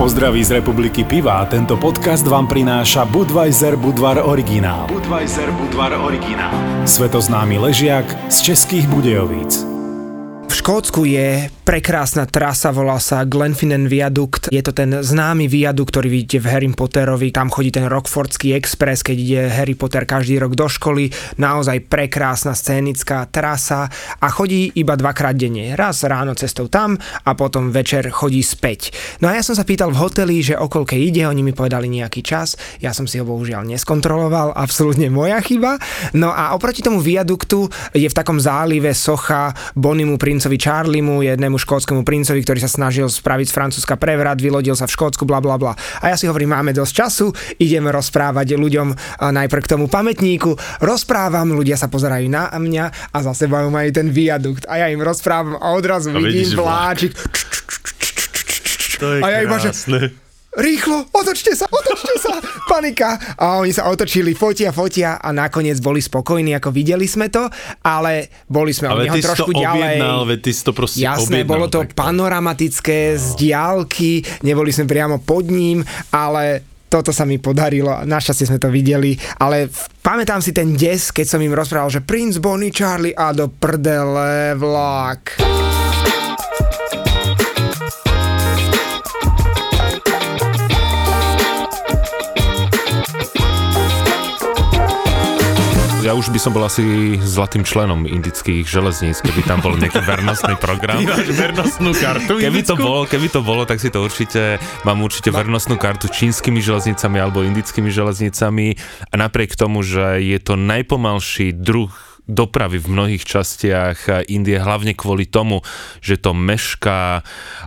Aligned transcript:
Pozdraví 0.00 0.44
z 0.44 0.50
republiky 0.50 1.04
Piva. 1.04 1.44
Tento 1.44 1.76
podcast 1.76 2.24
vám 2.24 2.48
prináša 2.48 3.04
Budweiser 3.04 3.76
Budvar 3.76 4.16
Originál. 4.24 4.88
Budweiser 4.88 5.52
Budvar 5.52 5.92
Originál. 5.92 6.56
Svetoznámy 6.88 7.60
ležiak 7.60 8.08
z 8.32 8.40
českých 8.40 8.88
Budejovíc. 8.88 9.69
V 10.50 10.58
Škótsku 10.58 11.06
je 11.06 11.46
prekrásna 11.62 12.26
trasa, 12.26 12.74
volá 12.74 12.98
sa 12.98 13.22
Glenfinnan 13.22 13.86
Viadukt. 13.86 14.50
Je 14.50 14.58
to 14.58 14.74
ten 14.74 14.90
známy 14.90 15.46
viadukt, 15.46 15.94
ktorý 15.94 16.10
vidíte 16.10 16.42
v 16.42 16.50
Harry 16.50 16.66
Potterovi. 16.74 17.30
Tam 17.30 17.54
chodí 17.54 17.70
ten 17.70 17.86
Rockfordský 17.86 18.58
Express, 18.58 19.06
keď 19.06 19.16
ide 19.22 19.40
Harry 19.46 19.78
Potter 19.78 20.02
každý 20.02 20.42
rok 20.42 20.58
do 20.58 20.66
školy. 20.66 21.14
Naozaj 21.38 21.86
prekrásna 21.86 22.58
scénická 22.58 23.30
trasa 23.30 23.86
a 24.18 24.26
chodí 24.26 24.74
iba 24.74 24.98
dvakrát 24.98 25.38
denne. 25.38 25.78
Raz 25.78 26.02
ráno 26.02 26.34
cestou 26.34 26.66
tam 26.66 26.98
a 26.98 27.30
potom 27.38 27.70
večer 27.70 28.10
chodí 28.10 28.42
späť. 28.42 28.90
No 29.22 29.30
a 29.30 29.38
ja 29.38 29.46
som 29.46 29.54
sa 29.54 29.62
pýtal 29.62 29.94
v 29.94 30.02
hoteli, 30.02 30.42
že 30.42 30.58
o 30.58 30.66
koľke 30.66 30.98
ide, 30.98 31.30
oni 31.30 31.46
mi 31.46 31.54
povedali 31.54 31.86
nejaký 31.86 32.26
čas. 32.26 32.58
Ja 32.82 32.90
som 32.90 33.06
si 33.06 33.22
ho 33.22 33.24
bohužiaľ 33.24 33.70
neskontroloval, 33.70 34.58
absolútne 34.58 35.14
moja 35.14 35.38
chyba. 35.46 35.78
No 36.10 36.34
a 36.34 36.58
oproti 36.58 36.82
tomu 36.82 36.98
viaduktu 36.98 37.70
je 37.94 38.10
v 38.10 38.18
takom 38.18 38.42
zálive 38.42 38.90
socha 38.98 39.54
Bonimu 39.78 40.18
princovi 40.40 40.56
Charliemu, 40.56 41.20
jednému 41.20 41.60
škótskému 41.60 42.00
princovi, 42.00 42.40
ktorý 42.40 42.64
sa 42.64 42.72
snažil 42.72 43.12
spraviť 43.12 43.52
z 43.52 43.56
Francúzska 43.60 44.00
prevrat, 44.00 44.40
vylodil 44.40 44.72
sa 44.72 44.88
v 44.88 44.96
Škótsku, 44.96 45.28
bla 45.28 45.36
bla 45.36 45.60
bla. 45.60 45.76
A 46.00 46.08
ja 46.08 46.16
si 46.16 46.24
hovorím, 46.24 46.56
máme 46.56 46.72
dosť 46.72 46.92
času, 46.96 47.28
ideme 47.60 47.92
rozprávať 47.92 48.56
ľuďom 48.56 49.20
najprv 49.20 49.60
k 49.60 49.68
tomu 49.76 49.92
pamätníku. 49.92 50.56
Rozprávam, 50.80 51.52
ľudia 51.52 51.76
sa 51.76 51.92
pozerajú 51.92 52.24
na 52.32 52.48
mňa 52.56 53.12
a 53.12 53.18
za 53.20 53.36
sebou 53.36 53.68
majú 53.68 53.92
ten 53.92 54.08
viadukt. 54.08 54.64
A 54.64 54.80
ja 54.80 54.88
im 54.88 55.04
rozprávam 55.04 55.60
a 55.60 55.76
odrazu 55.76 56.08
a 56.08 56.16
vidím 56.16 56.56
vláčik. 56.56 57.12
To 58.96 59.12
je 59.12 59.20
a 59.20 59.28
ja 59.28 59.38
iba, 59.44 59.60
že, 59.60 59.76
rýchlo, 60.58 61.06
otočte 61.14 61.54
sa, 61.54 61.66
otočte 61.70 62.14
sa, 62.18 62.42
panika. 62.66 63.38
A 63.38 63.62
oni 63.62 63.70
sa 63.70 63.86
otočili, 63.86 64.34
fotia, 64.34 64.74
fotia 64.74 65.22
a 65.22 65.30
nakoniec 65.30 65.78
boli 65.78 66.02
spokojní, 66.02 66.56
ako 66.58 66.74
videli 66.74 67.06
sme 67.06 67.30
to, 67.30 67.46
ale 67.86 68.26
boli 68.50 68.74
sme 68.74 68.90
ale 68.90 69.06
od 69.06 69.14
neho 69.14 69.16
trošku 69.22 69.52
to 69.54 69.62
ďalej. 69.62 69.98
objednal, 70.02 70.20
veď 70.26 70.38
ty 70.42 70.50
si 70.50 70.62
to 70.66 70.72
proste 70.74 70.98
Jasné, 70.98 71.46
objednal, 71.46 71.52
bolo 71.54 71.66
to 71.70 71.80
takto. 71.86 71.94
panoramatické 71.94 73.14
z 73.14 73.26
diálky, 73.38 74.26
neboli 74.42 74.74
sme 74.74 74.90
priamo 74.90 75.22
pod 75.22 75.46
ním, 75.46 75.86
ale 76.10 76.66
toto 76.90 77.14
sa 77.14 77.22
mi 77.22 77.38
podarilo, 77.38 78.02
našťastie 78.02 78.50
sme 78.50 78.58
to 78.58 78.66
videli, 78.66 79.14
ale 79.38 79.70
pamätám 80.02 80.42
si 80.42 80.50
ten 80.50 80.74
des, 80.74 81.14
keď 81.14 81.38
som 81.38 81.38
im 81.38 81.54
rozprával, 81.54 81.86
že 81.86 82.02
Prince 82.02 82.42
Bonnie 82.42 82.74
Charlie 82.74 83.14
a 83.14 83.30
do 83.30 83.46
prdele 83.46 84.58
vlak. 84.58 85.38
Ja 96.10 96.18
už 96.18 96.34
by 96.34 96.42
som 96.42 96.50
bol 96.50 96.66
asi 96.66 97.14
zlatým 97.22 97.62
členom 97.62 98.02
indických 98.02 98.66
železníc, 98.66 99.22
keby 99.22 99.46
tam 99.46 99.62
bol 99.62 99.78
nejaký 99.78 100.02
vernostný 100.02 100.58
program. 100.58 100.98
Ty 101.06 101.06
máš 101.06 101.30
vernostnú 101.30 101.94
kartu 101.94 102.34
Keby 102.34 102.66
to, 102.66 102.74
indickú? 102.74 102.82
bolo, 102.82 103.00
keby 103.06 103.26
to 103.30 103.40
bolo, 103.46 103.62
tak 103.62 103.78
si 103.78 103.94
to 103.94 104.02
určite, 104.02 104.58
mám 104.82 104.98
určite 105.06 105.30
vernostnú 105.30 105.78
kartu 105.78 106.10
čínskymi 106.10 106.58
železnicami 106.58 107.14
alebo 107.14 107.46
indickými 107.46 107.94
železnicami 107.94 108.74
a 109.06 109.14
napriek 109.22 109.54
tomu, 109.54 109.86
že 109.86 110.18
je 110.18 110.42
to 110.42 110.58
najpomalší 110.58 111.54
druh 111.54 111.94
dopravy 112.26 112.82
v 112.82 112.88
mnohých 112.90 113.24
častiach 113.24 114.26
Indie, 114.26 114.58
hlavne 114.58 114.96
kvôli 114.96 115.28
tomu, 115.28 115.62
že 116.02 116.18
to 116.18 116.34
mešká 116.36 117.22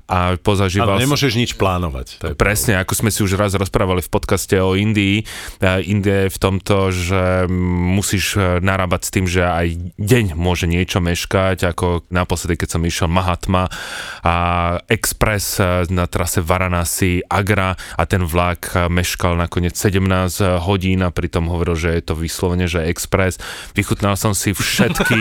a 0.10 0.36
pozažíval 0.36 1.00
Ale 1.00 1.06
nemôžeš 1.08 1.34
nič 1.40 1.52
plánovať. 1.56 2.08
To 2.20 2.26
Presne, 2.36 2.76
ako 2.82 2.94
sme 2.94 3.10
si 3.10 3.24
už 3.24 3.40
raz 3.40 3.56
rozprávali 3.56 4.04
v 4.04 4.12
podcaste 4.12 4.60
o 4.60 4.76
Indii. 4.76 5.24
A 5.64 5.80
India 5.80 6.28
je 6.28 6.36
v 6.36 6.40
tomto, 6.42 6.92
že 6.92 7.48
musíš 7.48 8.36
e, 8.36 8.60
narábať 8.60 9.02
s 9.08 9.10
tým, 9.14 9.26
že 9.30 9.48
aj 9.48 9.96
deň 9.96 10.26
môže 10.36 10.68
niečo 10.68 11.00
meškať, 11.00 11.72
ako 11.72 12.04
naposledy, 12.12 12.60
keď 12.60 12.70
som 12.76 12.84
išiel 12.84 13.08
Mahatma 13.08 13.72
a 14.28 14.36
Express 14.92 15.64
e, 15.64 15.88
na 15.88 16.10
trase 16.12 16.44
Varanasi 16.44 17.24
Agra 17.32 17.80
a 17.96 18.04
ten 18.04 18.28
vlak 18.28 18.76
e, 18.76 18.92
meškal 18.92 19.40
nakoniec 19.40 19.80
17 19.80 20.60
hodín 20.68 21.00
a 21.08 21.16
pritom 21.16 21.48
hovoril, 21.48 21.80
že 21.80 21.90
je 21.96 22.04
to 22.04 22.14
vyslovene, 22.20 22.68
že 22.68 22.84
Express. 22.92 23.40
Vychutnal 23.72 24.20
som 24.20 24.36
si 24.36 24.43
všetky 24.52 25.20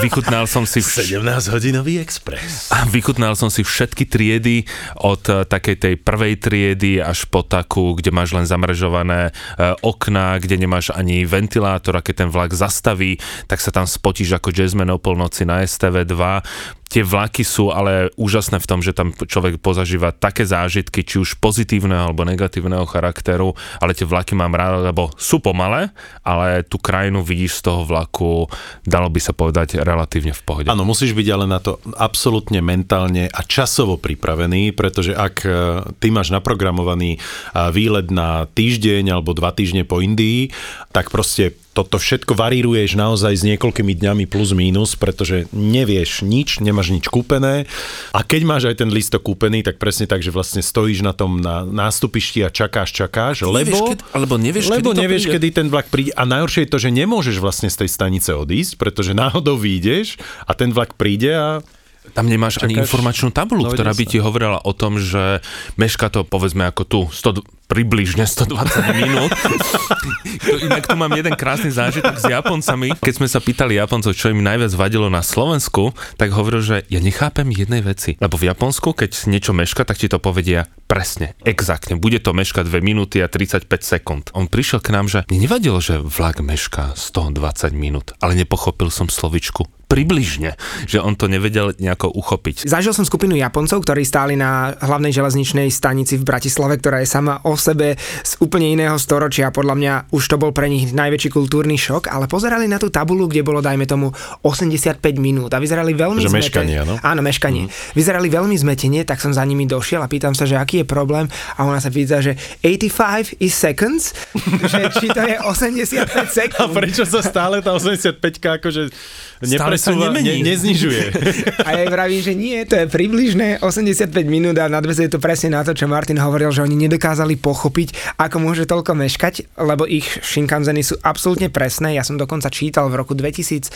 vychutnal 0.00 0.48
som 0.48 0.64
si 0.64 0.80
vš- 0.80 1.20
17-hodinový 1.20 2.00
expres. 2.00 2.72
a 2.72 2.88
vychutnal 2.88 3.36
som 3.36 3.52
si 3.52 3.60
všetky 3.60 4.08
triedy 4.08 4.64
od 4.98 5.22
eh, 5.28 5.44
takej 5.44 5.76
tej 5.76 5.94
prvej 6.00 6.40
triedy 6.40 6.98
až 6.98 7.28
po 7.28 7.44
takú, 7.44 7.94
kde 7.94 8.08
máš 8.08 8.32
len 8.32 8.48
zamrežované 8.48 9.30
eh, 9.30 9.76
okná, 9.84 10.40
kde 10.40 10.56
nemáš 10.56 10.90
ani 10.90 11.28
ventilátor 11.28 12.00
a 12.00 12.04
keď 12.04 12.26
ten 12.26 12.30
vlak 12.32 12.56
zastaví, 12.56 13.20
tak 13.46 13.60
sa 13.60 13.68
tam 13.68 13.84
spotíš 13.84 14.32
ako 14.34 14.48
jazzman 14.50 14.88
o 14.90 14.98
polnoci 14.98 15.44
na 15.44 15.60
STV2. 15.60 16.42
Tie 16.92 17.00
vlaky 17.00 17.40
sú 17.40 17.72
ale 17.72 18.12
úžasné 18.20 18.60
v 18.60 18.68
tom, 18.68 18.84
že 18.84 18.92
tam 18.92 19.16
človek 19.16 19.56
pozažíva 19.64 20.12
také 20.12 20.44
zážitky, 20.44 21.00
či 21.00 21.24
už 21.24 21.40
pozitívneho 21.40 22.12
alebo 22.12 22.28
negatívneho 22.28 22.84
charakteru, 22.84 23.56
ale 23.80 23.96
tie 23.96 24.04
vlaky 24.04 24.36
mám 24.36 24.52
rád, 24.52 24.92
lebo 24.92 25.08
sú 25.16 25.40
pomalé, 25.40 25.88
ale 26.20 26.60
tú 26.68 26.76
krajinu 26.76 27.24
vidíš 27.24 27.64
z 27.64 27.72
toho 27.72 27.88
vlaku, 27.88 28.44
dalo 28.84 29.08
by 29.08 29.20
sa 29.24 29.32
povedať, 29.32 29.80
relatívne 29.80 30.36
v 30.36 30.42
pohode. 30.44 30.68
Áno, 30.68 30.84
musíš 30.84 31.16
byť 31.16 31.28
ale 31.32 31.48
na 31.48 31.64
to 31.64 31.80
absolútne 31.96 32.60
mentálne 32.60 33.32
a 33.32 33.40
časovo 33.40 33.96
pripravený, 33.96 34.76
pretože 34.76 35.16
ak 35.16 35.34
e, 35.48 35.50
ty 35.96 36.12
máš 36.12 36.28
naprogramovaný 36.28 37.16
e, 37.16 37.18
výlet 37.72 38.12
na 38.12 38.44
týždeň 38.52 39.16
alebo 39.16 39.32
dva 39.32 39.56
týždne 39.56 39.88
po 39.88 40.04
Indii, 40.04 40.52
tak 40.92 41.08
proste 41.08 41.56
toto 41.72 41.96
všetko 41.96 42.32
varíruješ 42.32 42.94
naozaj 42.94 43.32
s 43.32 43.42
niekoľkými 43.44 43.92
dňami 43.94 44.24
plus 44.24 44.52
mínus, 44.52 44.92
pretože 44.92 45.48
nevieš 45.50 46.20
nič, 46.20 46.58
nemáš 46.58 46.90
nič 46.90 47.06
kúpené 47.06 47.64
a 48.10 48.20
keď 48.20 48.40
máš 48.42 48.62
aj 48.66 48.76
ten 48.76 48.88
listok 48.88 49.24
kúpený, 49.24 49.60
tak 49.60 49.76
presne 49.76 50.04
tak, 50.04 50.20
že 50.20 50.28
vlastne 50.28 50.60
stojíš 50.60 51.00
na 51.00 51.10
tom 51.10 51.38
na 51.38 51.64
nástupišti 51.64 52.40
a 52.40 52.48
čakáš, 52.48 52.92
čakáš, 52.94 53.42
Nevieš, 53.42 53.56
lebo... 53.72 53.76
keď- 53.88 54.04
alebo 54.12 54.34
nevieš, 54.36 54.64
lebo 54.68 54.90
kedy 54.90 55.00
nevieš, 55.00 55.22
príde. 55.22 55.34
kedy 55.34 55.48
ten 55.50 55.66
vlak 55.66 55.86
príde. 55.88 56.12
A 56.12 56.22
najhoršie 56.22 56.62
je 56.62 56.70
to, 56.70 56.78
že 56.78 56.90
nemôžeš 56.90 57.36
vlastne 57.36 57.66
z 57.66 57.76
tej 57.78 57.90
stanice 57.90 58.30
odísť, 58.30 58.76
pretože 58.76 59.12
náhodou 59.12 59.56
vyjdeš 59.56 60.16
a 60.42 60.52
ten 60.52 60.68
vlak 60.68 60.92
príde 60.92 61.32
a 61.32 61.64
Tam 62.10 62.26
nemáš 62.26 62.58
ani 62.58 62.74
Čakáš? 62.74 62.84
informačnú 62.84 63.28
tabulu, 63.30 63.62
No, 63.62 63.70
ktorá 63.70 63.90
by 63.90 64.04
ti 64.04 64.18
hovorila 64.18 64.58
o 64.58 64.72
tom, 64.72 64.98
že 64.98 65.38
meška 65.76 66.10
to 66.10 66.20
povedzme 66.22 66.66
ako 66.66 66.82
tu, 66.82 67.00
100, 67.06 67.40
približne 67.66 68.28
120 68.28 69.00
minút. 69.00 69.32
Inak 70.62 70.84
tu 70.86 70.94
mám 70.98 71.12
jeden 71.14 71.34
krásny 71.34 71.72
zážitok 71.72 72.20
s 72.20 72.24
Japoncami. 72.28 72.94
Keď 73.00 73.14
sme 73.16 73.28
sa 73.30 73.40
pýtali 73.40 73.78
Japoncov, 73.78 74.12
čo 74.12 74.28
im 74.28 74.44
najviac 74.44 74.72
vadilo 74.76 75.08
na 75.08 75.24
Slovensku, 75.24 75.96
tak 76.20 76.34
hovoril, 76.36 76.60
že 76.60 76.76
ja 76.92 77.00
nechápem 77.00 77.48
jednej 77.48 77.80
veci. 77.80 78.20
Lebo 78.20 78.36
v 78.36 78.52
Japonsku, 78.52 78.92
keď 78.92 79.30
niečo 79.30 79.56
meška, 79.56 79.88
tak 79.88 79.96
ti 79.96 80.10
to 80.10 80.20
povedia 80.20 80.68
presne, 80.90 81.32
exaktne. 81.48 81.96
Bude 81.96 82.20
to 82.20 82.36
meškať 82.36 82.68
2 82.68 82.84
minúty 82.84 83.24
a 83.24 83.30
35 83.30 83.64
sekúnd. 83.80 84.24
On 84.36 84.44
prišiel 84.44 84.84
k 84.84 84.92
nám, 84.92 85.08
že 85.08 85.24
nevadilo, 85.32 85.80
že 85.80 85.96
vlak 85.96 86.44
meška 86.44 86.92
120 86.92 87.72
minút, 87.72 88.12
ale 88.20 88.36
nepochopil 88.36 88.92
som 88.92 89.08
slovičku 89.08 89.64
približne, 89.92 90.56
že 90.88 91.04
on 91.04 91.12
to 91.20 91.28
nevedel 91.28 91.76
nejako 91.76 92.08
uchopiť. 92.16 92.64
Zažil 92.64 92.96
som 92.96 93.04
skupinu 93.04 93.36
Japoncov, 93.36 93.84
ktorí 93.84 94.08
stáli 94.08 94.40
na 94.40 94.72
hlavnej 94.80 95.12
železničnej 95.12 95.68
stanici 95.68 96.16
v 96.16 96.24
Bratislave, 96.24 96.80
ktorá 96.80 97.04
je 97.04 97.12
sama 97.12 97.44
o 97.44 97.52
sebe 97.62 97.86
z 98.20 98.32
úplne 98.38 98.66
iného 98.68 98.96
storočia. 98.96 99.48
Podľa 99.48 99.74
mňa 99.74 99.92
už 100.10 100.22
to 100.26 100.36
bol 100.36 100.50
pre 100.50 100.66
nich 100.66 100.90
najväčší 100.90 101.30
kultúrny 101.30 101.76
šok, 101.76 102.06
ale 102.06 102.26
pozerali 102.26 102.66
na 102.66 102.76
tú 102.76 102.88
tabulu, 102.88 103.24
kde 103.24 103.40
bolo, 103.40 103.60
dajme 103.60 103.84
tomu, 103.84 104.10
85 104.42 104.98
minút 105.16 105.48
a 105.48 105.58
vyzerali 105.58 105.92
veľmi 105.92 106.18
Že 106.18 106.28
zmete- 106.28 106.42
meškanie, 106.50 106.76
áno? 106.78 106.94
Áno, 106.98 107.20
meškanie. 107.20 107.62
Mm. 107.64 107.70
Vyzerali 107.92 108.28
veľmi 108.28 108.56
zmetene, 108.56 109.00
tak 109.02 109.18
som 109.18 109.30
za 109.30 109.42
nimi 109.42 109.64
došiel 109.64 109.98
a 109.98 110.06
pýtam 110.06 110.32
sa, 110.32 110.42
že 110.42 110.54
aký 110.54 110.82
je 110.82 110.86
problém 110.88 111.24
a 111.54 111.62
ona 111.62 111.78
sa 111.78 111.88
pýta, 111.88 112.18
že 112.18 112.34
85 112.60 113.38
is 113.38 113.54
seconds, 113.54 114.10
že 114.64 114.80
či 114.92 115.06
to 115.08 115.22
je 115.22 115.36
85 115.38 116.10
A 116.12 116.26
sekúnd. 116.26 116.72
prečo 116.72 117.04
sa 117.04 117.20
stále 117.20 117.60
tá 117.60 117.70
85 117.70 118.18
akože 118.52 118.82
nepresúva, 119.42 120.10
ne, 120.10 120.22
neznižuje? 120.40 121.02
A 121.66 121.70
ja 121.72 121.80
jej 121.80 121.90
vravím, 121.90 122.20
že 122.20 122.32
nie, 122.32 122.56
to 122.62 122.74
je 122.76 122.86
približné 122.86 123.58
85 123.58 124.08
minút 124.24 124.56
a 124.56 124.66
nadvezuje 124.66 125.06
to 125.08 125.18
presne 125.18 125.50
na 125.50 125.62
to, 125.62 125.72
čo 125.72 125.86
Martin 125.86 126.16
hovoril, 126.16 126.48
že 126.48 126.62
oni 126.62 126.78
nedokázali 126.80 127.41
pochopiť, 127.42 128.16
ako 128.22 128.36
môže 128.38 128.70
toľko 128.70 128.94
meškať, 128.94 129.58
lebo 129.58 129.82
ich 129.84 130.06
Shinkanzeny 130.22 130.86
sú 130.86 130.94
absolútne 131.02 131.50
presné. 131.50 131.98
Ja 131.98 132.06
som 132.06 132.14
dokonca 132.14 132.48
čítal 132.54 132.86
v 132.86 133.02
roku 133.02 133.18
2016, 133.18 133.74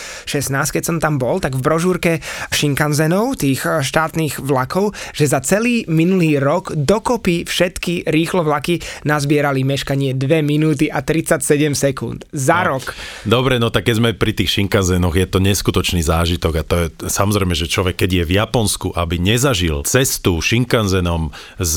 keď 0.70 0.82
som 0.86 0.96
tam 1.02 1.18
bol, 1.18 1.42
tak 1.42 1.58
v 1.58 1.64
brožúrke 1.66 2.22
Shinkanzenov, 2.54 3.42
tých 3.42 3.66
eh, 3.66 3.82
štátnych 3.82 4.38
vlakov, 4.38 4.94
že 5.10 5.26
za 5.26 5.42
celý 5.42 5.82
minulý 5.90 6.38
rok 6.38 6.70
dokopy 6.72 7.42
všetky 7.42 8.06
rýchlo 8.06 8.46
vlaky 8.46 8.78
nazbierali 9.02 9.66
meškanie 9.66 10.14
2 10.14 10.46
minúty 10.46 10.86
a 10.86 11.02
37 11.02 11.42
sekúnd. 11.74 12.22
Za 12.30 12.62
no. 12.62 12.78
rok. 12.78 12.94
Dobre, 13.26 13.58
no 13.58 13.74
tak 13.74 13.90
keď 13.90 13.94
sme 13.98 14.10
pri 14.14 14.36
tých 14.36 14.54
Shinkazenoch, 14.54 15.18
je 15.18 15.26
to 15.26 15.42
neskutočný 15.42 16.04
zážitok 16.04 16.54
a 16.60 16.62
to 16.62 16.74
je 16.76 16.86
samozrejme, 17.10 17.56
že 17.56 17.66
človek, 17.66 18.06
keď 18.06 18.22
je 18.22 18.24
v 18.28 18.32
Japonsku, 18.38 18.92
aby 18.94 19.18
nezažil 19.18 19.82
cestu 19.88 20.38
Shinkanzenom 20.38 21.32
z 21.58 21.76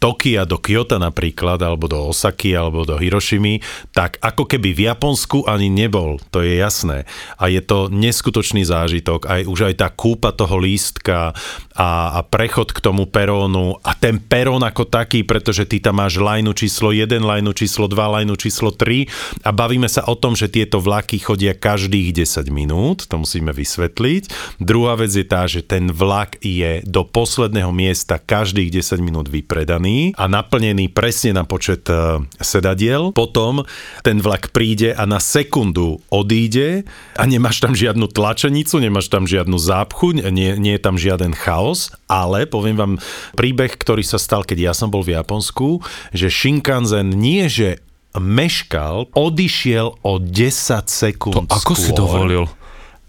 Tokia 0.00 0.48
do 0.48 0.56
Kyoto 0.56 0.96
napríklad, 0.96 1.19
alebo 1.20 1.86
do 1.86 2.08
Osaky, 2.08 2.56
alebo 2.56 2.88
do 2.88 2.96
Hirošimy, 2.96 3.60
tak 3.92 4.16
ako 4.24 4.48
keby 4.48 4.72
v 4.72 4.80
Japonsku 4.88 5.44
ani 5.44 5.68
nebol, 5.68 6.16
to 6.32 6.40
je 6.40 6.56
jasné. 6.58 7.04
A 7.36 7.52
je 7.52 7.60
to 7.60 7.92
neskutočný 7.92 8.64
zážitok, 8.64 9.28
aj 9.28 9.42
už 9.44 9.60
aj 9.70 9.74
tá 9.78 9.88
kúpa 9.92 10.32
toho 10.32 10.56
lístka 10.56 11.36
a, 11.76 11.90
a 12.16 12.20
prechod 12.24 12.72
k 12.72 12.80
tomu 12.80 13.08
perónu 13.08 13.76
a 13.80 13.96
ten 13.96 14.20
perón 14.20 14.64
ako 14.64 14.88
taký, 14.88 15.24
pretože 15.24 15.64
ty 15.64 15.80
tam 15.80 16.00
máš 16.00 16.20
lajnu 16.20 16.52
číslo 16.52 16.92
1, 16.92 17.20
lajnu 17.20 17.52
číslo 17.56 17.88
2, 17.88 17.96
lajnu 18.20 18.34
číslo 18.36 18.72
3 18.72 19.44
a 19.44 19.50
bavíme 19.50 19.88
sa 19.88 20.04
o 20.08 20.14
tom, 20.16 20.36
že 20.36 20.52
tieto 20.52 20.80
vlaky 20.80 21.20
chodia 21.20 21.56
každých 21.56 22.24
10 22.24 22.48
minút, 22.52 23.08
to 23.08 23.16
musíme 23.20 23.52
vysvetliť. 23.52 24.56
Druhá 24.60 24.96
vec 25.00 25.12
je 25.12 25.26
tá, 25.26 25.48
že 25.48 25.64
ten 25.64 25.88
vlak 25.88 26.40
je 26.40 26.84
do 26.84 27.02
posledného 27.04 27.72
miesta 27.72 28.20
každých 28.20 28.80
10 28.80 29.00
minút 29.00 29.26
vypredaný 29.26 30.12
a 30.14 30.28
naplnený 30.28 30.92
presne 31.10 31.34
na 31.34 31.42
počet 31.42 31.90
uh, 31.90 32.22
sedadiel. 32.38 33.10
Potom 33.10 33.66
ten 34.06 34.22
vlak 34.22 34.54
príde 34.54 34.94
a 34.94 35.10
na 35.10 35.18
sekundu 35.18 35.98
odíde 36.06 36.86
a 37.18 37.26
nemáš 37.26 37.58
tam 37.58 37.74
žiadnu 37.74 38.06
tlačenicu, 38.14 38.78
nemáš 38.78 39.10
tam 39.10 39.26
žiadnu 39.26 39.58
zápchu, 39.58 40.14
nie, 40.14 40.54
nie 40.54 40.78
je 40.78 40.82
tam 40.86 40.94
žiaden 40.94 41.34
chaos, 41.34 41.90
ale 42.06 42.46
poviem 42.46 42.78
vám 42.78 42.94
príbeh, 43.34 43.74
ktorý 43.74 44.06
sa 44.06 44.22
stal, 44.22 44.46
keď 44.46 44.70
ja 44.70 44.72
som 44.72 44.86
bol 44.86 45.02
v 45.02 45.18
Japonsku, 45.18 45.82
že 46.14 46.30
Shinkansen 46.30 47.10
nie, 47.10 47.50
že 47.50 47.82
meškal, 48.14 49.10
odišiel 49.10 49.98
o 50.06 50.12
10 50.22 50.86
sekúnd 50.86 51.34
To 51.34 51.42
ako 51.42 51.74
skôr. 51.74 51.82
si 51.82 51.90
dovolil? 51.90 52.46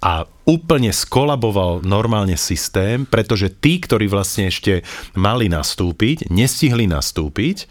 A 0.02 0.26
úplne 0.50 0.90
skolaboval 0.90 1.86
normálne 1.86 2.34
systém, 2.34 3.06
pretože 3.06 3.54
tí, 3.54 3.78
ktorí 3.78 4.10
vlastne 4.10 4.50
ešte 4.50 4.82
mali 5.14 5.46
nastúpiť, 5.46 6.34
nestihli 6.34 6.90
nastúpiť 6.90 7.70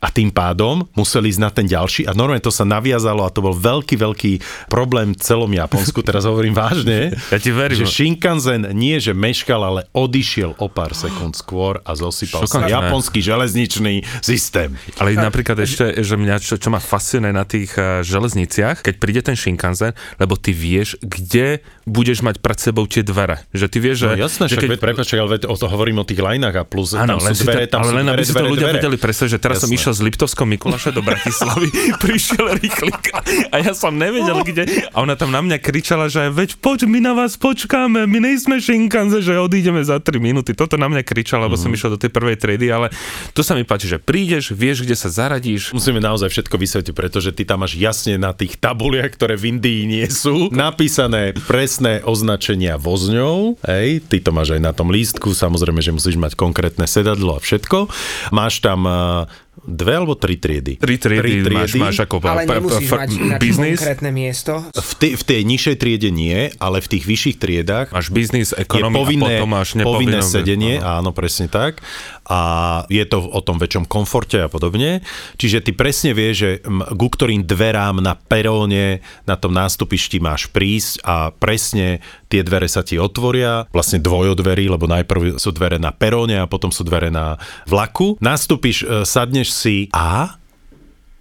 a 0.00 0.08
tým 0.08 0.32
pádom 0.32 0.88
museli 0.96 1.28
ísť 1.28 1.40
na 1.40 1.50
ten 1.52 1.68
ďalší. 1.68 2.08
A 2.08 2.16
normálne 2.16 2.40
to 2.40 2.48
sa 2.48 2.64
naviazalo 2.64 3.22
a 3.22 3.30
to 3.30 3.44
bol 3.44 3.52
veľký, 3.52 4.00
veľký 4.00 4.32
problém 4.72 5.12
v 5.12 5.20
celom 5.20 5.52
Japonsku, 5.52 6.00
teraz 6.00 6.24
hovorím 6.24 6.56
vážne, 6.56 7.12
Ja 7.28 7.38
ti 7.38 7.52
verím. 7.52 7.84
že 7.84 7.86
Shinkansen 7.86 8.72
nie, 8.72 8.96
že 8.96 9.12
meškal, 9.12 9.60
ale 9.60 9.80
odišiel 9.92 10.56
o 10.56 10.66
pár 10.72 10.96
sekúnd 10.96 11.36
skôr 11.36 11.84
a 11.84 11.92
zosypal 11.92 12.48
sa. 12.48 12.64
Japonský 12.64 13.20
železničný 13.20 14.02
systém. 14.24 14.72
Ale 14.96 15.12
napríklad 15.14 15.60
ešte, 15.60 16.00
že 16.00 16.16
mňa, 16.16 16.36
čo, 16.40 16.56
čo 16.56 16.72
ma 16.72 16.80
fascinuje 16.80 17.36
na 17.36 17.44
tých 17.44 17.76
uh, 17.76 18.00
železniciach, 18.00 18.80
keď 18.80 18.94
príde 18.96 19.20
ten 19.20 19.36
Shinkansen, 19.36 19.92
lebo 20.16 20.40
ty 20.40 20.56
vieš, 20.56 20.96
kde 21.04 21.60
budeš 21.90 22.22
mať 22.22 22.38
pred 22.38 22.54
sebou 22.56 22.86
tie 22.86 23.02
dvere. 23.02 23.42
Že 23.50 23.66
ty 23.66 23.78
vieš, 23.78 23.96
že... 23.98 24.08
No 24.08 24.22
jasné, 24.22 24.44
že 24.46 24.54
keď... 24.54 24.78
prepáč, 24.78 25.10
ale 25.12 25.42
o 25.42 25.56
to 25.56 25.66
hovorím 25.66 25.98
o 25.98 26.06
tých 26.06 26.18
lajnách 26.18 26.54
a 26.54 26.64
plus 26.64 26.94
Áno, 26.94 27.18
tam 27.18 27.20
len 27.20 27.34
sú 27.34 27.42
dvere, 27.42 27.66
tam 27.66 27.82
ale 27.82 27.88
sú 27.88 27.92
len 27.92 28.04
dvere, 28.04 28.14
aby 28.14 28.22
si 28.22 28.32
to 28.32 28.46
ľudia 28.46 28.64
dvere. 28.64 28.78
vedeli 28.78 28.96
predstaviť, 28.96 29.30
že 29.30 29.40
teraz 29.40 29.56
som 29.58 29.66
Jasné. 29.66 29.76
išiel 29.76 29.92
z 29.92 30.00
Liptovského 30.06 30.46
Mikuláša 30.48 30.90
do 30.90 31.02
Bratislavy, 31.02 31.68
prišiel 32.04 32.46
rýchlik 32.56 33.02
a 33.48 33.56
ja 33.58 33.72
som 33.72 33.92
nevedel 33.92 34.38
kde. 34.40 34.62
A 34.88 35.02
ona 35.02 35.14
tam 35.14 35.28
na 35.28 35.40
mňa 35.40 35.58
kričala, 35.58 36.06
že 36.06 36.30
veď 36.30 36.56
poď, 36.56 36.86
my 36.86 36.98
na 37.00 37.12
vás 37.12 37.34
počkáme, 37.34 38.06
my 38.06 38.18
nejsme 38.22 38.56
Shinkansen, 38.56 39.20
že 39.20 39.34
odídeme 39.34 39.82
za 39.82 39.98
3 39.98 40.14
minúty. 40.16 40.52
Toto 40.52 40.76
na 40.76 40.86
mňa 40.86 41.02
kričala, 41.02 41.44
lebo 41.44 41.56
Mhm. 41.56 41.62
som 41.62 41.70
išiel 41.70 41.90
do 41.90 41.98
tej 41.98 42.08
prvej 42.08 42.36
triedy, 42.36 42.68
ale 42.68 42.92
to 43.32 43.42
sa 43.42 43.52
mi 43.52 43.62
páči, 43.62 43.86
že 43.86 43.98
prídeš, 43.98 44.52
vieš, 44.52 44.80
kde 44.80 44.94
sa 44.94 45.08
zaradíš, 45.08 45.72
Musíme 45.72 45.98
naozaj 45.98 46.28
všetko 46.28 46.54
vysvetliť, 46.54 46.94
pretože 46.94 47.30
ty 47.30 47.42
tam 47.42 47.60
máš 47.60 47.74
jasne 47.74 48.14
na 48.14 48.30
tých 48.30 48.54
tabuliach, 48.56 49.10
ktoré 49.10 49.34
v 49.34 49.50
Indii 49.50 49.82
nie 49.86 50.06
sú, 50.06 50.48
napísané 50.50 51.32
presné 51.80 52.04
označenia 52.04 52.76
vozňov, 52.76 53.56
hej, 53.64 54.04
ty 54.04 54.20
to 54.20 54.36
máš 54.36 54.52
aj 54.52 54.60
na 54.60 54.76
tom 54.76 54.92
lístku, 54.92 55.32
samozrejme, 55.32 55.80
že 55.80 55.96
musíš 55.96 56.20
mať 56.20 56.36
konkrétne 56.36 56.84
sedadlo 56.84 57.40
a 57.40 57.40
všetko. 57.40 57.88
Máš 58.36 58.60
tam 58.60 58.84
eh, 58.84 59.24
dve 59.64 59.92
alebo 60.00 60.16
tri 60.16 60.40
triedy. 60.40 60.80
tri 60.80 60.96
triedy, 60.96 61.44
máš, 61.52 61.76
máš 61.76 61.98
ako 62.02 62.24
Ale 62.24 62.48
pr- 62.48 62.56
nemusíš 62.60 62.88
pr- 62.88 63.00
mať 63.04 63.10
ináč 63.12 63.40
biznis, 63.40 63.78
konkrétne 63.80 64.10
miesto. 64.10 64.52
V, 64.72 64.92
tej, 64.96 65.12
v 65.20 65.22
tej 65.24 65.40
nižšej 65.44 65.76
triede 65.76 66.10
nie, 66.10 66.38
ale 66.56 66.80
v 66.80 66.88
tých 66.88 67.04
vyšších 67.04 67.36
triedách 67.36 67.86
máš 67.92 68.08
biznis, 68.08 68.50
ekonomia 68.56 68.96
povinné, 68.96 69.24
a 69.24 69.38
potom 69.40 69.50
máš 69.52 69.68
povinné 69.76 70.20
sedenie, 70.24 70.74
Áno. 70.80 71.08
áno, 71.08 71.10
presne 71.12 71.46
tak. 71.46 71.84
A 72.30 72.40
je 72.86 73.02
to 73.04 73.20
o 73.20 73.40
tom 73.42 73.58
väčšom 73.58 73.90
komforte 73.90 74.38
a 74.38 74.46
podobne. 74.46 75.02
Čiže 75.34 75.66
ty 75.66 75.70
presne 75.74 76.14
vieš, 76.14 76.34
že 76.38 76.50
ku 76.94 77.08
ktorým 77.10 77.42
dverám 77.42 77.98
na 77.98 78.14
peróne, 78.14 79.02
na 79.26 79.34
tom 79.34 79.50
nástupišti 79.50 80.22
máš 80.22 80.46
prísť 80.46 81.02
a 81.02 81.34
presne 81.34 81.98
tie 82.30 82.46
dvere 82.46 82.70
sa 82.70 82.86
ti 82.86 82.94
otvoria, 82.94 83.66
vlastne 83.74 83.98
dvojodverí, 83.98 84.70
lebo 84.70 84.86
najprv 84.86 85.36
sú 85.36 85.50
dvere 85.50 85.82
na 85.82 85.90
peróne 85.90 86.38
a 86.38 86.46
potom 86.46 86.70
sú 86.70 86.86
dvere 86.86 87.10
na 87.10 87.34
vlaku. 87.66 88.14
Nastúpiš, 88.22 88.86
e, 88.86 89.02
sadneš 89.02 89.50
si 89.50 89.90
a 89.90 90.38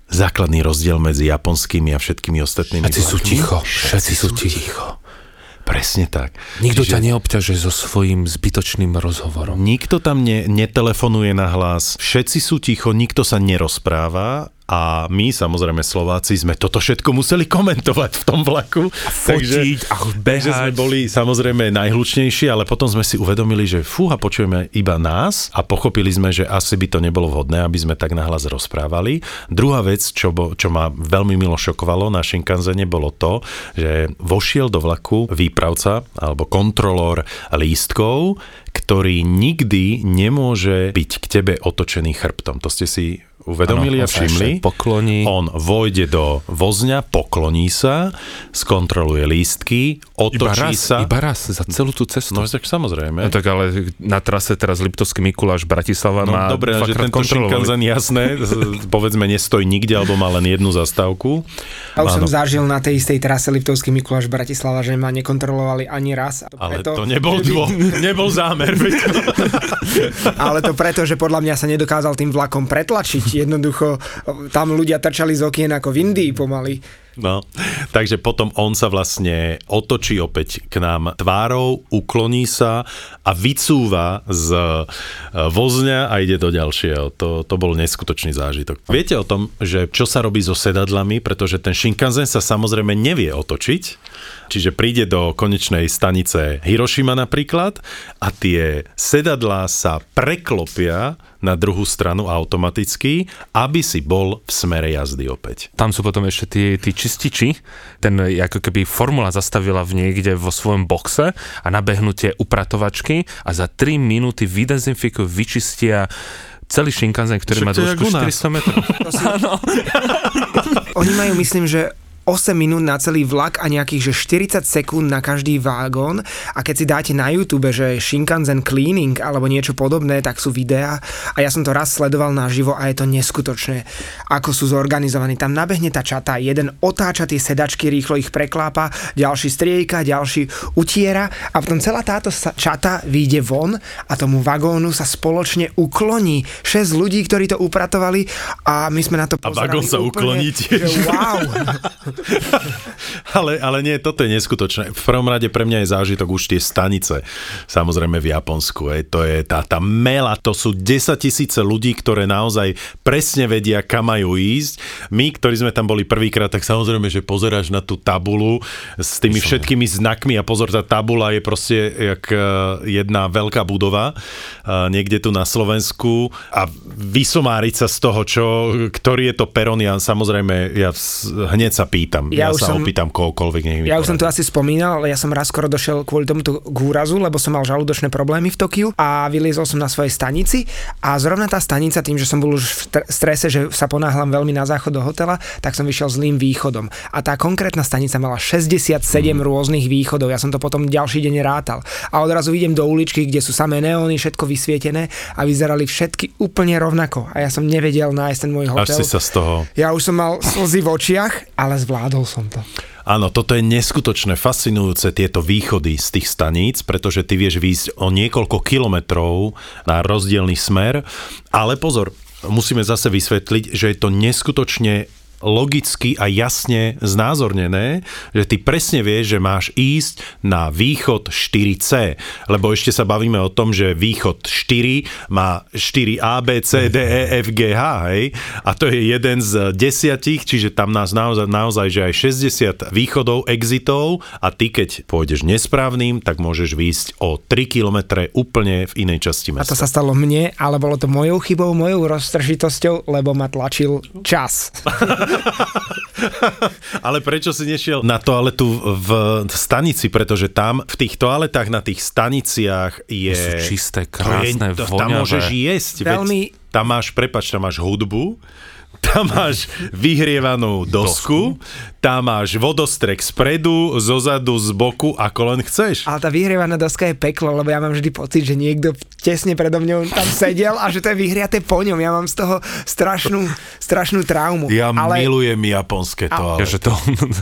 základný 0.09 0.61
rozdiel 0.61 1.01
medzi 1.01 1.25
japonskými 1.27 1.93
a 1.93 1.99
všetkými 1.99 2.39
ostatnými 2.41 2.85
Všetci 2.85 3.01
sú 3.01 3.17
vlakmi? 3.17 3.29
ticho, 3.29 3.57
všetci 3.61 4.13
sú 4.13 4.27
ticho. 4.37 4.87
Presne 5.65 6.09
tak. 6.09 6.33
Nikto 6.65 6.81
Čiže- 6.81 6.93
ťa 6.97 6.99
neobťažuje 7.13 7.57
so 7.61 7.69
svojím 7.69 8.25
zbytočným 8.25 8.97
rozhovorom. 8.97 9.61
Nikto 9.61 10.01
tam 10.01 10.25
ne, 10.25 10.49
netelefonuje 10.49 11.37
na 11.37 11.45
hlas, 11.53 11.93
všetci 12.01 12.37
sú 12.41 12.57
ticho, 12.57 12.89
nikto 12.89 13.21
sa 13.21 13.37
nerozpráva 13.37 14.49
a 14.69 15.09
my, 15.09 15.33
samozrejme 15.33 15.81
Slováci, 15.81 16.37
sme 16.37 16.53
toto 16.53 16.77
všetko 16.77 17.09
museli 17.09 17.49
komentovať 17.49 18.21
v 18.21 18.23
tom 18.23 18.45
vlaku. 18.45 18.93
Fotiť 18.93 19.89
a 19.89 19.95
Takže 20.21 20.49
sme 20.53 20.69
behať. 20.69 20.77
boli 20.77 20.99
samozrejme 21.09 21.73
najhlučnejší, 21.73 22.53
ale 22.53 22.69
potom 22.69 22.85
sme 22.85 23.01
si 23.01 23.17
uvedomili, 23.17 23.65
že 23.65 23.81
fúha, 23.81 24.21
počujeme 24.21 24.69
iba 24.77 25.01
nás 25.01 25.49
a 25.57 25.65
pochopili 25.65 26.13
sme, 26.13 26.29
že 26.29 26.45
asi 26.45 26.77
by 26.77 26.85
to 26.85 26.99
nebolo 27.01 27.33
vhodné, 27.33 27.65
aby 27.65 27.81
sme 27.81 27.97
tak 27.97 28.13
nahlas 28.13 28.45
rozprávali. 28.45 29.25
Druhá 29.49 29.81
vec, 29.81 30.05
čo, 30.05 30.29
bo, 30.29 30.53
čo 30.53 30.69
ma 30.69 30.93
veľmi 30.93 31.33
milo 31.33 31.57
šokovalo 31.57 32.13
na 32.13 32.21
Shinkanzene, 32.21 32.85
bolo 32.85 33.09
to, 33.09 33.41
že 33.73 34.13
vošiel 34.21 34.69
do 34.69 34.77
vlaku 34.85 35.25
výpravca 35.33 36.05
alebo 36.13 36.45
kontrolór 36.45 37.25
lístkov, 37.57 38.37
ktorý 38.69 39.25
nikdy 39.25 40.05
nemôže 40.05 40.93
byť 40.93 41.11
k 41.17 41.25
tebe 41.25 41.53
otočený 41.57 42.13
chrbtom. 42.13 42.61
To 42.61 42.69
ste 42.69 42.85
si 42.85 43.25
uvedomili 43.49 43.99
Áno, 43.99 44.05
a 44.05 44.07
všimli? 44.07 44.49
pokloní. 44.61 45.25
On 45.25 45.49
vojde 45.49 46.05
do 46.05 46.45
vozňa, 46.45 47.01
pokloní 47.01 47.67
sa, 47.67 48.13
skontroluje 48.53 49.25
lístky, 49.25 49.97
Iba 49.97 50.29
otočí 50.29 50.73
raz, 50.73 50.77
sa. 50.77 50.97
iba 51.01 51.17
raz 51.17 51.49
za 51.49 51.65
celú 51.65 51.89
tú 51.89 52.05
cestu. 52.05 52.37
No 52.37 52.45
tak 52.45 52.63
samozrejme. 52.63 53.25
No 53.25 53.31
tak 53.33 53.45
ale 53.49 53.89
na 53.97 54.21
trase 54.21 54.53
teraz 54.53 54.79
Liptovský 54.79 55.25
Mikuláš 55.25 55.65
Bratislava 55.65 56.23
No 56.23 56.31
má 56.37 56.53
dobre, 56.53 56.77
že 56.77 56.93
tento. 56.93 57.21
Shinkansen 57.25 57.81
jasné, 57.81 58.23
povedzme 58.87 59.25
nestojí 59.25 59.65
nikde, 59.65 59.97
alebo 59.97 60.13
má 60.13 60.29
len 60.29 60.45
jednu 60.45 60.69
zastávku. 60.69 61.41
A 61.93 62.05
už 62.05 62.21
som 62.21 62.27
zažil 62.29 62.63
na 62.63 62.77
tej 62.77 63.01
istej 63.01 63.17
trase 63.17 63.49
Liptovský 63.49 63.89
Mikuláš 63.89 64.29
Bratislava, 64.29 64.85
že 64.85 64.93
ma 64.93 65.09
nekontrolovali 65.09 65.89
ani 65.89 66.13
raz. 66.13 66.45
A 66.45 66.49
to 66.49 66.57
Ale 66.59 66.73
preto, 66.79 66.91
to 66.95 67.03
nebol, 67.05 67.37
dô, 67.41 67.65
nebol 68.05 68.29
zámer. 68.29 68.75
Ale 70.45 70.59
to 70.61 70.73
preto, 70.73 71.03
že 71.03 71.15
podľa 71.15 71.41
mňa 71.41 71.55
sa 71.55 71.65
nedokázal 71.65 72.13
tým 72.15 72.29
vlakom 72.29 72.65
pretlačiť. 72.65 73.25
Jednoducho 73.39 73.95
tam 74.51 74.75
ľudia 74.75 74.99
trčali 74.99 75.31
z 75.31 75.47
okien 75.47 75.71
ako 75.71 75.95
v 75.95 75.97
Indii 76.03 76.31
pomaly. 76.35 76.75
No, 77.19 77.43
takže 77.91 78.15
potom 78.15 78.47
on 78.55 78.79
sa 78.79 78.87
vlastne 78.87 79.59
otočí 79.67 80.15
opäť 80.23 80.63
k 80.71 80.79
nám 80.79 81.19
tvárou, 81.19 81.83
ukloní 81.91 82.47
sa 82.47 82.87
a 83.27 83.31
vycúva 83.35 84.23
z 84.31 84.55
e, 84.55 84.85
vozňa 85.35 86.07
a 86.07 86.15
ide 86.23 86.39
do 86.39 86.47
ďalšieho. 86.47 87.11
To, 87.19 87.43
to 87.43 87.55
bol 87.59 87.75
neskutočný 87.75 88.31
zážitok. 88.31 88.79
Viete 88.87 89.19
o 89.19 89.27
tom, 89.27 89.51
že 89.59 89.91
čo 89.91 90.07
sa 90.07 90.23
robí 90.23 90.39
so 90.39 90.55
sedadlami, 90.55 91.19
pretože 91.19 91.59
ten 91.59 91.75
Shinkansen 91.75 92.23
sa 92.23 92.39
samozrejme 92.39 92.95
nevie 92.95 93.35
otočiť, 93.35 93.83
čiže 94.49 94.73
príde 94.73 95.05
do 95.05 95.37
konečnej 95.37 95.85
stanice 95.85 96.57
Hiroshima 96.65 97.13
napríklad 97.13 97.77
a 98.17 98.33
tie 98.33 98.83
sedadlá 98.97 99.69
sa 99.69 100.01
preklopia 100.17 101.21
na 101.39 101.55
druhú 101.55 101.87
stranu 101.87 102.27
automaticky, 102.27 103.31
aby 103.55 103.79
si 103.79 104.03
bol 104.03 104.43
v 104.43 104.51
smere 104.51 104.91
jazdy 104.91 105.31
opäť. 105.31 105.71
Tam 105.79 105.95
sú 105.95 106.03
potom 106.03 106.27
ešte 106.27 106.45
tí, 106.51 106.63
tí 106.75 106.91
čističi, 106.91 107.55
ten 108.03 108.19
ako 108.19 108.59
keby 108.59 108.83
formula 108.83 109.31
zastavila 109.31 109.87
v 109.87 110.03
niekde 110.03 110.35
vo 110.35 110.51
svojom 110.51 110.83
boxe 110.89 111.31
a 111.37 111.67
nabehnú 111.71 112.11
tie 112.11 112.35
upratovačky 112.35 113.23
a 113.47 113.55
za 113.55 113.71
3 113.71 113.95
minúty 113.95 114.43
vydezinfikujú, 114.43 115.23
vyčistia 115.23 116.11
celý 116.69 116.93
Shinkansen, 116.93 117.41
ktorý 117.41 117.65
Však 117.65 117.67
má 117.67 117.73
dĺžku 117.73 118.03
jak 118.03 118.09
u 118.09 118.11
nás. 118.13 118.23
400 118.29 118.55
metrov. 118.55 118.77
Oni 121.01 121.11
majú, 121.17 121.33
myslím, 121.39 121.65
že 121.65 121.95
8 122.29 122.53
minút 122.53 122.85
na 122.85 123.01
celý 123.01 123.25
vlak 123.25 123.57
a 123.57 123.65
nejakých 123.65 124.13
že 124.13 124.61
40 124.61 124.61
sekúnd 124.61 125.09
na 125.09 125.17
každý 125.17 125.57
vágón 125.57 126.21
a 126.53 126.59
keď 126.61 126.75
si 126.77 126.85
dáte 126.85 127.11
na 127.17 127.33
YouTube, 127.33 127.73
že 127.73 127.97
Shinkansen 127.97 128.61
cleaning 128.61 129.17
alebo 129.17 129.49
niečo 129.49 129.73
podobné, 129.73 130.21
tak 130.21 130.37
sú 130.37 130.53
videá 130.53 131.01
a 131.33 131.37
ja 131.41 131.49
som 131.49 131.65
to 131.65 131.73
raz 131.73 131.97
sledoval 131.97 132.29
naživo 132.29 132.77
a 132.77 132.85
je 132.85 133.01
to 133.01 133.09
neskutočné, 133.09 133.81
ako 134.29 134.53
sú 134.53 134.69
zorganizovaní. 134.69 135.41
Tam 135.41 135.57
nabehne 135.57 135.89
tá 135.89 136.05
čata, 136.05 136.37
jeden 136.37 136.69
otáča 136.85 137.25
tie 137.25 137.41
sedačky, 137.41 137.89
rýchlo 137.89 138.21
ich 138.21 138.29
preklápa, 138.29 138.93
ďalší 139.17 139.49
striejka, 139.49 140.05
ďalší 140.05 140.77
utiera 140.77 141.25
a 141.25 141.57
potom 141.57 141.81
celá 141.81 142.05
táto 142.05 142.29
čata 142.53 143.01
vyjde 143.09 143.41
von 143.41 143.73
a 144.05 144.13
tomu 144.13 144.45
vagónu 144.45 144.93
sa 144.93 145.01
spoločne 145.01 145.73
ukloní 145.81 146.45
6 146.61 146.93
ľudí, 146.93 147.25
ktorí 147.25 147.49
to 147.49 147.57
upratovali 147.57 148.29
a 148.69 148.93
my 148.93 149.01
sme 149.01 149.17
na 149.17 149.25
to 149.25 149.41
A 149.41 149.49
pozerali 149.49 149.81
vagón 149.81 149.85
sa 149.89 149.97
úplne, 149.97 150.13
ukloní 150.13 150.49
tiež. 150.53 151.09
Wow! 151.09 151.41
ale, 153.37 153.57
ale 153.59 153.77
nie, 153.85 153.95
toto 154.01 154.25
je 154.25 154.33
neskutočné. 154.33 154.91
V 154.91 155.03
prvom 155.03 155.27
rade 155.27 155.47
pre 155.49 155.63
mňa 155.65 155.83
je 155.83 155.91
zážitok 155.93 156.27
už 156.29 156.55
tie 156.55 156.59
stanice, 156.61 157.21
samozrejme 157.65 158.19
v 158.19 158.31
Japonsku. 158.31 158.91
Ej, 158.93 159.11
to 159.11 159.23
je 159.25 159.41
tá, 159.45 159.63
tá 159.63 159.79
mela, 159.81 160.35
to 160.39 160.51
sú 160.53 160.75
10 160.75 161.15
tisíce 161.19 161.59
ľudí, 161.59 161.95
ktoré 161.97 162.25
naozaj 162.29 162.75
presne 163.01 163.47
vedia, 163.49 163.81
kam 163.85 164.11
majú 164.11 164.35
ísť. 164.35 164.79
My, 165.13 165.31
ktorí 165.33 165.59
sme 165.59 165.71
tam 165.75 165.87
boli 165.89 166.03
prvýkrát, 166.03 166.51
tak 166.51 166.65
samozrejme, 166.65 167.07
že 167.07 167.25
pozeráš 167.25 167.69
na 167.69 167.83
tú 167.83 167.95
tabulu 167.99 168.61
s 168.97 169.21
tými 169.21 169.39
všetkými 169.39 169.85
znakmi 169.85 170.35
a 170.39 170.43
pozor, 170.43 170.73
tá 170.73 170.81
tabula 170.81 171.31
je 171.33 171.41
proste 171.41 171.77
jak 171.93 172.23
eh, 172.31 172.39
jedna 173.01 173.29
veľká 173.29 173.61
budova 173.63 174.13
eh, 174.13 174.89
niekde 174.89 175.21
tu 175.21 175.29
na 175.29 175.45
Slovensku 175.45 176.33
a 176.49 176.65
vysomáriť 176.97 177.85
sa 177.85 177.87
z 177.87 177.97
toho, 178.01 178.21
čo, 178.25 178.45
ktorý 178.89 179.31
je 179.31 179.35
to 179.37 179.45
peron, 179.49 179.79
ja 179.79 179.95
samozrejme, 179.97 180.73
ja 180.75 180.91
hneď 181.53 181.71
sa 181.73 181.85
pýtam. 181.85 182.08
Ja, 182.09 182.21
Ja 182.31 182.39
ja 182.41 182.47
už 182.49 182.59
sa 182.59 182.73
som- 182.73 182.81
opýtam 182.81 183.07
kohokoľvek, 183.07 183.61
nech 183.63 183.77
Ja 183.85 183.97
už 183.97 184.07
som 184.07 184.17
to 184.17 184.25
asi 184.25 184.41
spomínal, 184.41 184.97
ale 184.97 185.09
ja 185.09 185.15
som 185.15 185.29
raz 185.29 185.47
skoro 185.47 185.65
došiel 185.65 186.01
kvôli 186.01 186.25
tomuto 186.25 186.59
k 186.59 186.77
úrazu, 186.79 187.15
lebo 187.15 187.37
som 187.37 187.53
mal 187.53 187.63
žalúdočné 187.63 188.09
problémy 188.09 188.49
v 188.49 188.57
Tokiu 188.57 188.87
a 188.93 189.27
vyliezol 189.27 189.63
som 189.63 189.77
na 189.77 189.85
svojej 189.85 190.09
stanici 190.09 190.65
a 190.99 191.15
zrovna 191.15 191.45
tá 191.45 191.57
stanica, 191.57 191.99
tým, 191.99 192.15
že 192.15 192.25
som 192.25 192.37
bol 192.37 192.53
už 192.53 192.65
v 192.65 192.83
tr- 192.91 193.07
strese, 193.07 193.47
že 193.47 193.69
sa 193.69 193.85
ponáhľam 193.85 194.29
veľmi 194.29 194.51
na 194.51 194.65
záchod 194.65 194.91
do 194.91 195.01
hotela, 195.01 195.37
tak 195.59 195.73
som 195.73 195.85
vyšiel 195.85 196.09
zlým 196.09 196.35
východom. 196.35 196.87
A 197.09 197.19
tá 197.19 197.35
konkrétna 197.35 197.81
stanica 197.81 198.17
mala 198.17 198.35
67 198.35 198.97
Mhm. 199.37 199.45
rôznych 199.45 199.85
východov, 199.85 200.27
ja 200.27 200.37
som 200.37 200.49
to 200.49 200.57
potom 200.57 200.87
ďalší 200.87 201.21
deň 201.21 201.35
rátal. 201.39 201.79
A 202.09 202.19
odrazu 202.19 202.51
idem 202.51 202.73
do 202.73 202.83
uličky, 202.83 203.23
kde 203.23 203.39
sú 203.39 203.51
samé 203.51 203.77
neóny, 203.79 204.15
všetko 204.15 204.43
vysvietené 204.43 205.05
a 205.35 205.43
vyzerali 205.43 205.85
všetky 205.85 206.39
úplne 206.39 206.73
rovnako. 206.75 207.27
A 207.29 207.43
ja 207.43 207.49
som 207.49 207.63
nevedel 207.63 208.09
nájsť 208.09 208.39
ten 208.39 208.49
môj 208.49 208.65
Až 208.65 208.73
hotel. 208.73 208.97
si 208.97 209.05
sa 209.05 209.19
z 209.19 209.29
toho... 209.31 209.53
Ja 209.75 209.91
už 209.91 210.01
som 210.01 210.15
mal 210.15 210.39
slzy 210.39 210.79
v 210.79 210.87
očiach, 210.89 211.33
ale 211.53 211.75
zvládol 211.75 211.98
som 212.23 212.47
to. 212.47 212.63
Áno, 213.03 213.33
toto 213.33 213.57
je 213.57 213.65
neskutočné, 213.65 214.37
fascinujúce 214.37 215.09
tieto 215.11 215.41
východy 215.41 215.97
z 215.97 216.19
tých 216.19 216.27
staníc, 216.29 216.85
pretože 216.85 217.25
ty 217.25 217.35
vieš 217.35 217.57
výjsť 217.57 217.85
o 217.97 218.13
niekoľko 218.13 218.61
kilometrov 218.61 219.57
na 219.89 220.05
rozdielný 220.05 220.53
smer, 220.53 221.01
ale 221.49 221.73
pozor, 221.75 222.13
musíme 222.45 222.85
zase 222.85 223.11
vysvetliť, 223.11 223.73
že 223.73 223.91
je 223.91 223.97
to 223.97 224.13
neskutočne 224.13 225.09
logicky 225.39 226.19
a 226.19 226.27
jasne 226.27 226.99
znázornené, 226.99 228.03
že 228.35 228.43
ty 228.45 228.55
presne 228.59 229.03
vieš, 229.03 229.35
že 229.35 229.39
máš 229.39 229.65
ísť 229.75 230.21
na 230.43 230.67
východ 230.71 231.31
4C, 231.31 232.19
lebo 232.51 232.71
ešte 232.75 232.91
sa 232.91 233.07
bavíme 233.07 233.39
o 233.39 233.51
tom, 233.51 233.71
že 233.71 233.95
východ 233.95 234.43
4 234.43 235.31
má 235.31 235.63
4 235.71 236.19
A, 236.19 236.43
B, 236.43 236.59
C, 236.63 236.91
D, 236.91 236.97
E, 236.99 237.21
F, 237.39 237.47
G, 237.55 237.71
H, 237.71 237.83
hej? 238.11 238.23
A 238.63 238.71
to 238.75 238.91
je 238.91 238.99
jeden 239.11 239.39
z 239.39 239.71
desiatich, 239.75 240.43
čiže 240.43 240.75
tam 240.75 240.91
nás 240.91 241.15
naozaj, 241.15 241.47
naozaj 241.47 241.87
že 241.87 242.01
aj 242.11 242.13
60 242.89 242.95
východov, 242.95 243.47
exitov 243.47 244.21
a 244.43 244.51
ty 244.51 244.69
keď 244.69 245.07
pôjdeš 245.07 245.47
nesprávnym, 245.47 246.19
tak 246.19 246.43
môžeš 246.43 246.75
výjsť 246.75 247.07
o 247.23 247.39
3 247.39 247.65
km 247.67 247.97
úplne 248.35 248.85
v 248.91 248.93
inej 249.07 249.31
časti 249.31 249.55
A 249.55 249.63
mesta. 249.63 249.73
to 249.73 249.79
sa 249.79 249.87
stalo 249.87 250.11
mne, 250.11 250.51
ale 250.59 250.75
bolo 250.77 250.99
to 250.99 251.07
mojou 251.07 251.39
chybou, 251.39 251.71
mojou 251.71 252.11
roztržitosťou, 252.11 253.07
lebo 253.07 253.31
ma 253.31 253.47
tlačil 253.47 254.03
čas. 254.21 254.69
Ale 257.07 257.21
prečo 257.21 257.51
si 257.51 257.65
nešiel 257.65 258.01
na 258.01 258.17
toaletu 258.17 258.67
v 258.81 259.09
stanici? 259.49 260.09
Pretože 260.09 260.49
tam 260.49 260.81
v 260.83 260.95
tých 260.97 261.15
toaletách 261.15 261.69
na 261.69 261.79
tých 261.79 261.99
staniciach 261.99 263.05
je... 263.05 263.35
Sú 263.35 263.51
čisté, 263.65 264.03
to 264.03 264.21
je- 264.21 264.55
krásne, 264.55 264.67
to, 264.75 264.85
Tam 264.85 265.09
môžeš 265.11 265.45
jesť. 265.47 265.95
Veľmi- 266.03 266.51
Veď 266.51 266.69
tam 266.69 266.85
máš, 266.85 267.09
prepač, 267.09 267.49
tam 267.49 267.65
máš 267.65 267.81
hudbu, 267.81 268.37
tam 269.01 269.25
máš 269.25 269.65
vyhrievanú 269.89 270.85
dosku, 270.85 271.57
tam 271.99 272.31
máš 272.31 272.55
vodostrek 272.55 273.19
spredu, 273.19 273.99
zozadu, 273.99 274.55
z 274.55 274.71
boku, 274.71 275.11
ako 275.19 275.41
len 275.51 275.59
chceš. 275.67 276.07
Ale 276.07 276.23
tá 276.23 276.31
vyhrievaná 276.31 276.79
doska 276.79 277.11
je 277.11 277.15
peklo, 277.15 277.51
lebo 277.51 277.67
ja 277.67 277.83
mám 277.83 277.91
vždy 277.91 278.07
pocit, 278.15 278.47
že 278.47 278.55
niekto 278.55 278.95
tesne 279.19 279.51
predo 279.51 279.83
mňou 279.83 280.07
tam 280.07 280.27
sedel 280.31 280.79
a 280.79 280.87
že 280.87 281.03
to 281.03 281.11
je 281.11 281.17
vyhriaté 281.19 281.59
po 281.59 281.83
ňom. 281.83 281.99
Ja 281.99 282.15
mám 282.15 282.31
z 282.31 282.39
toho 282.39 282.63
strašnú, 282.87 283.51
strašnú 283.83 284.23
traumu. 284.23 284.71
Ja 284.71 284.95
ale... 284.95 285.27
milujem 285.27 285.59
japonské 285.59 286.31
toalety. 286.31 286.59
Takže 286.63 286.77
to... 286.79 286.91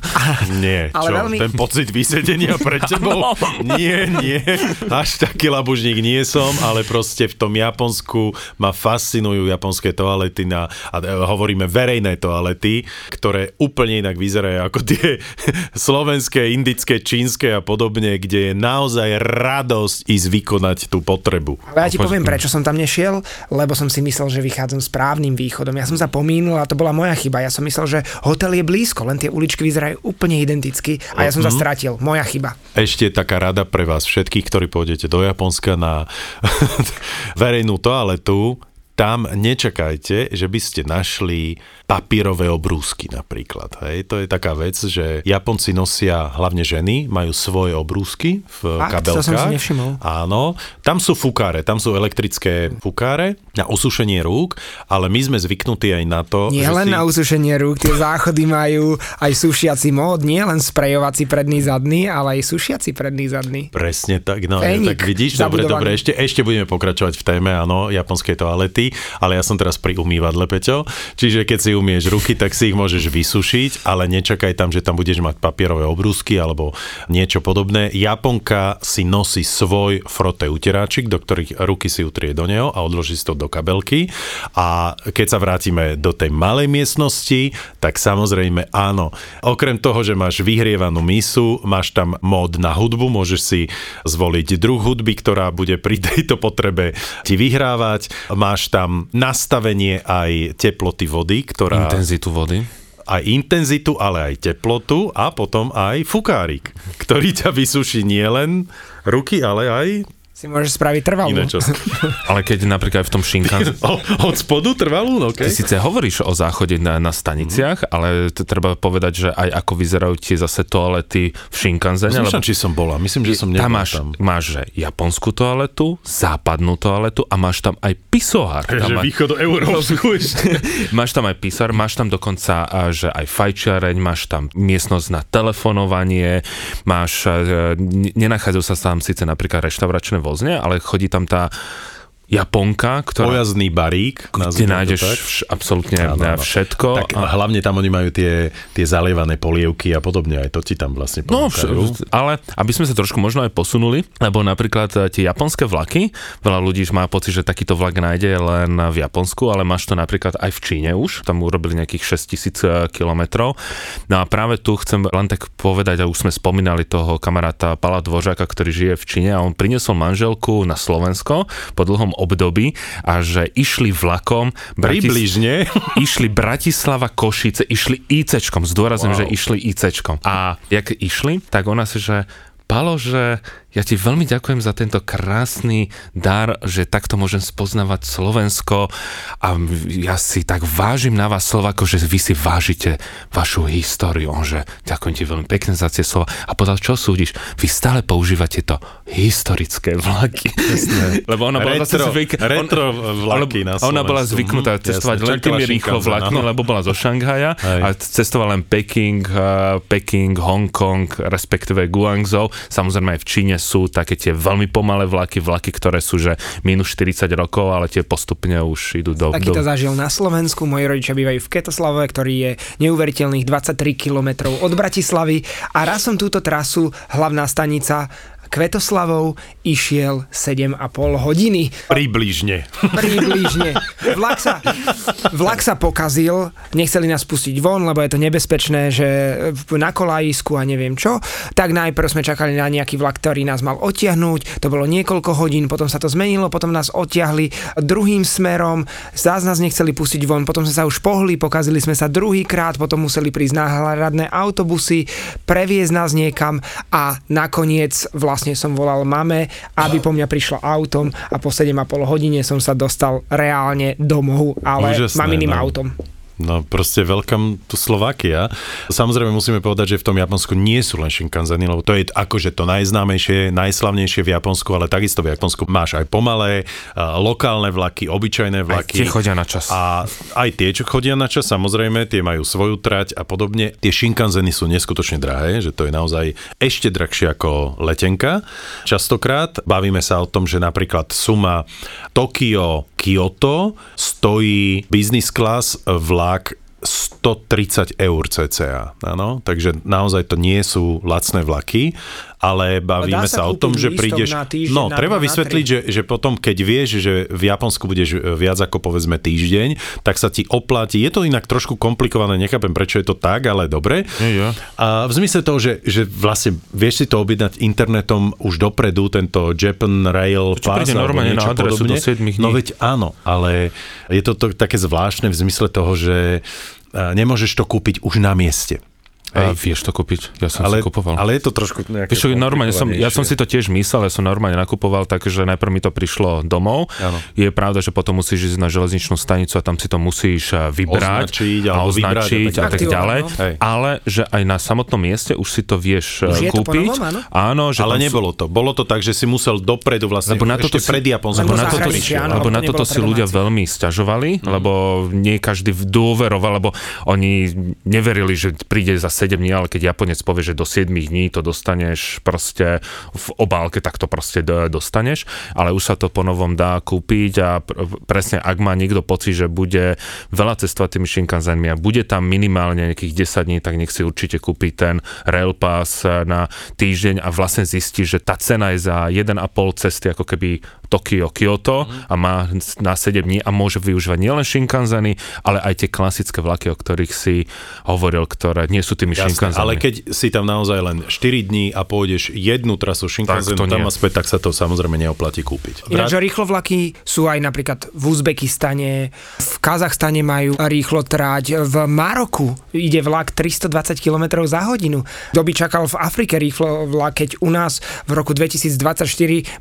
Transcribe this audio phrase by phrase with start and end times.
[0.63, 3.37] Nie, Ale čo, veľmi- ten pocit vysedenia pred tebou?
[3.61, 4.41] Nie, nie,
[4.89, 10.65] až taký labužník nie som, ale proste v tom Japonsku ma fascinujú japonské toalety na,
[10.89, 15.19] a e, hovoríme verejné toalety, ktoré úplne inak vyzerajú ako tie
[15.87, 21.59] slovenské, indické, čínske a podobne, kde je naozaj radosť ísť vykonať tú potrebu.
[21.75, 23.19] Ale ja ti poviem, prečo som tam nešiel,
[23.51, 25.75] lebo som si myslel, že vychádzam správnym východom.
[25.75, 27.43] Ja som sa pomínul a to bola moja chyba.
[27.43, 31.31] Ja som myslel, že hotel je blízko, len tie uličky vyzerajú úplne identicky a ja
[31.35, 31.99] som sa stratil.
[31.99, 32.55] Moja chyba.
[32.77, 36.05] Ešte taká rada pre vás všetkých, ktorí pôjdete do Japonska na
[37.41, 38.61] verejnú toaletu,
[38.97, 43.77] tam nečakajte, že by ste našli papierové obrúsky napríklad.
[43.85, 44.09] Hej.
[44.09, 48.59] To je taká vec, že Japonci nosia, hlavne ženy, majú svoje obrúsky v?
[48.65, 49.23] To kabelkách.
[49.23, 50.01] som si nevšimol.
[50.01, 54.57] Áno, tam sú fukáre, tam sú elektrické fukáre na osušenie rúk,
[54.89, 56.93] ale my sme zvyknutí aj na to, Nie že len si...
[56.97, 62.41] na usušenie rúk, tie záchody majú aj sušiaci mód, nie len sprejovací predný zadný, ale
[62.41, 63.61] aj sušiaci predný zadný.
[63.69, 67.93] Presne tak, no Fénik tak vidíš, dobre, dobre, ešte, ešte budeme pokračovať v téme, áno,
[67.93, 68.86] japonskej toalety,
[69.21, 70.85] ale ja som teraz pri umývadle, Peťo,
[71.17, 74.95] čiže keď si umieš ruky, tak si ich môžeš vysušiť, ale nečakaj tam, že tam
[74.99, 76.77] budeš mať papierové obrúsky alebo
[77.11, 77.89] niečo podobné.
[77.91, 83.17] Japonka si nosí svoj frote uteráčik, do ktorých ruky si utrie do neho a odloží
[83.17, 84.07] si to do kabelky
[84.53, 89.09] a keď sa vrátime do tej malej miestnosti, tak samozrejme áno.
[89.41, 93.61] Okrem toho, že máš vyhrievanú misu, máš tam mód na hudbu, môžeš si
[94.05, 96.93] zvoliť druh hudby, ktorá bude pri tejto potrebe
[97.25, 98.13] ti vyhrávať.
[98.33, 98.76] Máš tam
[99.15, 101.89] nastavenie aj teploty vody, ktorá...
[101.89, 102.61] Intenzitu vody.
[103.07, 108.67] aj intenzitu, ale aj teplotu a potom aj fukárik, ktorý ťa vysuší nielen
[109.07, 109.87] ruky, ale aj
[110.37, 111.33] Si môžeš spraviť trvalú.
[111.33, 111.57] Iné čo.
[112.29, 113.73] Ale keď napríklad aj v tom Shinkansen...
[114.29, 115.17] Od spodu trvalú?
[115.17, 115.49] No, Ty okay.
[115.49, 120.13] síce hovoríš o záchode na, na staniciach, ale to treba povedať, že aj ako vyzerajú
[120.21, 123.01] tie zase toalety v Shinkansene, Zmýšľam, či som bola.
[123.01, 124.07] Myslím, že som nebol tam máš, tam.
[124.21, 128.69] máš že japonskú toaletu, západnú toaletu a máš tam aj pisoár.
[128.69, 130.21] Tam má- východu Európsku
[131.01, 135.25] máš tam aj písar, máš tam dokonca, a, že aj fajčiareň, máš tam miestnosť na
[135.25, 136.45] telefonovanie,
[136.85, 141.47] máš, e, ne- nenachádzajú sa tam síce napríklad reštauračné vozne, ale chodí tam tá
[142.27, 144.27] Japonka, ktorá, Pojazdný barík.
[144.35, 145.15] kde nájdeš tak.
[145.17, 146.35] vš, absolútne Áno, áno.
[146.37, 146.87] všetko.
[146.99, 150.75] Tak a hlavne tam oni majú tie, tie zalievané polievky a podobne, aj to ti
[150.75, 155.07] tam vlastne No, vš- ale aby sme sa trošku možno aj posunuli, lebo napríklad e,
[155.07, 159.63] tie japonské vlaky, veľa ľudí má pocit, že takýto vlak nájde len v Japonsku, ale
[159.63, 163.55] máš to napríklad aj v Číne už, tam urobili nejakých 6000 kilometrov.
[164.07, 168.03] No a práve tu chcem len tak povedať, a už sme spomínali toho kamaráta Pala
[168.03, 172.73] Dvořáka, ktorý žije v Číne a on priniesol manželku na Slovensko po dlhom období
[173.05, 175.69] a že išli vlakom Bratis- Približne.
[176.05, 179.21] išli Bratislava, Košice, išli ICčkom, zdôrazňujem, wow.
[179.21, 180.17] že išli ICčkom.
[180.25, 182.25] A jak išli, tak ona si, že
[182.67, 188.87] Palo, že ja ti veľmi ďakujem za tento krásny dar, že takto môžem spoznávať Slovensko
[189.37, 189.49] a
[189.91, 192.97] ja si tak vážim na vás Slovako, že vy si vážite
[193.29, 194.31] vašu históriu.
[194.31, 196.25] On, že ďakujem ti veľmi pekne za tie slova.
[196.47, 197.35] A povedal, čo súdiš?
[197.55, 200.49] Vy stále používate to historické vlaky.
[201.31, 202.31] Lebo ona bola zase Retro- zvyk...
[202.39, 204.31] retro vlaky ona, na ona bola Slovensku.
[204.33, 206.47] zvyknutá Mhm, cestovať jasne, len tými rýchlo Shinkansen, vlakmi, áno.
[206.49, 207.81] lebo bola zo Šanghaja Hej.
[207.83, 209.39] a cestovala len Peking, uh,
[209.83, 212.47] Peking, Hongkong, respektíve Guangzhou.
[212.69, 216.93] Samozrejme aj v Číne sú také tie veľmi pomalé vlaky, vlaky, ktoré sú že minus
[216.93, 219.33] 40 rokov, ale tie postupne už idú do...
[219.33, 219.57] Taký do...
[219.59, 224.71] to zažil na Slovensku, moji rodičia bývajú v Ketoslavove, ktorý je neuveriteľných 23 km od
[224.73, 225.43] Bratislavy
[225.75, 228.07] a raz som túto trasu, hlavná stanica
[228.47, 229.35] Kvetoslavou,
[229.67, 230.79] išiel 7,5
[231.19, 231.69] hodiny.
[231.91, 232.63] Približne.
[232.79, 233.75] Približne.
[233.97, 234.61] Vlak sa,
[235.33, 239.07] vlak sa pokazil, nechceli nás pustiť von, lebo je to nebezpečné, že
[239.73, 241.17] na kolajisku a neviem čo.
[241.57, 244.61] Tak najprv sme čakali na nejaký vlak, ktorý nás mal odtiahnuť.
[244.61, 247.49] To bolo niekoľko hodín, potom sa to zmenilo, potom nás odtiahli
[247.81, 248.85] druhým smerom,
[249.17, 253.09] zás nás nechceli pustiť von, potom sme sa už pohli, pokazili sme sa druhýkrát, potom
[253.09, 255.09] museli prísť náhradné autobusy,
[255.49, 256.61] previesť nás niekam
[256.93, 262.45] a nakoniec vlastne som volal mame, aby po mňa prišla autom a po 7,5 hodine
[262.45, 265.59] som sa dostal reálne domov, ale Úžasné, maminým no.
[265.63, 265.87] autom.
[266.37, 268.45] No proste welcome to Slovakia.
[268.93, 272.53] Samozrejme musíme povedať, že v tom Japonsku nie sú len Shinkanseny, lebo to je akože
[272.53, 278.05] to najznámejšie, najslavnejšie v Japonsku, ale takisto v Japonsku máš aj pomalé, a lokálne vlaky,
[278.05, 279.01] obyčajné Aj vlaky.
[279.01, 279.73] tie chodia na čas.
[279.73, 280.05] A
[280.37, 283.73] aj tie, čo chodia na čas, samozrejme, tie majú svoju trať a podobne.
[283.81, 288.45] Tie Shinkanseny sú neskutočne drahé, že to je naozaj ešte drahšie ako letenka.
[288.85, 291.65] Častokrát bavíme sa o tom, že napríklad suma
[292.13, 296.26] Tokio Kyoto stojí business class vlak
[296.83, 298.93] 130 eur cca.
[299.01, 299.41] Áno?
[299.41, 301.97] Takže naozaj to nie sú lacné vlaky,
[302.37, 304.29] ale bavíme sa sa, o tom, že prídeš...
[304.29, 307.89] na týždeň, no, na treba na vysvetliť, že, že potom, keď vieš, že v Japonsku
[307.89, 311.01] budeš viac ako povedzme týždeň, tak sa ti oplatí.
[311.01, 314.05] Je to inak trošku komplikované, nechápem prečo je to tak, ale dobre.
[314.21, 314.47] Je, je.
[314.77, 319.57] A v zmysle toho, že, že vlastne vieš si to objednať internetom už dopredu, tento
[319.57, 321.97] Japan Rail čo príde alebo normálne na niečo do podobne.
[321.97, 322.37] 7 dní.
[322.37, 323.73] No veď áno, ale
[324.13, 326.45] je to, to také zvláštne v zmysle toho, že
[326.93, 328.79] a, nemôžeš to kúpiť už na mieste.
[329.35, 330.39] A vieš to kúpiť?
[330.39, 331.19] Ja som Ale, si kupoval.
[331.19, 334.11] ale je to trošku nejaké Vieš normálne som, ja som si to tiež myslel, ja
[334.13, 336.87] som normálne nakupoval, takže najprv mi to prišlo domov.
[337.03, 337.19] Áno.
[337.35, 340.71] Je pravda, že potom musíš ísť na železničnú stanicu a tam si to musíš eh,
[340.71, 343.19] vybrať Označiť a alebo vybrať a označiť tak ďalej.
[343.27, 343.53] Hej.
[343.59, 346.71] Ale že aj na samotnom mieste už si to vieš eh, Už je to po
[346.71, 346.87] kúpiť.
[346.87, 347.19] novom, áno?
[347.27, 348.47] áno, že Ale nebolo to.
[348.47, 351.03] Bolo to tak, že si musel dopredu vlastne Lebo na toto ešte si- pred.
[351.07, 355.39] Lebo Lebo na, toto, áno, lebo na to toto si ľudia veľmi stiažovali, lebo nie
[355.39, 356.69] každý dôveroval, lebo
[357.07, 357.53] oni
[357.87, 361.41] neverili, že príde za 7 dní, ale keď Japonec povie, že do 7 dní to
[361.41, 362.85] dostaneš proste
[363.17, 365.25] v obálke, tak to proste dostaneš,
[365.57, 369.33] ale už sa to po novom dá kúpiť a pr- presne ak má niekto pocit,
[369.33, 369.97] že bude
[370.29, 374.37] veľa cestovať tými Shinkansenmi a bude tam minimálne nejakých 10 dní, tak nech si určite
[374.37, 376.45] kúpi ten Rail Pass na
[376.77, 379.33] týždeň a vlastne zistí, že tá cena je za 1,5
[379.81, 382.47] cesty ako keby Tokio, Kyoto a má
[382.79, 387.11] na 7 dní a môže využívať nielen Shinkanseny, ale aj tie klasické vlaky, o ktorých
[387.11, 387.45] si
[387.85, 389.61] hovoril, ktoré nie sú tými Shinkansenmi.
[389.61, 393.83] ale keď si tam naozaj len 4 dní a pôjdeš jednu trasu Shinkansen Tak tam
[393.83, 393.87] nie.
[393.87, 395.91] a späť, tak sa to samozrejme neoplatí kúpiť.
[395.91, 402.55] Ináč, že rýchlovlaky sú aj napríklad v Uzbekistane, v Kazachstane majú rýchlo tráť, v Maroku
[402.71, 405.03] ide vlak 320 km za hodinu.
[405.33, 409.03] Kto by čakal v Afrike rýchlo vlak, keď u nás v roku 2024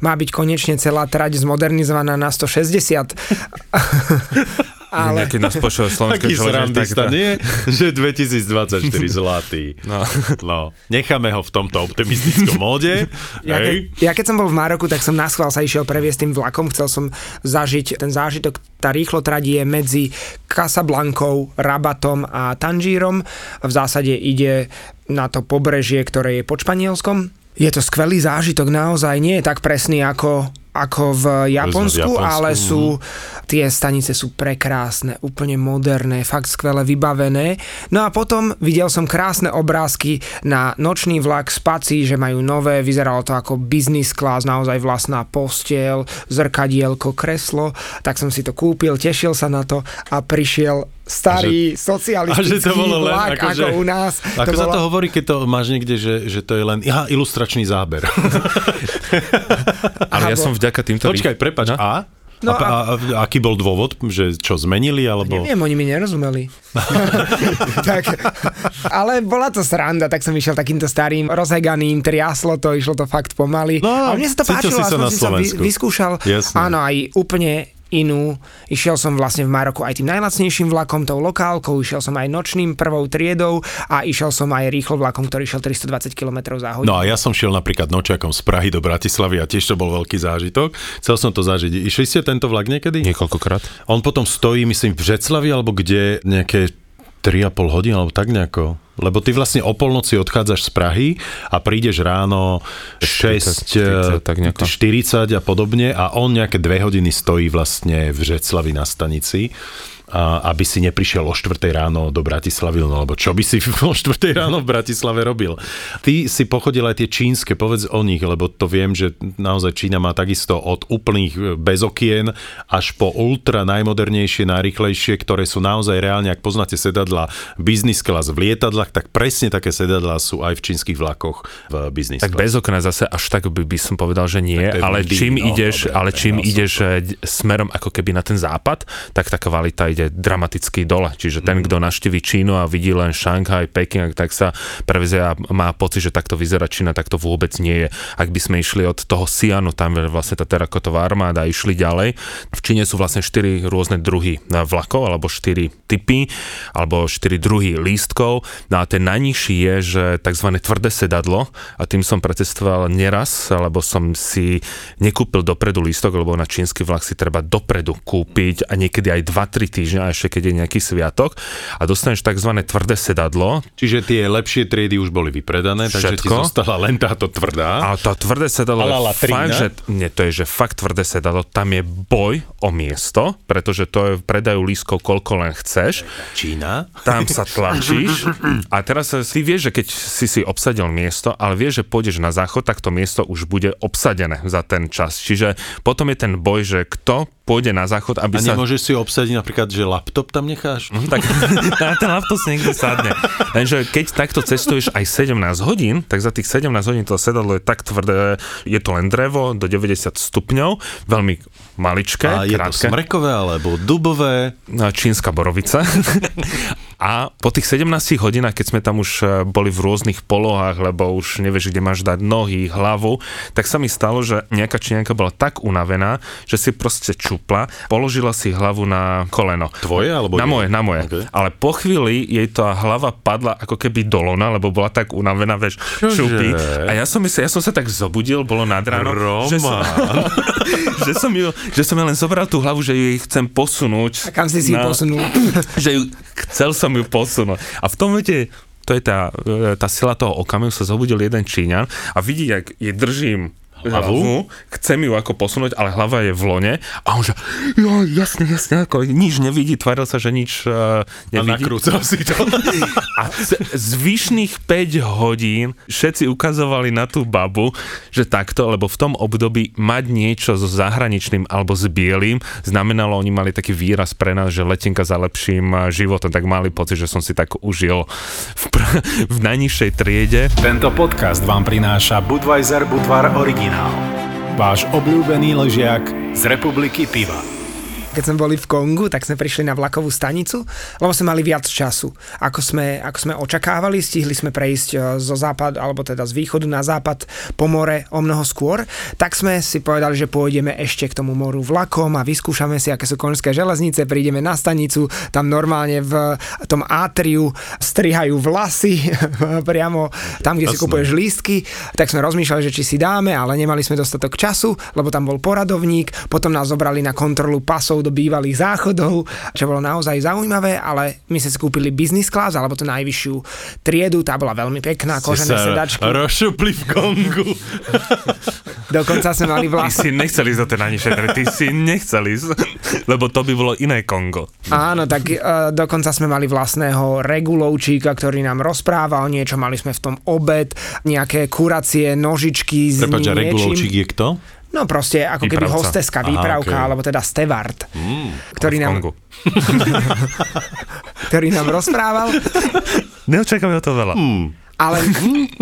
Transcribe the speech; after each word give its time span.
má 0.04 0.12
byť 0.14 0.28
konečne 0.30 0.74
celá 0.76 1.08
trať 1.16 1.40
zmodernizovaná 1.40 2.20
na 2.20 2.28
160. 2.28 3.16
Ale... 4.96 5.28
Keď 5.28 5.40
nás 5.42 5.56
počúva 5.58 5.90
slovenské 5.90 6.30
Taký 6.30 6.36
srandista, 6.38 7.04
tak... 7.08 7.12
nie? 7.12 7.36
Že 7.68 7.86
2024 7.96 8.86
zlatý. 9.10 9.64
No. 9.84 10.00
no. 10.46 10.60
Necháme 10.88 11.34
ho 11.34 11.42
v 11.44 11.50
tomto 11.52 11.84
optimistickom 11.84 12.56
móde. 12.56 13.10
Ja, 13.44 13.60
ke, 13.60 13.92
ja 14.00 14.16
keď 14.16 14.24
som 14.32 14.36
bol 14.40 14.48
v 14.48 14.56
Maroku, 14.56 14.88
tak 14.88 15.04
som 15.04 15.18
na 15.18 15.28
schvál 15.28 15.52
sa 15.52 15.60
išiel 15.60 15.84
previesť 15.84 16.24
tým 16.24 16.32
vlakom. 16.32 16.72
Chcel 16.72 16.88
som 16.88 17.04
zažiť 17.44 18.00
ten 18.00 18.08
zážitok. 18.08 18.62
Tá 18.80 18.94
rýchlo 18.94 19.20
je 19.26 19.62
medzi 19.66 20.04
Casablankou, 20.48 21.52
Rabatom 21.58 22.24
a 22.24 22.56
Tanžírom. 22.56 23.26
V 23.60 23.72
zásade 23.72 24.14
ide 24.16 24.72
na 25.10 25.28
to 25.28 25.42
pobrežie, 25.42 26.00
ktoré 26.06 26.40
je 26.40 26.42
pod 26.46 26.62
Španielskom. 26.62 27.30
Je 27.56 27.72
to 27.72 27.80
skvelý 27.80 28.20
zážitok, 28.20 28.68
naozaj 28.68 29.16
nie 29.16 29.40
je 29.40 29.46
tak 29.48 29.64
presný 29.64 30.04
ako 30.04 30.52
ako 30.76 31.16
v 31.16 31.24
Japonsku, 31.56 32.04
Japonsku 32.04 32.20
ale 32.20 32.50
mhm. 32.52 32.58
sú, 32.58 32.82
tie 33.48 33.64
stanice 33.70 34.12
sú 34.12 34.34
prekrásne, 34.36 35.16
úplne 35.24 35.56
moderné, 35.56 36.22
fakt 36.26 36.50
skvele 36.50 36.84
vybavené. 36.84 37.56
No 37.94 38.04
a 38.04 38.12
potom 38.12 38.52
videl 38.60 38.90
som 38.92 39.08
krásne 39.08 39.48
obrázky 39.48 40.20
na 40.44 40.76
nočný 40.76 41.22
vlak 41.22 41.48
spací, 41.48 42.04
že 42.04 42.20
majú 42.20 42.42
nové, 42.42 42.80
vyzeralo 42.84 43.22
to 43.24 43.32
ako 43.36 43.58
business 43.60 44.12
class, 44.12 44.44
naozaj 44.44 44.80
vlastná 44.82 45.24
postiel, 45.24 46.04
zrkadielko, 46.28 47.12
kreslo, 47.16 47.72
tak 48.02 48.20
som 48.20 48.28
si 48.28 48.44
to 48.44 48.52
kúpil, 48.52 48.98
tešil 48.98 49.32
sa 49.32 49.46
na 49.46 49.62
to 49.64 49.82
a 50.12 50.20
prišiel 50.22 50.95
starý 51.06 51.72
a 51.72 51.78
že, 51.78 51.86
socialistický 51.86 52.58
a 52.58 52.60
že 52.60 52.66
to 52.66 52.74
bolo 52.74 52.98
len, 53.06 53.14
vlak 53.14 53.38
ako, 53.38 53.46
ako 53.46 53.54
že, 53.54 53.66
u 53.70 53.84
nás. 53.86 54.12
Ako 54.34 54.50
to 54.50 54.58
sa 54.58 54.66
bolo... 54.66 54.74
to 54.74 54.80
hovorí, 54.90 55.06
keď 55.08 55.24
to 55.24 55.36
máš 55.46 55.66
niekde, 55.70 55.94
že, 55.94 56.14
že 56.26 56.40
to 56.42 56.58
je 56.58 56.64
len 56.66 56.82
aha, 56.82 57.06
ilustračný 57.06 57.62
záber. 57.62 58.02
Ale 60.14 60.34
ja 60.34 60.36
som 60.36 60.50
vďaka 60.50 60.82
týmto... 60.82 61.06
Počkaj, 61.06 61.38
prepač, 61.38 61.70
no? 61.72 61.78
a? 61.78 62.10
No 62.44 62.52
a, 62.52 62.60
a, 62.60 62.94
a 63.00 63.24
aký 63.24 63.40
bol 63.40 63.56
dôvod, 63.56 63.96
že 64.12 64.36
čo 64.36 64.60
zmenili, 64.60 65.08
alebo... 65.08 65.40
Neviem, 65.40 65.56
oni 65.56 65.72
mi 65.72 65.88
nerozumeli. 65.88 66.52
tak, 67.88 68.12
ale 68.92 69.24
bola 69.24 69.48
to 69.48 69.64
sranda, 69.64 70.12
tak 70.12 70.20
som 70.20 70.36
išiel 70.36 70.52
takýmto 70.52 70.84
starým, 70.84 71.32
rozheganým, 71.32 72.04
triaslo 72.04 72.60
to, 72.60 72.76
išlo 72.76 72.92
to 72.92 73.08
fakt 73.08 73.32
pomaly. 73.32 73.80
No, 73.80 74.12
a 74.12 74.12
mne 74.12 74.28
sa 74.28 74.44
to 74.44 74.52
páčilo, 74.52 74.84
si 74.84 74.84
sa, 74.84 75.00
som 75.08 75.32
si 75.40 75.56
vyskúšal. 75.56 76.20
Jasne. 76.28 76.56
Áno, 76.60 76.84
aj 76.84 77.16
úplne 77.16 77.72
inú. 77.94 78.34
Išiel 78.66 78.98
som 78.98 79.14
vlastne 79.14 79.46
v 79.46 79.50
Maroku 79.52 79.86
aj 79.86 80.02
tým 80.02 80.10
najlacnejším 80.10 80.68
vlakom, 80.72 81.06
tou 81.06 81.22
lokálkou, 81.22 81.78
išiel 81.82 82.02
som 82.02 82.18
aj 82.18 82.26
nočným 82.26 82.74
prvou 82.74 83.06
triedou 83.06 83.62
a 83.86 84.02
išiel 84.02 84.34
som 84.34 84.50
aj 84.50 84.70
rýchlo 84.74 84.98
vlakom, 84.98 85.30
ktorý 85.30 85.46
išiel 85.46 85.62
320 85.62 86.14
km 86.18 86.58
za 86.58 86.74
hodinu. 86.74 86.90
No 86.90 86.98
a 86.98 87.06
ja 87.06 87.14
som 87.14 87.30
šiel 87.30 87.54
napríklad 87.54 87.90
nočiakom 87.90 88.34
z 88.34 88.40
Prahy 88.42 88.74
do 88.74 88.82
Bratislavy 88.82 89.38
a 89.38 89.46
tiež 89.46 89.70
to 89.70 89.74
bol 89.78 89.94
veľký 90.02 90.18
zážitok. 90.18 90.74
Chcel 90.98 91.16
som 91.18 91.30
to 91.30 91.46
zažiť. 91.46 91.70
Išli 91.86 92.04
ste 92.06 92.20
tento 92.26 92.50
vlak 92.50 92.66
niekedy? 92.66 93.06
Niekoľkokrát. 93.06 93.62
On 93.86 94.02
potom 94.02 94.26
stojí, 94.26 94.66
myslím, 94.66 94.98
v 94.98 95.02
Břeclavi 95.06 95.48
alebo 95.54 95.70
kde 95.70 96.18
nejaké 96.26 96.74
3,5 97.22 97.74
hodiny 97.74 97.94
alebo 97.94 98.14
tak 98.14 98.30
nejako. 98.30 98.85
Lebo 98.96 99.20
ty 99.20 99.36
vlastne 99.36 99.60
o 99.60 99.76
polnoci 99.76 100.16
odchádzaš 100.16 100.68
z 100.68 100.70
Prahy 100.72 101.08
a 101.52 101.60
prídeš 101.60 102.00
ráno 102.00 102.64
6, 103.04 104.20
40, 104.22 104.24
40, 104.24 105.32
40 105.32 105.36
a 105.36 105.42
podobne 105.44 105.92
a 105.92 106.16
on 106.16 106.32
nejaké 106.32 106.56
dve 106.56 106.80
hodiny 106.80 107.12
stojí 107.12 107.52
vlastne 107.52 108.10
v 108.12 108.20
Žeclavi 108.20 108.72
na 108.72 108.88
stanici 108.88 109.52
aby 110.14 110.62
si 110.62 110.78
neprišiel 110.78 111.26
o 111.26 111.34
4 111.34 111.58
ráno 111.74 112.14
do 112.14 112.22
Bratislavy, 112.22 112.78
no 112.78 113.02
lebo 113.02 113.18
čo 113.18 113.34
by 113.34 113.42
si 113.42 113.58
o 113.82 113.94
4 113.94 114.38
ráno 114.38 114.62
v 114.62 114.66
Bratislave 114.70 115.26
robil? 115.26 115.58
Ty 116.06 116.30
si 116.30 116.46
pochodil 116.46 116.86
aj 116.86 117.02
tie 117.02 117.08
čínske, 117.10 117.58
povedz 117.58 117.90
o 117.90 118.06
nich, 118.06 118.22
lebo 118.22 118.46
to 118.46 118.70
viem, 118.70 118.94
že 118.94 119.18
naozaj 119.18 119.74
Čína 119.74 119.98
má 119.98 120.14
takisto 120.14 120.54
od 120.54 120.86
úplných 120.86 121.32
e, 121.34 121.40
bez 121.58 121.82
okien 121.82 122.30
až 122.70 122.94
po 122.94 123.10
ultra 123.10 123.66
najmodernejšie, 123.66 124.46
najrychlejšie, 124.46 125.18
ktoré 125.18 125.42
sú 125.42 125.58
naozaj 125.58 125.98
reálne, 125.98 126.30
ak 126.30 126.38
poznáte 126.38 126.78
sedadla 126.78 127.26
business 127.58 127.98
class 127.98 128.30
v 128.30 128.50
lietadlách, 128.50 128.94
tak 128.94 129.10
presne 129.10 129.50
také 129.50 129.74
sedadlá 129.74 130.22
sú 130.22 130.46
aj 130.46 130.54
v 130.62 130.64
čínskych 130.70 130.98
vlakoch 130.98 131.42
v 131.66 131.90
business 131.90 132.22
Tak 132.22 132.38
bez 132.38 132.54
okna 132.54 132.78
zase 132.78 133.10
až 133.10 133.26
tak 133.26 133.50
by, 133.50 133.66
by 133.66 133.78
som 133.78 133.98
povedal, 133.98 134.30
že 134.30 134.38
nie, 134.38 134.62
ale 134.62 135.02
čím 135.02 135.34
no, 135.34 135.50
ideš, 135.50 135.90
dobre, 135.90 135.98
ale 135.98 136.10
čím 136.14 136.38
ideš 136.38 136.72
to. 136.78 136.86
E, 136.86 137.18
smerom 137.26 137.68
ako 137.74 137.90
keby 137.90 138.14
na 138.14 138.22
ten 138.22 138.38
západ, 138.38 138.86
tak 139.10 139.26
tá 139.26 139.38
kvalita 139.40 139.95
ide 139.96 140.12
dramaticky 140.12 140.84
dole. 140.84 141.08
Čiže 141.16 141.40
ten, 141.40 141.64
mm. 141.64 141.72
kto 141.72 141.80
naštívi 141.80 142.20
Čínu 142.20 142.60
a 142.60 142.68
vidí 142.68 142.92
len 142.92 143.16
Šanghaj, 143.16 143.72
Peking, 143.72 144.12
tak 144.12 144.36
sa 144.36 144.52
prevezie 144.84 145.24
a 145.24 145.32
má 145.48 145.72
pocit, 145.72 146.04
že 146.04 146.12
takto 146.12 146.36
vyzerá 146.36 146.68
Čína, 146.68 146.92
tak 146.92 147.08
to 147.08 147.16
vôbec 147.16 147.56
nie 147.56 147.86
je. 147.86 147.88
Ak 148.20 148.28
by 148.28 148.36
sme 148.36 148.56
išli 148.60 148.84
od 148.84 149.00
toho 149.00 149.24
Sianu, 149.24 149.72
tam 149.72 149.96
je 149.96 150.12
vlastne 150.12 150.36
tá 150.36 150.44
terakotová 150.44 151.08
armáda 151.08 151.46
a 151.46 151.48
išli 151.48 151.72
ďalej. 151.72 152.12
V 152.52 152.60
Číne 152.60 152.84
sú 152.84 153.00
vlastne 153.00 153.24
4 153.24 153.64
rôzne 153.72 153.96
druhy 153.96 154.36
vlakov, 154.52 155.08
alebo 155.08 155.32
4 155.32 155.72
typy, 155.88 156.28
alebo 156.76 157.08
4 157.08 157.40
druhy 157.40 157.80
lístkov. 157.80 158.44
No 158.68 158.76
a 158.82 158.84
ten 158.84 159.06
najnižší 159.06 159.56
je, 159.56 159.76
že 159.80 160.04
tzv. 160.20 160.52
tvrdé 160.58 160.90
sedadlo 160.90 161.48
a 161.78 161.82
tým 161.86 162.02
som 162.02 162.18
precestoval 162.18 162.90
neraz, 162.90 163.54
lebo 163.54 163.78
som 163.78 164.12
si 164.18 164.58
nekúpil 164.98 165.46
dopredu 165.46 165.78
lístok, 165.78 166.18
lebo 166.18 166.34
na 166.34 166.44
čínsky 166.44 166.82
vlak 166.82 167.06
si 167.06 167.14
treba 167.14 167.38
dopredu 167.38 167.94
kúpiť 168.02 168.66
a 168.66 168.74
niekedy 168.74 169.14
aj 169.14 169.22
2-3 169.30 169.70
týždne 169.70 169.85
týždňa, 169.86 170.10
ešte 170.10 170.26
keď 170.34 170.42
je 170.50 170.54
nejaký 170.58 170.80
sviatok 170.82 171.38
a 171.78 171.82
dostaneš 171.86 172.26
tzv. 172.26 172.50
tvrdé 172.66 172.98
sedadlo. 172.98 173.62
Čiže 173.78 174.02
tie 174.02 174.26
lepšie 174.26 174.66
triedy 174.66 174.98
už 174.98 175.14
boli 175.14 175.30
vypredané, 175.30 175.86
takže 175.86 176.18
ti 176.18 176.26
zostala 176.26 176.90
len 176.90 176.98
táto 176.98 177.30
tvrdá. 177.30 177.94
A 177.94 177.94
to 177.94 178.10
tvrdé 178.18 178.50
sedadlo 178.50 178.90
je 178.90 179.30
fakt, 179.30 179.54
že, 179.54 179.66
nie, 179.86 180.10
to 180.10 180.26
je, 180.26 180.42
že 180.42 180.44
fakt 180.44 180.82
tvrdé 180.82 181.06
sedadlo, 181.06 181.46
tam 181.46 181.70
je 181.70 181.86
boj 181.86 182.42
o 182.58 182.74
miesto, 182.74 183.38
pretože 183.46 183.86
to 183.86 184.00
je 184.02 184.14
predajú 184.18 184.58
lískov 184.66 184.98
koľko 185.06 185.46
len 185.46 185.54
chceš. 185.54 186.02
Čína. 186.34 186.90
Tam 187.06 187.30
sa 187.30 187.46
tlačíš 187.54 188.26
a 188.74 188.82
teraz 188.82 189.14
si 189.14 189.40
vieš, 189.46 189.70
že 189.70 189.72
keď 189.78 189.86
si 189.86 190.26
si 190.26 190.40
obsadil 190.42 190.90
miesto, 190.90 191.30
ale 191.38 191.54
vieš, 191.54 191.84
že 191.84 191.84
pôjdeš 191.86 192.18
na 192.18 192.34
záchod, 192.34 192.66
tak 192.66 192.82
to 192.82 192.90
miesto 192.90 193.22
už 193.22 193.46
bude 193.46 193.70
obsadené 193.78 194.42
za 194.50 194.66
ten 194.66 194.90
čas. 194.90 195.22
Čiže 195.22 195.54
potom 195.86 196.10
je 196.10 196.18
ten 196.18 196.34
boj, 196.42 196.66
že 196.66 196.80
kto 196.82 197.30
pôjde 197.46 197.70
na 197.70 197.86
záchod, 197.86 198.18
aby 198.18 198.36
a 198.36 198.42
sa... 198.42 198.52
A 198.52 198.58
nemôžeš 198.58 198.80
si 198.82 198.92
obsadiť 198.92 199.38
napríklad, 199.38 199.70
že 199.70 199.86
laptop 199.86 200.34
tam 200.34 200.50
necháš? 200.50 200.90
Mm, 200.90 201.06
tak 201.06 201.22
na 201.80 201.94
ten 201.94 202.10
laptop 202.10 202.38
si 202.42 202.58
niekto 202.58 202.74
sadne. 202.74 203.14
Lenže 203.54 203.86
keď 203.86 204.12
takto 204.12 204.42
cestuješ 204.42 204.90
aj 204.90 205.06
17 205.06 205.38
hodín, 205.62 206.02
tak 206.02 206.18
za 206.18 206.34
tých 206.34 206.50
17 206.50 206.74
hodín 206.90 207.06
to 207.06 207.14
sedadlo 207.14 207.54
je 207.54 207.62
tak 207.62 207.86
tvrdé, 207.86 208.42
je 208.66 208.80
to 208.82 208.98
len 208.98 209.06
drevo 209.06 209.54
do 209.54 209.70
90 209.70 210.18
stupňov, 210.18 210.82
veľmi 211.06 211.34
maličké, 211.78 212.26
A 212.26 212.42
je 212.50 212.58
krátke. 212.58 212.90
to 212.90 212.90
smrekové 212.90 213.30
alebo 213.30 213.78
dubové? 213.78 214.58
Čínska 214.68 215.30
borovica. 215.30 215.86
A 216.96 217.28
po 217.28 217.52
tých 217.52 217.68
17 217.68 218.16
hodinách, 218.16 218.56
keď 218.56 218.66
sme 218.72 218.80
tam 218.80 219.04
už 219.04 219.10
e, 219.20 219.24
boli 219.44 219.68
v 219.68 219.84
rôznych 219.84 220.24
polohách, 220.24 220.80
lebo 220.80 221.12
už 221.12 221.44
nevieš, 221.44 221.68
kde 221.68 221.84
máš 221.84 222.00
dať 222.00 222.24
nohy, 222.24 222.72
hlavu, 222.72 223.20
tak 223.52 223.68
sa 223.68 223.76
mi 223.76 223.84
stalo, 223.84 224.24
že 224.24 224.48
nejaká 224.48 224.80
činianka 224.80 225.12
bola 225.12 225.28
tak 225.28 225.60
unavená, 225.60 226.24
že 226.48 226.56
si 226.56 226.70
proste 226.72 227.12
čupla, 227.36 227.68
položila 227.92 228.32
si 228.32 228.48
hlavu 228.48 228.88
na 228.88 229.28
koleno. 229.28 229.68
Tvoje 229.84 230.08
alebo 230.08 230.40
Na 230.40 230.48
moje, 230.48 230.72
na 230.72 230.80
moje. 230.80 231.04
Okay. 231.04 231.28
Ale 231.28 231.52
po 231.52 231.76
chvíli 231.76 232.24
jej 232.24 232.48
tá 232.48 232.72
hlava 232.72 233.12
padla 233.12 233.52
ako 233.60 233.76
keby 233.76 234.08
do 234.08 234.24
lona, 234.24 234.56
lebo 234.56 234.72
bola 234.72 234.88
tak 234.88 235.12
unavená, 235.12 235.60
vieš, 235.60 235.76
čupy. 236.00 236.56
A 236.88 236.96
ja 236.96 237.04
som, 237.04 237.20
myslel, 237.20 237.44
ja 237.44 237.52
som 237.52 237.60
sa 237.60 237.76
tak 237.76 237.92
zobudil, 237.92 238.40
bolo 238.48 238.64
nad 238.64 238.82
ráno, 238.88 239.12
že 239.52 239.60
som, 239.60 239.84
že 241.06 241.12
som 241.12 241.28
ju, 241.36 241.52
že 241.76 241.84
som 241.84 242.00
ja 242.00 242.08
len 242.08 242.16
zobral 242.16 242.48
tú 242.48 242.64
hlavu, 242.64 242.80
že 242.80 242.96
ju 242.96 243.20
chcem 243.28 243.44
posunúť. 243.44 244.26
A 244.26 244.30
kam 244.32 244.48
si 244.48 244.64
si 244.64 244.72
na, 244.72 244.88
posunul? 244.88 245.20
že 245.84 245.92
ju, 245.92 246.00
chcel 246.48 246.72
som 246.72 246.88
ju 246.96 247.04
posunúť. 247.04 247.60
A 247.84 247.86
v 247.92 247.96
tom 248.00 248.16
vete, 248.16 248.48
to 248.88 248.94
je 248.94 249.02
tá, 249.02 249.28
e, 249.44 249.76
tá 249.76 249.90
sila 249.90 250.16
toho 250.16 250.32
okamihu, 250.40 250.72
sa 250.72 250.86
zobudil 250.86 251.18
jeden 251.18 251.42
Číňan 251.42 251.84
a 252.14 252.18
vidí, 252.22 252.48
jak 252.48 252.72
je 252.80 252.94
držím 252.94 253.52
hlavu, 253.90 254.50
chcem 254.74 254.98
ju 255.04 255.12
ako 255.14 255.32
posunúť, 255.36 255.76
ale 255.78 255.94
hlava 255.94 256.24
je 256.26 256.32
v 256.34 256.42
lone 256.42 256.72
a 256.80 257.08
on 257.14 257.22
že, 257.26 257.34
jo, 257.74 258.06
jasne, 258.06 258.46
jasne, 258.46 258.86
ako 258.86 259.02
nič 259.02 259.42
nevidí, 259.42 259.74
tváril 259.74 260.06
sa, 260.06 260.22
že 260.22 260.30
nič 260.30 260.66
uh, 260.68 261.02
nevidí. 261.34 261.66
A 261.66 262.02
si 262.02 262.22
to. 262.22 262.34
a 263.20 263.22
z, 263.34 263.58
zvyšných 263.74 264.62
5 264.68 265.02
hodín 265.02 265.74
všetci 265.90 266.30
ukazovali 266.30 266.94
na 266.94 267.10
tú 267.10 267.26
babu, 267.26 267.74
že 268.14 268.28
takto, 268.28 268.70
lebo 268.70 268.86
v 268.86 268.96
tom 268.96 269.12
období 269.18 269.74
mať 269.74 270.04
niečo 270.06 270.54
so 270.54 270.68
zahraničným 270.70 271.48
alebo 271.50 271.74
s 271.74 271.88
bielým 271.90 272.38
znamenalo, 272.62 273.18
oni 273.18 273.32
mali 273.34 273.50
taký 273.50 273.74
výraz 273.74 274.14
pre 274.14 274.36
nás, 274.36 274.54
že 274.54 274.62
letenka 274.62 275.02
za 275.02 275.18
lepším 275.18 275.72
eh, 275.74 275.80
životom, 275.90 276.30
tak 276.30 276.44
mali 276.46 276.70
pocit, 276.70 277.00
že 277.00 277.10
som 277.10 277.24
si 277.24 277.34
tak 277.34 277.58
užil 277.64 278.06
v, 278.54 278.64
pr- 278.70 279.00
v 279.26 279.38
najnižšej 279.42 279.90
triede. 279.96 280.42
Tento 280.60 280.92
podcast 280.92 281.42
vám 281.42 281.66
prináša 281.66 282.22
Budweiser 282.22 282.84
Budvar 282.86 283.28
Váš 284.56 284.88
obľúbený 284.92 285.52
ležiak 285.52 286.02
z 286.32 286.42
republiky 286.48 287.04
Piva. 287.04 287.55
Keď 288.16 288.32
sme 288.32 288.40
boli 288.40 288.56
v 288.56 288.64
Kongu, 288.64 289.12
tak 289.12 289.28
sme 289.28 289.36
prišli 289.36 289.68
na 289.68 289.76
vlakovú 289.76 290.08
stanicu, 290.08 290.64
lebo 291.04 291.12
sme 291.12 291.36
mali 291.36 291.44
viac 291.44 291.68
času. 291.68 292.08
Ako 292.40 292.64
sme, 292.64 292.96
ako 293.04 293.18
sme 293.20 293.32
očakávali, 293.36 294.00
stihli 294.00 294.32
sme 294.32 294.48
prejsť 294.48 294.88
e, 294.96 294.96
zo 295.20 295.36
západ, 295.36 295.76
alebo 295.76 296.00
teda 296.00 296.24
z 296.24 296.32
východu 296.32 296.64
na 296.64 296.80
západ 296.80 297.28
po 297.60 297.68
more 297.68 298.08
o 298.08 298.24
mnoho 298.24 298.40
skôr, 298.40 298.88
tak 299.20 299.36
sme 299.36 299.60
si 299.60 299.84
povedali, 299.84 300.16
že 300.16 300.32
pôjdeme 300.32 300.72
ešte 300.80 301.12
k 301.12 301.20
tomu 301.20 301.36
moru 301.36 301.60
vlakom 301.60 302.16
a 302.16 302.24
vyskúšame 302.24 302.80
si, 302.80 302.88
aké 302.88 303.04
sú 303.04 303.20
konžské 303.20 303.52
železnice, 303.52 304.08
prídeme 304.08 304.40
na 304.40 304.56
stanicu, 304.56 305.12
tam 305.28 305.52
normálne 305.52 306.00
v 306.00 306.40
tom 306.64 306.88
atriu 306.88 307.52
strihajú 307.84 308.40
vlasy 308.40 309.12
priamo 309.68 310.08
tam, 310.40 310.56
kde 310.56 310.72
Jasné. 310.72 310.80
si 310.80 310.80
kupuješ 310.80 311.08
lístky, 311.12 311.56
tak 311.92 312.08
sme 312.08 312.24
rozmýšľali, 312.24 312.64
že 312.64 312.72
či 312.72 312.80
si 312.80 312.96
dáme, 312.96 313.36
ale 313.36 313.60
nemali 313.60 313.84
sme 313.84 314.00
dostatok 314.00 314.40
času, 314.40 314.72
lebo 314.96 315.12
tam 315.12 315.28
bol 315.28 315.36
poradovník, 315.36 316.32
potom 316.32 316.56
nás 316.56 316.72
zobrali 316.72 317.04
na 317.04 317.12
kontrolu 317.12 317.60
pasov 317.60 318.05
do 318.06 318.14
bývalých 318.14 318.62
záchodov, 318.62 319.26
čo 319.50 319.64
bolo 319.66 319.82
naozaj 319.82 320.22
zaujímavé, 320.22 320.78
ale 320.78 321.26
my 321.26 321.38
sme 321.42 321.50
si 321.50 321.58
kúpili 321.58 321.90
business 321.90 322.30
class, 322.30 322.54
alebo 322.54 322.78
tú 322.78 322.86
najvyššiu 322.86 323.34
triedu, 323.82 324.22
tá 324.22 324.38
bola 324.38 324.54
veľmi 324.54 324.78
pekná, 324.78 325.18
kožené 325.18 325.58
sedačky. 325.58 326.06
Rošupli 326.06 326.70
v 326.70 326.82
Kongu. 326.86 327.50
Dokonca 328.96 329.34
sme 329.34 329.46
mali 329.50 329.66
vlastne... 329.66 329.90
Ty 329.90 330.02
si 330.06 330.10
nechceli 330.14 330.48
ísť 330.54 330.60
do 330.62 330.68
tej 330.70 330.78
najnižšej 330.78 331.12
ty 331.34 331.42
si 331.44 331.66
nechceli 331.74 332.28
ísť, 332.38 332.46
lebo 333.10 333.26
to 333.26 333.42
by 333.42 333.52
bolo 333.52 333.72
iné 333.82 334.06
Kongo. 334.06 334.48
Áno, 334.70 335.04
tak 335.10 335.26
uh, 335.28 335.74
dokonca 335.74 336.14
sme 336.14 336.30
mali 336.30 336.46
vlastného 336.46 337.20
regulovčíka, 337.26 338.14
ktorý 338.14 338.46
nám 338.46 338.62
rozprával 338.62 339.26
niečo, 339.26 339.58
mali 339.58 339.74
sme 339.74 339.90
v 339.90 340.00
tom 340.00 340.16
obed, 340.30 340.72
nejaké 341.02 341.50
kuracie 341.50 342.14
nožičky 342.14 342.94
s 342.94 343.02
Prepač, 343.02 343.26
regulovčík 343.34 343.92
je 343.92 344.04
kto? 344.06 344.28
No 344.76 344.84
proste 344.84 345.24
ako 345.24 345.48
Výpravca. 345.48 345.56
keby 345.56 345.66
hosteska, 345.72 346.20
výpravka, 346.20 346.68
Aha, 346.68 346.76
okay. 346.76 346.86
alebo 346.92 347.00
teda 347.00 347.24
stevard, 347.24 347.88
mm, 347.96 348.52
ktorý, 348.60 348.76
nám, 348.76 349.00
ktorý 351.32 351.48
nám 351.48 351.72
rozprával. 351.72 352.28
Neočakáme 353.32 353.72
o 353.72 353.80
to 353.80 353.96
veľa. 353.96 354.12
Hmm. 354.12 354.52
Ale 354.76 355.00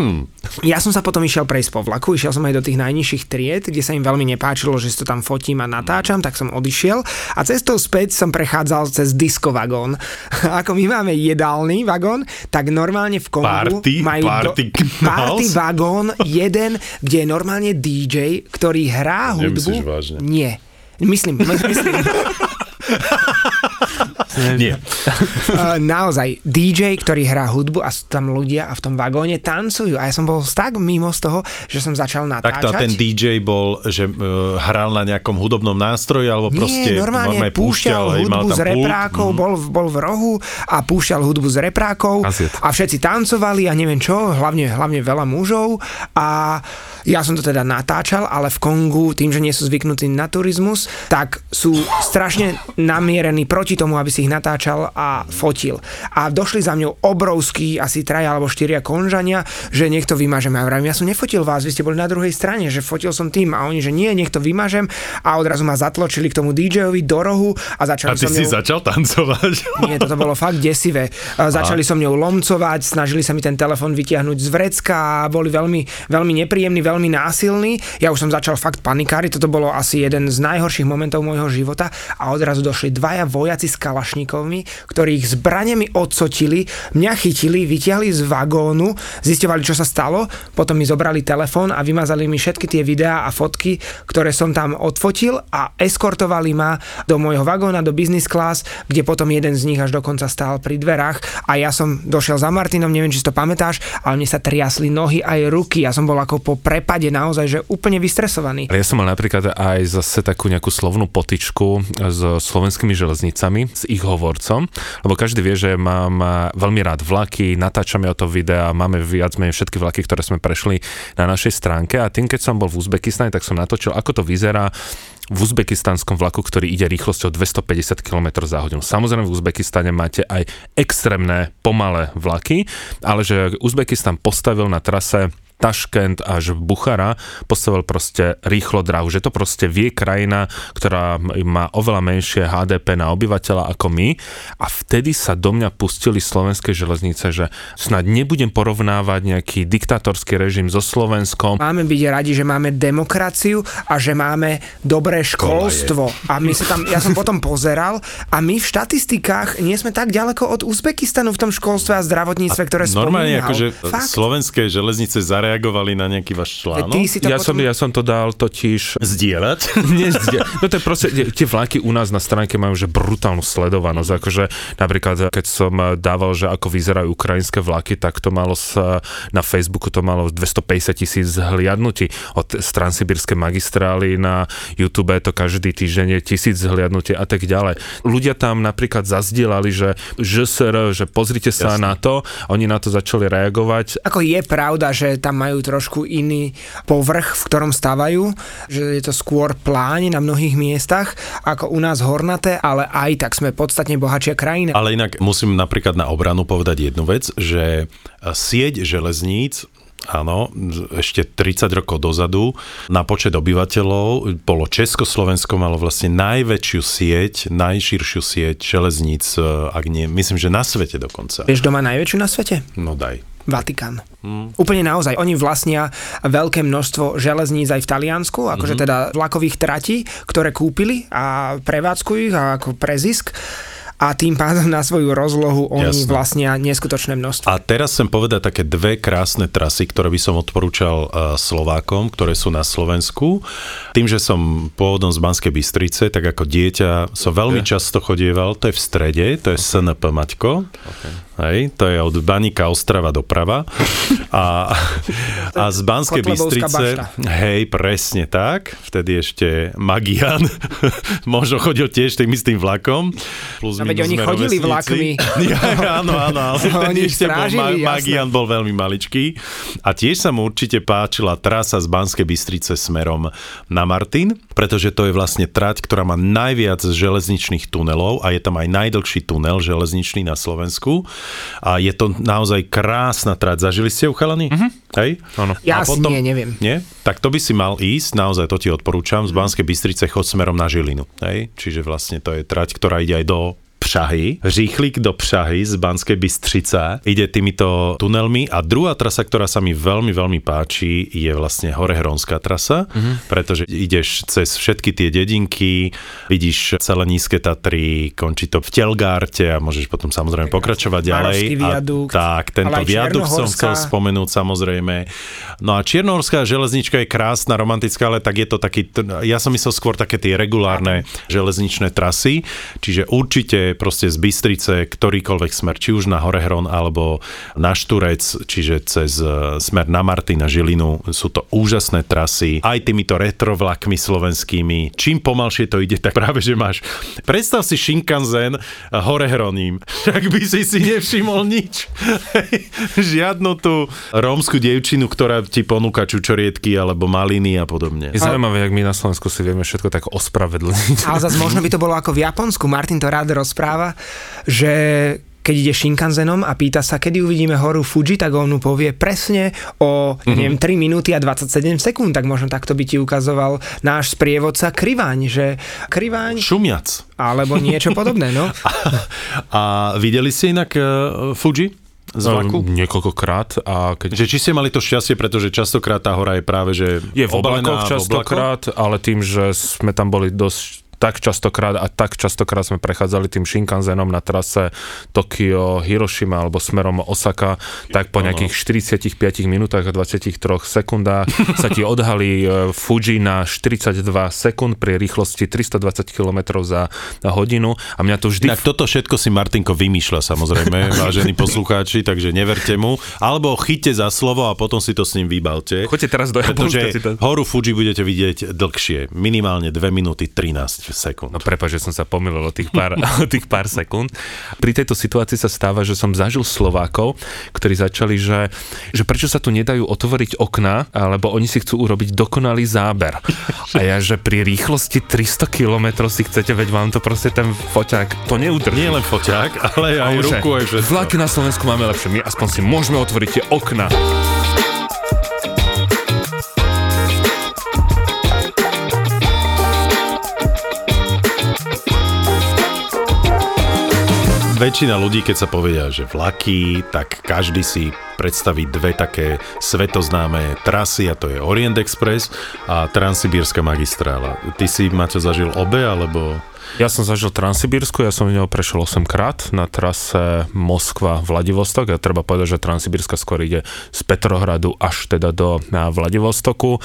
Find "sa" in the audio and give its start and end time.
0.91-0.99, 3.83-3.95, 73.21-73.37, 89.75-89.83, 104.31-104.39, 145.17-145.39, 156.53-156.65, 178.57-179.05, 191.53-191.77, 270.23-270.31, 299.47-299.63, 356.81-356.97, 391.61-391.69, 411.93-412.07, 415.37-415.51, 419.27-419.43, 445.45-445.49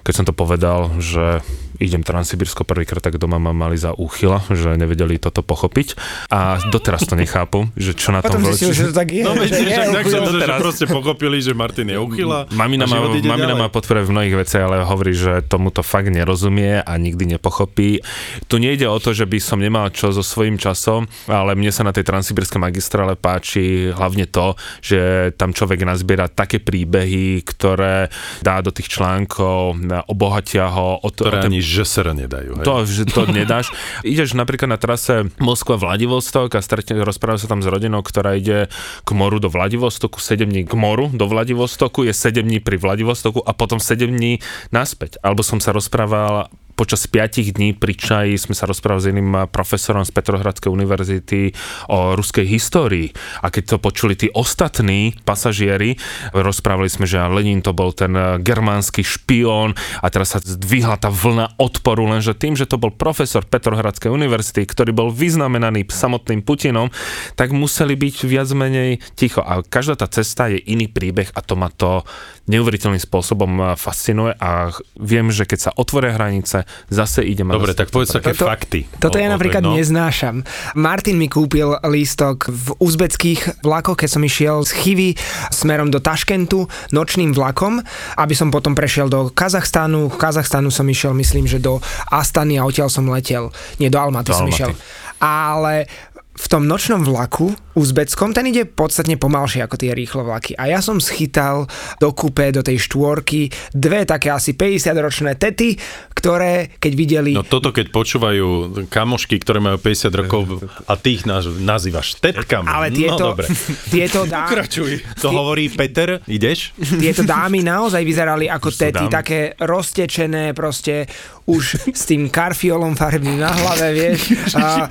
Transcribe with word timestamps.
Keď 0.00 0.14
som 0.16 0.24
to 0.24 0.32
povedal, 0.32 0.96
že 0.96 1.44
idem 1.78 2.02
Transsibirsko 2.02 2.66
prvýkrát, 2.66 3.00
tak 3.02 3.18
doma 3.18 3.38
ma 3.38 3.54
mali 3.54 3.78
za 3.78 3.94
úchyla, 3.94 4.42
že 4.50 4.74
nevedeli 4.74 5.18
toto 5.22 5.46
pochopiť 5.46 5.94
a 6.30 6.58
doteraz 6.70 7.06
to 7.06 7.14
nechápu, 7.14 7.70
že 7.78 7.94
čo 7.94 8.10
na 8.10 8.20
tom 8.20 8.42
zistil, 8.42 8.74
že 8.74 8.84
to 8.90 8.94
tak 8.94 9.08
je. 9.14 9.22
No, 9.22 9.34
že 9.46 9.62
je, 9.62 9.74
tak, 9.74 10.06
že, 10.06 10.18
že, 10.18 10.42
že 10.42 10.54
proste 10.58 10.84
pochopili, 10.90 11.38
že 11.38 11.54
Martin 11.54 11.90
je 11.90 11.98
úchyla. 11.98 12.50
Mamina, 12.50 12.90
ma, 12.90 13.06
mamina 13.06 13.54
ma 13.54 13.68
podporuje 13.70 14.06
v 14.06 14.12
mnohých 14.12 14.36
veciach, 14.42 14.62
ale 14.66 14.82
hovorí, 14.82 15.14
že 15.14 15.46
tomuto 15.46 15.86
fakt 15.86 16.10
nerozumie 16.10 16.82
a 16.82 16.92
nikdy 16.98 17.38
nepochopí. 17.38 18.02
Tu 18.50 18.56
nejde 18.58 18.90
o 18.90 18.98
to, 18.98 19.14
že 19.14 19.24
by 19.24 19.38
som 19.38 19.62
nemal 19.62 19.88
čo 19.94 20.10
so 20.10 20.22
svojím 20.26 20.58
časom, 20.58 21.06
ale 21.30 21.54
mne 21.54 21.70
sa 21.70 21.86
na 21.86 21.94
tej 21.94 22.04
transsibirskej 22.04 22.58
magistrále 22.58 23.14
páči 23.14 23.94
hlavne 23.94 24.26
to, 24.26 24.58
že 24.82 25.32
tam 25.38 25.54
človek 25.54 25.86
nazbiera 25.86 26.26
také 26.26 26.58
príbehy, 26.58 27.46
ktoré 27.46 28.10
dá 28.42 28.58
do 28.60 28.74
tých 28.74 28.90
článkov, 28.98 29.78
obohatia 30.10 30.66
ho. 30.68 30.98
O 30.98 31.08
to, 31.14 31.28
ktoré 31.28 31.40
o 31.40 31.44
ten, 31.46 31.52
ani 31.54 31.60
že 31.68 31.84
sa 31.84 32.00
nedajú. 32.08 32.58
Hej? 32.58 32.64
To, 32.64 32.74
že 32.88 33.04
to 33.04 33.28
nedáš. 33.28 33.68
Ideš 34.08 34.32
napríklad 34.32 34.72
na 34.72 34.80
trase 34.80 35.28
Moskva-Vladivostok 35.36 36.56
a 36.56 36.64
stretne, 36.64 37.04
rozpráva 37.04 37.36
sa 37.36 37.46
tam 37.46 37.60
s 37.60 37.68
rodinou, 37.68 38.00
ktorá 38.00 38.40
ide 38.40 38.72
k 39.04 39.10
moru 39.12 39.36
do 39.36 39.52
Vladivostoku, 39.52 40.16
7 40.16 40.48
dní 40.48 40.64
k 40.64 40.72
moru 40.72 41.12
do 41.12 41.28
Vladivostoku, 41.28 42.08
je 42.08 42.16
7 42.16 42.40
dní 42.40 42.64
pri 42.64 42.80
Vladivostoku 42.80 43.44
a 43.44 43.52
potom 43.52 43.76
7 43.76 44.08
dní 44.08 44.40
naspäť. 44.72 45.20
Alebo 45.20 45.44
som 45.44 45.60
sa 45.60 45.76
rozprával 45.76 46.48
počas 46.78 47.10
5 47.10 47.58
dní 47.58 47.74
pri 47.74 47.98
čaji 47.98 48.38
sme 48.38 48.54
sa 48.54 48.70
rozprávali 48.70 49.02
s 49.02 49.10
iným 49.10 49.50
profesorom 49.50 50.06
z 50.06 50.14
Petrohradskej 50.14 50.70
univerzity 50.70 51.50
o 51.90 52.14
ruskej 52.14 52.46
histórii. 52.46 53.10
A 53.42 53.50
keď 53.50 53.74
to 53.74 53.82
počuli 53.82 54.14
tí 54.14 54.30
ostatní 54.30 55.18
pasažieri, 55.26 55.98
rozprávali 56.30 56.86
sme, 56.86 57.10
že 57.10 57.18
Lenin 57.18 57.66
to 57.66 57.74
bol 57.74 57.90
ten 57.90 58.14
germánsky 58.46 59.02
špión 59.02 59.74
a 59.98 60.06
teraz 60.06 60.38
sa 60.38 60.38
zdvihla 60.38 61.02
tá 61.02 61.10
vlna 61.10 61.58
odporu, 61.58 62.06
lenže 62.06 62.38
tým, 62.38 62.54
že 62.54 62.70
to 62.70 62.78
bol 62.78 62.94
profesor 62.94 63.42
Petrohradskej 63.42 64.14
univerzity, 64.14 64.62
ktorý 64.62 64.94
bol 64.94 65.10
vyznamenaný 65.10 65.90
samotným 65.90 66.46
Putinom, 66.46 66.94
tak 67.34 67.50
museli 67.50 67.98
byť 67.98 68.22
viac 68.22 68.54
menej 68.54 69.02
ticho. 69.18 69.42
A 69.42 69.66
každá 69.66 69.98
tá 69.98 70.06
cesta 70.06 70.46
je 70.46 70.62
iný 70.62 70.86
príbeh 70.86 71.34
a 71.34 71.42
to 71.42 71.58
ma 71.58 71.74
to 71.74 72.06
neuveriteľným 72.46 73.02
spôsobom 73.02 73.74
fascinuje 73.74 74.38
a 74.38 74.70
viem, 74.96 75.28
že 75.34 75.42
keď 75.42 75.58
sa 75.58 75.74
otvoria 75.74 76.14
hranice, 76.14 76.67
zase 76.88 77.24
ideme... 77.24 77.54
Dobre, 77.54 77.74
tak 77.74 77.92
povedz 77.92 78.14
také 78.16 78.32
toto, 78.32 78.48
fakty. 78.48 78.88
Toto 78.98 79.16
o, 79.16 79.20
ja 79.20 79.28
napríklad 79.28 79.62
no. 79.64 79.76
neznášam. 79.76 80.42
Martin 80.78 81.20
mi 81.20 81.26
kúpil 81.26 81.76
lístok 81.84 82.48
v 82.48 82.66
uzbeckých 82.78 83.64
vlakoch, 83.64 83.98
keď 84.00 84.08
som 84.08 84.22
išiel 84.24 84.56
z 84.64 84.70
Chivy 84.78 85.10
smerom 85.52 85.92
do 85.92 85.98
Taškentu 85.98 86.66
nočným 86.94 87.34
vlakom, 87.34 87.80
aby 88.16 88.34
som 88.34 88.48
potom 88.52 88.72
prešiel 88.72 89.10
do 89.10 89.28
Kazachstánu. 89.32 90.12
V 90.12 90.16
Kazachstánu 90.16 90.72
som 90.72 90.86
išiel, 90.88 91.12
myslím, 91.16 91.44
že 91.44 91.60
do 91.62 91.82
Astany 92.08 92.56
a 92.60 92.64
odtiaľ 92.64 92.88
som 92.88 93.08
letel. 93.10 93.50
Nie, 93.82 93.92
do 93.92 93.98
Almaty 94.00 94.32
do 94.32 94.38
som 94.38 94.48
Almaty. 94.48 94.56
išiel. 94.56 94.72
Ale 95.18 95.90
v 96.38 96.46
tom 96.46 96.70
nočnom 96.70 97.02
vlaku 97.02 97.50
uzbeckom, 97.74 98.30
ten 98.30 98.46
ide 98.46 98.62
podstatne 98.62 99.18
pomalšie 99.18 99.62
ako 99.66 99.74
tie 99.74 99.90
rýchlo 99.90 100.22
vlaky. 100.22 100.54
A 100.54 100.70
ja 100.70 100.78
som 100.78 101.02
schytal 101.02 101.66
do 101.98 102.14
kúpe, 102.14 102.54
do 102.54 102.62
tej 102.62 102.78
štvorky, 102.78 103.50
dve 103.74 104.06
také 104.06 104.30
asi 104.30 104.54
50-ročné 104.54 105.34
tety, 105.34 105.74
ktoré 106.14 106.78
keď 106.78 106.92
videli... 106.94 107.30
No 107.34 107.42
toto 107.42 107.74
keď 107.74 107.90
počúvajú 107.90 108.46
kamošky, 108.86 109.38
ktoré 109.42 109.58
majú 109.58 109.78
50 109.82 110.14
rokov 110.14 110.42
a 110.86 110.94
ty 110.94 111.18
ich 111.18 111.26
nazývaš 111.62 112.18
tetkami. 112.22 112.70
Ale 112.70 112.94
tieto... 112.94 113.18
No 113.18 113.34
dobre. 113.34 113.46
Tieto 113.90 114.22
dá... 114.26 114.46
Pokračuj. 114.46 115.18
To 115.22 115.34
hovorí 115.34 115.70
Peter, 115.74 116.22
ideš? 116.30 116.74
Tieto 116.78 117.26
dámy 117.26 117.66
naozaj 117.66 118.02
vyzerali 118.06 118.46
ako 118.46 118.70
tety, 118.70 119.10
také 119.10 119.58
roztečené, 119.58 120.54
proste 120.54 121.06
už 121.48 121.88
s 121.96 122.04
tým 122.04 122.28
karfiolom 122.28 122.92
farbným 122.92 123.40
na 123.40 123.48
hlave, 123.48 123.88
vieš. 123.96 124.20
A 124.60 124.84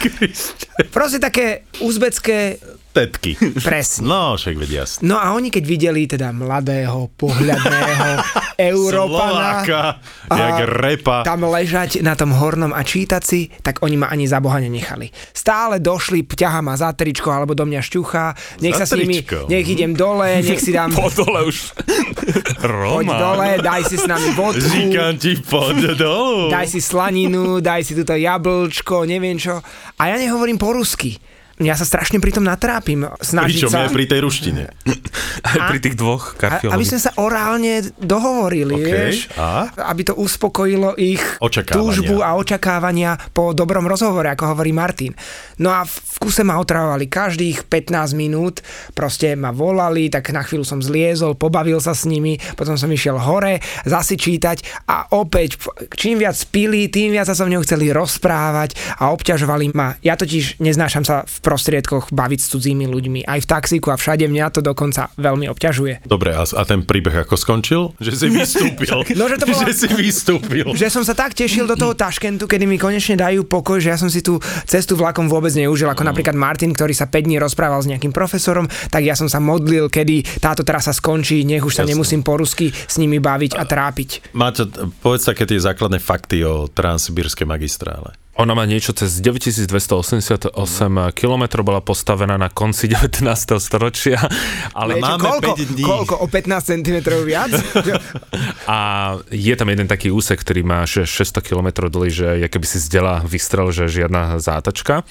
proste 0.89 1.22
také 1.22 1.70
uzbecké 1.86 2.58
tetky. 2.97 3.31
Presne. 3.61 4.09
No, 4.09 4.33
však 4.33 4.55
vedia. 4.57 4.83
No 5.05 5.21
a 5.21 5.37
oni 5.37 5.53
keď 5.53 5.63
videli 5.69 6.09
teda 6.09 6.33
mladého, 6.33 7.13
pohľadného 7.13 8.07
Európana, 8.73 9.61
Slováka, 9.61 9.81
jak 10.33 10.57
repa. 10.65 11.17
tam 11.21 11.45
ležať 11.45 12.01
na 12.01 12.17
tom 12.17 12.33
hornom 12.33 12.73
a 12.73 12.81
čítať 12.81 13.21
si, 13.21 13.53
tak 13.61 13.85
oni 13.85 14.01
ma 14.01 14.09
ani 14.09 14.25
za 14.25 14.41
Boha 14.41 14.57
nenechali. 14.57 15.13
Stále 15.29 15.77
došli, 15.77 16.25
ťaha 16.25 16.65
ma 16.65 16.73
za 16.73 16.89
tričko, 16.97 17.29
alebo 17.29 17.53
do 17.53 17.69
mňa 17.69 17.81
šťucha, 17.85 18.25
nech 18.65 18.73
za 18.73 18.89
sa 18.89 18.97
s 18.97 18.97
nimi, 18.97 19.21
nech 19.21 19.67
idem 19.69 19.93
dole, 19.93 20.41
nech 20.41 20.57
si 20.57 20.73
dám... 20.73 20.89
Po 20.97 21.13
dole 21.13 21.45
už. 21.45 21.77
Roma. 22.65 22.93
Poď 22.97 23.07
dole, 23.13 23.49
daj 23.61 23.81
si 23.85 23.95
s 24.01 24.09
nami 24.09 24.33
vodku. 24.33 24.65
Říkam 24.65 25.13
ti, 25.21 25.37
poď 25.37 25.93
dole. 25.93 26.49
Daj 26.49 26.65
si 26.73 26.81
slaninu, 26.81 27.61
daj 27.61 27.85
si 27.85 27.93
túto 27.93 28.17
jablčko, 28.17 29.05
neviem 29.05 29.37
čo. 29.37 29.61
A 30.01 30.01
ja 30.09 30.15
nehovorím 30.17 30.57
po 30.57 30.73
rusky 30.73 31.36
ja 31.58 31.74
sa 31.74 31.89
strašne 31.89 32.22
pri 32.22 32.38
tom 32.38 32.45
natrápim. 32.45 33.10
Snažiť 33.18 33.66
Pričom 33.66 33.74
sa... 33.74 33.89
pri 33.89 34.05
tej 34.05 34.20
ruštine. 34.22 34.64
Aj 35.41 35.60
pri 35.74 35.80
tých 35.82 35.97
dvoch 35.97 36.38
karfioloch. 36.38 36.78
Aby 36.78 36.86
sme 36.86 36.99
sa 37.01 37.12
orálne 37.18 37.82
dohovorili, 37.97 38.78
okay. 38.78 38.93
vieš? 38.93 39.18
A? 39.41 39.74
Aby 39.89 40.05
to 40.05 40.14
uspokojilo 40.14 40.93
ich 41.01 41.22
túžbu 41.74 42.22
a 42.22 42.38
očakávania 42.38 43.18
po 43.34 43.58
dobrom 43.58 43.89
rozhovore, 43.89 44.30
ako 44.30 44.53
hovorí 44.53 44.70
Martin. 44.70 45.18
No 45.58 45.74
a 45.74 45.82
v 45.89 46.18
kuse 46.22 46.45
ma 46.45 46.62
otravovali 46.62 47.10
každých 47.10 47.66
15 47.66 48.14
minút, 48.14 48.62
proste 48.93 49.34
ma 49.34 49.49
volali, 49.49 50.14
tak 50.14 50.30
na 50.30 50.45
chvíľu 50.45 50.62
som 50.62 50.78
zliezol, 50.78 51.34
pobavil 51.34 51.82
sa 51.82 51.97
s 51.97 52.05
nimi, 52.05 52.38
potom 52.53 52.78
som 52.78 52.89
išiel 52.93 53.18
hore, 53.18 53.58
zasi 53.89 54.14
čítať 54.14 54.86
a 54.86 55.10
opäť, 55.18 55.58
čím 55.97 56.22
viac 56.22 56.38
pili, 56.53 56.86
tým 56.93 57.18
viac 57.18 57.26
sa 57.26 57.34
so 57.34 57.49
mnou 57.49 57.66
chceli 57.66 57.89
rozprávať 57.89 58.78
a 59.01 59.10
obťažovali 59.10 59.74
ma. 59.74 59.97
Ja 60.05 60.14
totiž 60.14 60.62
neznášam 60.62 61.01
sa 61.01 61.26
v 61.26 61.36
prostriedkoch 61.47 62.11
baviť 62.11 62.39
s 62.43 62.47
cudzími 62.51 62.91
ľuďmi. 62.91 63.23
Aj 63.23 63.39
v 63.39 63.47
taxíku 63.47 63.87
a 63.87 63.95
všade 63.95 64.27
mňa 64.27 64.51
to 64.51 64.59
dokonca 64.59 65.07
veľmi 65.15 65.47
obťažuje. 65.47 66.03
Dobre, 66.03 66.35
a, 66.35 66.43
a 66.43 66.61
ten 66.67 66.83
príbeh 66.83 67.23
ako 67.23 67.39
skončil? 67.39 67.95
Že 68.03 68.11
si 68.11 68.27
vystúpil. 68.35 68.97
no, 69.15 69.31
že, 69.31 69.39
to 69.39 69.47
bola, 69.47 69.63
že 69.71 69.75
si 69.79 69.87
vystúpil. 69.95 70.67
Že 70.75 70.87
som 70.91 71.03
sa 71.07 71.15
tak 71.15 71.31
tešil 71.31 71.63
do 71.63 71.79
toho 71.79 71.95
Taškentu, 71.95 72.43
kedy 72.51 72.67
mi 72.67 72.75
konečne 72.75 73.15
dajú 73.15 73.47
pokoj, 73.47 73.79
že 73.79 73.95
ja 73.95 73.97
som 73.97 74.11
si 74.11 74.19
tú 74.19 74.43
cestu 74.67 74.99
vlakom 74.99 75.31
vôbec 75.31 75.55
neužil. 75.55 75.87
Ako 75.87 76.03
mm. 76.03 76.09
napríklad 76.11 76.35
Martin, 76.35 76.75
ktorý 76.75 76.91
sa 76.91 77.07
5 77.07 77.15
dní 77.23 77.39
rozprával 77.39 77.79
s 77.79 77.87
nejakým 77.87 78.11
profesorom, 78.11 78.67
tak 78.91 79.07
ja 79.07 79.15
som 79.15 79.31
sa 79.31 79.39
modlil, 79.39 79.87
kedy 79.87 80.43
táto 80.43 80.67
trasa 80.67 80.91
skončí, 80.91 81.47
nech 81.47 81.63
už 81.63 81.71
sa 81.71 81.87
Jasne. 81.87 81.95
nemusím 81.95 82.21
po 82.27 82.35
rusky 82.35 82.75
s 82.75 82.99
nimi 82.99 83.23
baviť 83.23 83.55
a 83.55 83.63
trápiť. 83.63 84.35
Máte, 84.35 84.67
povedz 84.99 85.23
také 85.23 85.47
tie 85.47 85.63
základné 85.63 86.03
fakty 86.03 86.43
o 86.43 86.67
transsibírskej 86.67 87.47
magistrále. 87.47 88.26
Ona 88.38 88.53
má 88.53 88.69
niečo 88.69 88.93
cez 88.93 89.17
9288 89.17 90.53
km, 91.17 91.43
bola 91.65 91.81
postavená 91.81 92.38
na 92.38 92.53
konci 92.53 92.85
19. 92.85 93.25
storočia, 93.57 94.21
ale 94.77 95.01
Viete, 95.01 95.09
máme 95.09 95.25
koľko, 95.25 95.51
5 95.57 95.71
dní. 95.73 95.83
Koľko? 95.89 96.13
O 96.21 96.29
15 96.29 96.69
cm 96.69 96.97
viac? 97.25 97.49
a 98.69 98.77
je 99.33 99.53
tam 99.57 99.73
jeden 99.73 99.89
taký 99.89 100.13
úsek, 100.13 100.38
ktorý 100.38 100.61
má 100.61 100.85
600 100.85 101.41
km 101.41 101.89
dlhý, 101.89 102.11
že 102.13 102.27
je 102.45 102.47
keby 102.47 102.67
si 102.69 102.77
zdela 102.77 103.25
vystrel, 103.25 103.73
že 103.73 103.89
žiadna 103.89 104.38
zátačka. 104.38 105.01